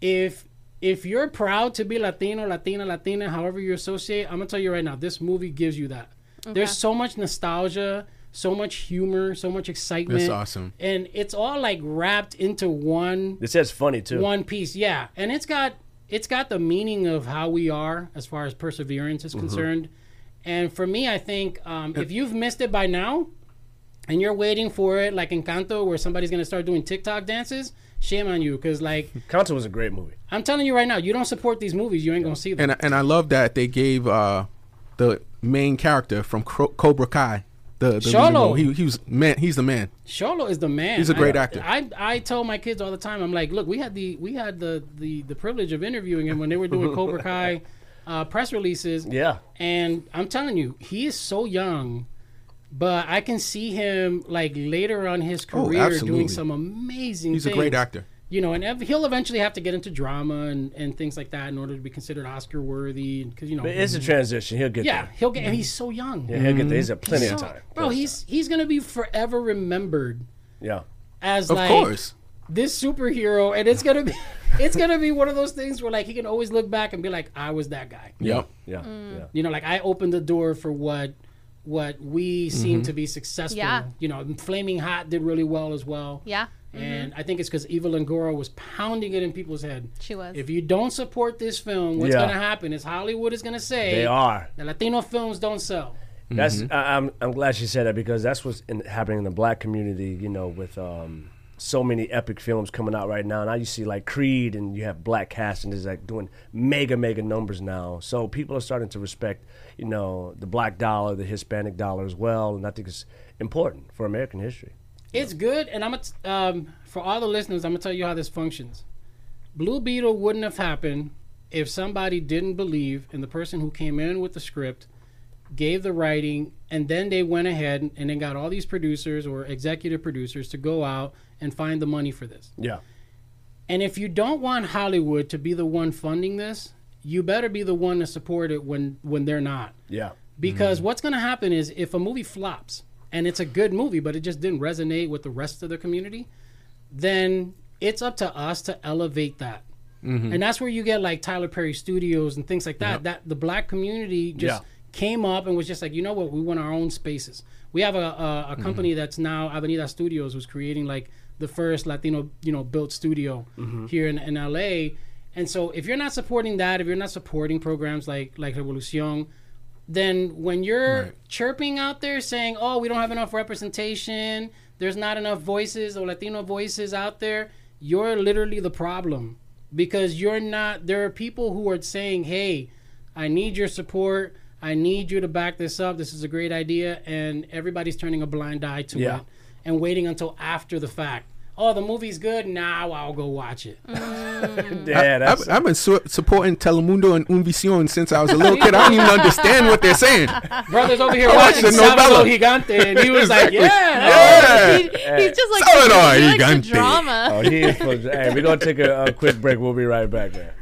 if 0.00 0.44
if 0.80 1.04
you're 1.04 1.28
proud 1.28 1.74
to 1.74 1.84
be 1.84 1.98
Latino, 1.98 2.46
Latina, 2.46 2.86
Latina, 2.86 3.30
however 3.30 3.58
you 3.60 3.72
associate, 3.74 4.24
I'm 4.26 4.38
gonna 4.38 4.46
tell 4.46 4.60
you 4.60 4.72
right 4.72 4.84
now, 4.84 4.96
this 4.96 5.20
movie 5.20 5.50
gives 5.50 5.78
you 5.78 5.88
that. 5.88 6.10
There's 6.46 6.76
so 6.76 6.94
much 6.94 7.16
nostalgia, 7.18 8.06
so 8.32 8.54
much 8.54 8.74
humor, 8.76 9.34
so 9.34 9.50
much 9.50 9.68
excitement. 9.68 10.20
That's 10.20 10.30
awesome. 10.30 10.72
And 10.78 11.08
it's 11.12 11.34
all 11.34 11.60
like 11.60 11.80
wrapped 11.82 12.34
into 12.36 12.68
one 12.68 13.38
This 13.40 13.52
says 13.52 13.70
funny 13.70 14.00
too. 14.02 14.20
one 14.20 14.44
piece 14.44 14.76
yeah 14.76 15.08
and 15.16 15.32
it's 15.32 15.46
got 15.46 15.74
it's 16.08 16.26
got 16.26 16.48
the 16.48 16.58
meaning 16.58 17.06
of 17.06 17.26
how 17.26 17.48
we 17.48 17.68
are 17.68 18.10
as 18.14 18.24
far 18.26 18.46
as 18.46 18.54
perseverance 18.54 19.24
is 19.24 19.34
concerned 19.34 19.88
and 20.44 20.72
for 20.72 20.86
me 20.86 21.08
i 21.08 21.18
think 21.18 21.58
um, 21.66 21.92
if 21.96 22.10
you've 22.10 22.32
missed 22.32 22.60
it 22.60 22.70
by 22.72 22.86
now 22.86 23.26
and 24.08 24.20
you're 24.22 24.32
waiting 24.32 24.70
for 24.70 24.98
it 24.98 25.12
like 25.12 25.30
encanto 25.30 25.84
where 25.84 25.98
somebody's 25.98 26.30
going 26.30 26.40
to 26.40 26.44
start 26.46 26.64
doing 26.64 26.82
tiktok 26.82 27.26
dances 27.26 27.72
shame 28.00 28.28
on 28.28 28.40
you 28.42 28.56
because 28.56 28.80
like 28.80 29.10
Conto 29.28 29.54
was 29.54 29.64
a 29.64 29.68
great 29.68 29.92
movie. 29.92 30.14
i'm 30.30 30.42
telling 30.42 30.66
you 30.66 30.74
right 30.74 30.86
now 30.88 30.96
you 30.96 31.12
don't 31.12 31.24
support 31.24 31.58
these 31.60 31.74
movies 31.74 32.04
you 32.04 32.14
ain't 32.14 32.22
going 32.24 32.34
to 32.34 32.40
see 32.40 32.54
them 32.54 32.70
And 32.70 32.84
and 32.84 32.94
I 32.94 33.00
love 33.00 33.28
that 33.30 33.54
they 33.54 33.66
gave 33.66 34.06
uh, 34.06 34.46
the 34.98 35.20
main 35.42 35.76
character 35.76 36.22
from 36.22 36.42
Cro- 36.42 36.68
Cobra 36.68 37.06
Kai 37.06 37.44
the, 37.80 37.90
the 37.90 37.94
leading 38.00 38.12
Xolo. 38.12 38.34
role. 38.34 38.54
He, 38.54 38.72
he 38.72 38.82
was 38.82 38.98
man. 39.06 39.38
He's 39.38 39.54
the 39.54 39.62
man. 39.62 39.90
Xolo 40.04 40.50
is 40.50 40.58
the 40.58 40.68
man. 40.68 40.98
He's 40.98 41.10
a 41.10 41.14
great 41.14 41.36
I, 41.36 41.42
actor. 41.44 41.62
I, 41.64 41.88
I 41.96 42.18
tell 42.18 42.42
my 42.42 42.58
kids 42.58 42.80
all 42.82 42.90
the 42.90 42.96
time. 42.96 43.22
I'm 43.22 43.32
like, 43.32 43.52
look, 43.52 43.68
we 43.68 43.78
had 43.78 43.94
the 43.94 44.16
we 44.16 44.34
had 44.34 44.58
the 44.58 44.82
the, 44.96 45.22
the 45.22 45.36
privilege 45.36 45.70
of 45.70 45.84
interviewing 45.84 46.26
him 46.26 46.40
when 46.40 46.48
they 46.48 46.56
were 46.56 46.66
doing 46.66 46.92
Cobra 46.92 47.22
Kai 47.30 47.62
uh, 48.04 48.24
press 48.24 48.52
releases. 48.52 49.06
Yeah. 49.06 49.38
And 49.60 50.08
I'm 50.12 50.26
telling 50.28 50.56
you, 50.56 50.74
he 50.80 51.06
is 51.06 51.14
so 51.14 51.44
young, 51.44 52.06
but 52.70 53.06
I 53.08 53.20
can 53.20 53.38
see 53.38 53.70
him 53.72 54.24
like 54.28 54.52
later 54.54 55.08
on 55.08 55.20
his 55.20 55.46
Oh, 55.52 55.64
career 55.66 55.82
absolutely. 55.82 56.08
doing 56.18 56.28
some 56.28 56.50
amazing. 56.50 57.32
He's 57.32 57.46
a 57.46 57.52
great 57.52 57.74
actor. 57.74 58.04
you 58.30 58.42
know, 58.42 58.52
and 58.52 58.62
ev- 58.62 58.80
he'll 58.82 59.06
eventually 59.06 59.38
have 59.38 59.54
to 59.54 59.60
get 59.60 59.72
into 59.72 59.90
drama 59.90 60.48
and, 60.48 60.70
and 60.74 60.94
things 60.98 61.16
like 61.16 61.30
that 61.30 61.48
in 61.48 61.56
order 61.56 61.74
to 61.74 61.80
be 61.80 61.88
considered 61.88 62.26
Oscar 62.26 62.60
worthy. 62.60 63.24
Because 63.24 63.48
you 63.48 63.56
know, 63.56 63.62
But 63.62 63.72
it's 63.72 63.94
a 63.94 64.00
transition. 64.00 64.58
He'll 64.58 64.68
get 64.68 64.84
yeah, 64.84 65.06
there. 65.06 65.14
he'll 65.16 65.30
get. 65.30 65.44
And 65.44 65.54
he's 65.54 65.72
so 65.72 65.88
young. 65.88 66.28
Yeah, 66.28 66.38
he'll 66.40 66.56
get 66.56 66.68
there. 66.68 66.76
He's 66.76 66.88
got 66.90 67.00
plenty 67.00 67.26
So- 67.26 67.34
of 67.36 67.40
time. 67.40 67.62
bro. 67.74 67.88
He's 67.88 68.24
he's 68.28 68.48
gonna 68.48 68.66
be 68.66 68.80
forever 68.80 69.40
remembered 69.40 70.20
yeah. 70.60 70.80
as 71.22 71.50
Of 71.50 71.56
like 71.56 71.70
course. 71.70 72.12
this 72.50 72.78
superhero, 72.82 73.58
and 73.58 73.66
it's 73.66 73.82
gonna 73.82 74.02
be 74.04 74.12
it's 74.60 74.76
gonna 74.76 74.98
be 74.98 75.10
one 75.10 75.28
of 75.28 75.34
those 75.34 75.52
things 75.52 75.80
where 75.80 75.90
like 75.90 76.04
he 76.04 76.12
can 76.12 76.26
always 76.26 76.52
look 76.52 76.68
back 76.68 76.92
and 76.92 77.02
be 77.02 77.08
like, 77.08 77.30
I 77.34 77.52
was 77.52 77.70
that 77.70 77.88
guy. 77.88 78.12
Yep. 78.20 78.46
Yeah. 78.66 78.76
Mm. 78.82 79.18
Yeah. 79.20 79.24
You 79.32 79.42
know, 79.42 79.50
like 79.50 79.64
I 79.64 79.78
opened 79.78 80.12
the 80.12 80.20
door 80.20 80.54
for 80.54 80.70
what 80.70 81.14
what 81.68 82.00
we 82.00 82.48
seem 82.48 82.78
mm-hmm. 82.78 82.84
to 82.84 82.92
be 82.94 83.06
successful. 83.06 83.58
Yeah. 83.58 83.84
You 83.98 84.08
know, 84.08 84.26
Flaming 84.38 84.78
Hot 84.78 85.10
did 85.10 85.20
really 85.20 85.44
well 85.44 85.74
as 85.74 85.84
well. 85.84 86.22
Yeah, 86.24 86.46
And 86.72 87.12
mm-hmm. 87.12 87.20
I 87.20 87.22
think 87.22 87.40
it's 87.40 87.50
because 87.50 87.66
Eva 87.66 87.90
Longoria 87.90 88.34
was 88.34 88.48
pounding 88.50 89.12
it 89.12 89.22
in 89.22 89.34
people's 89.34 89.60
head. 89.60 89.90
she 90.00 90.14
was. 90.14 90.34
If 90.34 90.48
you 90.48 90.62
don't 90.62 90.92
support 90.92 91.38
this 91.38 91.58
film, 91.58 91.98
what's 91.98 92.14
Yeah. 92.14 92.20
going 92.20 92.32
to 92.32 92.40
happen 92.40 92.72
is 92.72 92.82
Hollywood 92.82 93.34
is 93.34 93.42
going 93.42 93.52
to 93.52 93.60
say 93.60 93.96
They 93.96 94.06
are. 94.06 94.48
the 94.56 94.64
Latino 94.64 95.02
films 95.02 95.38
don't 95.38 95.60
sell. 95.60 95.94
That's 96.30 96.56
mm-hmm. 96.56 96.72
I, 96.72 96.96
I'm 96.96 97.10
I'm 97.20 97.32
glad 97.32 97.56
she 97.56 97.66
said 97.66 97.86
that 97.86 97.94
because 97.94 98.22
that's 98.22 98.44
what's 98.44 98.62
in, 98.68 98.80
happening 98.80 99.18
in 99.18 99.24
the 99.24 99.30
black 99.30 99.60
community. 99.60 100.18
You 100.20 100.28
know, 100.28 100.48
with 100.48 100.76
um, 100.76 101.30
so 101.58 101.82
many 101.82 102.10
epic 102.10 102.40
films 102.40 102.70
coming 102.70 102.94
out 102.94 103.08
right 103.08 103.26
now. 103.26 103.44
Now 103.44 103.54
you 103.54 103.64
see 103.64 103.84
like 103.84 104.06
Creed, 104.06 104.54
and 104.54 104.76
you 104.76 104.84
have 104.84 105.04
black 105.04 105.30
cast, 105.30 105.64
and 105.64 105.74
is 105.74 105.86
like 105.86 106.06
doing 106.06 106.30
mega 106.52 106.96
mega 106.96 107.22
numbers 107.22 107.60
now. 107.60 107.98
So 108.00 108.28
people 108.28 108.56
are 108.56 108.60
starting 108.60 108.88
to 108.90 108.98
respect, 108.98 109.44
you 109.76 109.84
know, 109.84 110.34
the 110.38 110.46
black 110.46 110.78
dollar, 110.78 111.14
the 111.14 111.24
Hispanic 111.24 111.76
dollar 111.76 112.04
as 112.04 112.14
well, 112.14 112.56
and 112.56 112.66
I 112.66 112.70
think 112.70 112.88
it's 112.88 113.04
important 113.40 113.92
for 113.92 114.06
American 114.06 114.40
history. 114.40 114.72
It's 115.12 115.32
good, 115.32 115.68
and 115.68 115.84
I'm 115.84 115.98
t- 115.98 116.12
um, 116.24 116.72
for 116.84 117.00
all 117.02 117.20
the 117.20 117.26
listeners, 117.28 117.64
I'm 117.64 117.72
gonna 117.72 117.80
tell 117.80 117.92
you 117.92 118.04
how 118.04 118.14
this 118.14 118.28
functions. 118.28 118.84
Blue 119.54 119.80
Beetle 119.80 120.16
wouldn't 120.16 120.44
have 120.44 120.58
happened 120.58 121.10
if 121.50 121.68
somebody 121.68 122.20
didn't 122.20 122.54
believe 122.54 123.08
in 123.10 123.20
the 123.20 123.26
person 123.26 123.60
who 123.60 123.70
came 123.70 123.98
in 123.98 124.20
with 124.20 124.34
the 124.34 124.40
script, 124.40 124.86
gave 125.56 125.82
the 125.82 125.92
writing, 125.92 126.52
and 126.70 126.88
then 126.88 127.08
they 127.08 127.22
went 127.22 127.48
ahead 127.48 127.90
and 127.96 128.10
then 128.10 128.18
got 128.18 128.36
all 128.36 128.50
these 128.50 128.66
producers 128.66 129.26
or 129.26 129.44
executive 129.46 130.02
producers 130.02 130.48
to 130.48 130.58
go 130.58 130.84
out 130.84 131.14
and 131.40 131.54
find 131.54 131.80
the 131.80 131.86
money 131.86 132.10
for 132.10 132.26
this. 132.26 132.52
Yeah. 132.56 132.78
And 133.68 133.82
if 133.82 133.98
you 133.98 134.08
don't 134.08 134.40
want 134.40 134.66
Hollywood 134.66 135.28
to 135.30 135.38
be 135.38 135.52
the 135.52 135.66
one 135.66 135.92
funding 135.92 136.36
this, 136.36 136.72
you 137.02 137.22
better 137.22 137.48
be 137.48 137.62
the 137.62 137.74
one 137.74 138.00
to 138.00 138.06
support 138.06 138.50
it 138.50 138.64
when 138.64 138.98
when 139.02 139.24
they're 139.24 139.40
not. 139.40 139.74
Yeah. 139.88 140.10
Because 140.40 140.78
mm-hmm. 140.78 140.86
what's 140.86 141.00
going 141.00 141.14
to 141.14 141.20
happen 141.20 141.52
is 141.52 141.72
if 141.76 141.94
a 141.94 141.98
movie 141.98 142.22
flops 142.22 142.84
and 143.12 143.26
it's 143.26 143.40
a 143.40 143.44
good 143.44 143.72
movie, 143.72 144.00
but 144.00 144.14
it 144.14 144.20
just 144.20 144.40
didn't 144.40 144.60
resonate 144.60 145.08
with 145.08 145.22
the 145.22 145.30
rest 145.30 145.62
of 145.62 145.68
the 145.68 145.78
community, 145.78 146.28
then 146.92 147.54
it's 147.80 148.02
up 148.02 148.16
to 148.18 148.34
us 148.36 148.62
to 148.62 148.78
elevate 148.86 149.38
that. 149.38 149.62
Mm-hmm. 150.04 150.32
And 150.32 150.42
that's 150.42 150.60
where 150.60 150.70
you 150.70 150.82
get 150.82 151.00
like 151.00 151.22
Tyler 151.22 151.48
Perry 151.48 151.74
Studios 151.74 152.36
and 152.36 152.46
things 152.46 152.66
like 152.66 152.78
that. 152.78 153.02
That 153.02 153.22
the 153.26 153.34
black 153.34 153.68
community 153.68 154.32
just 154.32 154.62
Yeah. 154.62 154.68
came 154.92 155.24
up 155.24 155.46
and 155.46 155.56
was 155.56 155.66
just 155.66 155.82
like, 155.82 155.92
you 155.92 156.02
know 156.02 156.12
what, 156.12 156.30
we 156.30 156.40
want 156.40 156.60
our 156.60 156.72
own 156.72 156.90
spaces. 156.90 157.42
We 157.72 157.82
have 157.82 157.96
a 157.96 157.98
a, 157.98 158.02
a 158.02 158.06
mm-hmm. 158.06 158.62
company 158.62 158.94
that's 158.94 159.18
now 159.18 159.50
Avenida 159.50 159.88
Studios 159.88 160.34
who's 160.34 160.46
creating 160.46 160.86
like 160.86 161.10
the 161.38 161.48
first 161.48 161.86
Latino 161.86 162.30
you 162.42 162.52
know 162.52 162.64
built 162.64 162.92
studio 162.92 163.46
mm-hmm. 163.56 163.86
here 163.86 164.06
in, 164.08 164.18
in 164.18 164.34
LA. 164.34 164.96
And 165.36 165.48
so 165.48 165.70
if 165.70 165.86
you're 165.86 165.96
not 165.96 166.12
supporting 166.12 166.56
that, 166.56 166.80
if 166.80 166.86
you're 166.86 166.96
not 166.96 167.10
supporting 167.10 167.60
programs 167.60 168.08
like 168.08 168.34
like 168.38 168.56
Revolucion, 168.56 169.26
then 169.86 170.42
when 170.42 170.64
you're 170.64 171.14
chirping 171.28 171.78
out 171.78 172.00
there 172.00 172.20
saying, 172.20 172.56
"Oh, 172.60 172.78
we 172.78 172.88
don't 172.88 172.98
have 172.98 173.12
enough 173.12 173.32
representation, 173.32 174.50
there's 174.78 174.96
not 174.96 175.16
enough 175.16 175.40
voices 175.40 175.96
or 175.96 176.06
Latino 176.06 176.42
voices 176.42 176.92
out 176.92 177.20
there," 177.20 177.50
you're 177.80 178.16
literally 178.16 178.60
the 178.60 178.70
problem 178.70 179.38
because 179.74 180.20
you're 180.20 180.40
not. 180.40 180.86
There 180.86 181.04
are 181.04 181.10
people 181.10 181.54
who 181.54 181.70
are 181.70 181.80
saying, 181.80 182.24
"Hey, 182.24 182.70
I 183.14 183.28
need 183.28 183.56
your 183.56 183.68
support. 183.68 184.36
I 184.60 184.74
need 184.74 185.12
you 185.12 185.20
to 185.20 185.28
back 185.28 185.56
this 185.56 185.78
up. 185.78 185.98
This 185.98 186.12
is 186.12 186.24
a 186.24 186.28
great 186.28 186.52
idea," 186.52 187.00
and 187.06 187.46
everybody's 187.52 187.96
turning 187.96 188.22
a 188.22 188.26
blind 188.26 188.64
eye 188.64 188.82
to 188.82 188.98
Yeah. 188.98 189.20
it 189.20 189.22
and 189.68 189.78
waiting 189.80 190.06
until 190.06 190.34
after 190.40 190.80
the 190.80 190.88
fact. 190.88 191.26
Oh, 191.60 191.74
the 191.74 191.80
movie's 191.80 192.18
good. 192.18 192.46
Now 192.46 192.92
I'll 192.92 193.12
go 193.12 193.26
watch 193.26 193.66
it. 193.66 193.78
Mm. 193.86 194.86
Yeah. 194.86 195.18
That's. 195.18 195.48
I've, 195.48 195.56
I've 195.56 195.64
been 195.64 195.74
su- 195.74 196.00
supporting 196.06 196.56
Telemundo 196.56 197.16
and 197.16 197.26
Univision 197.26 197.88
since 197.90 198.12
I 198.12 198.22
was 198.22 198.30
a 198.30 198.36
little 198.36 198.56
kid. 198.56 198.72
I 198.76 198.84
don't 198.84 198.92
even 198.92 199.06
understand 199.06 199.66
what 199.66 199.82
they're 199.82 199.94
saying. 199.94 200.28
Brothers 200.70 201.00
over 201.00 201.14
here 201.16 201.28
I 201.28 201.34
watching 201.36 201.62
the 201.64 201.70
novela. 201.70 201.96
Sábado 201.96 202.38
Gigante, 202.38 202.84
and 202.86 202.98
he 203.00 203.10
was 203.10 203.28
like, 203.28 203.50
"Yeah, 203.52 203.62
oh, 203.64 203.68
Yeah. 203.68 204.78
He- 205.18 205.22
he's 205.26 205.36
just 205.36 205.50
like 205.52 205.64
Salvador 205.64 206.14
he 206.14 206.28
likes 206.28 206.38
the 206.38 206.44
Gigante. 206.44 206.72
drama. 206.72 207.28
oh, 207.32 207.40
he 207.42 207.56
is. 207.62 207.76
For, 207.76 207.96
hey, 207.96 208.32
we're 208.32 208.42
gonna 208.42 208.56
take 208.58 208.78
a, 208.78 209.04
a 209.06 209.12
quick 209.12 209.40
break. 209.40 209.58
We'll 209.58 209.74
be 209.74 209.84
right 209.84 210.08
back, 210.08 210.32
man. 210.34 210.52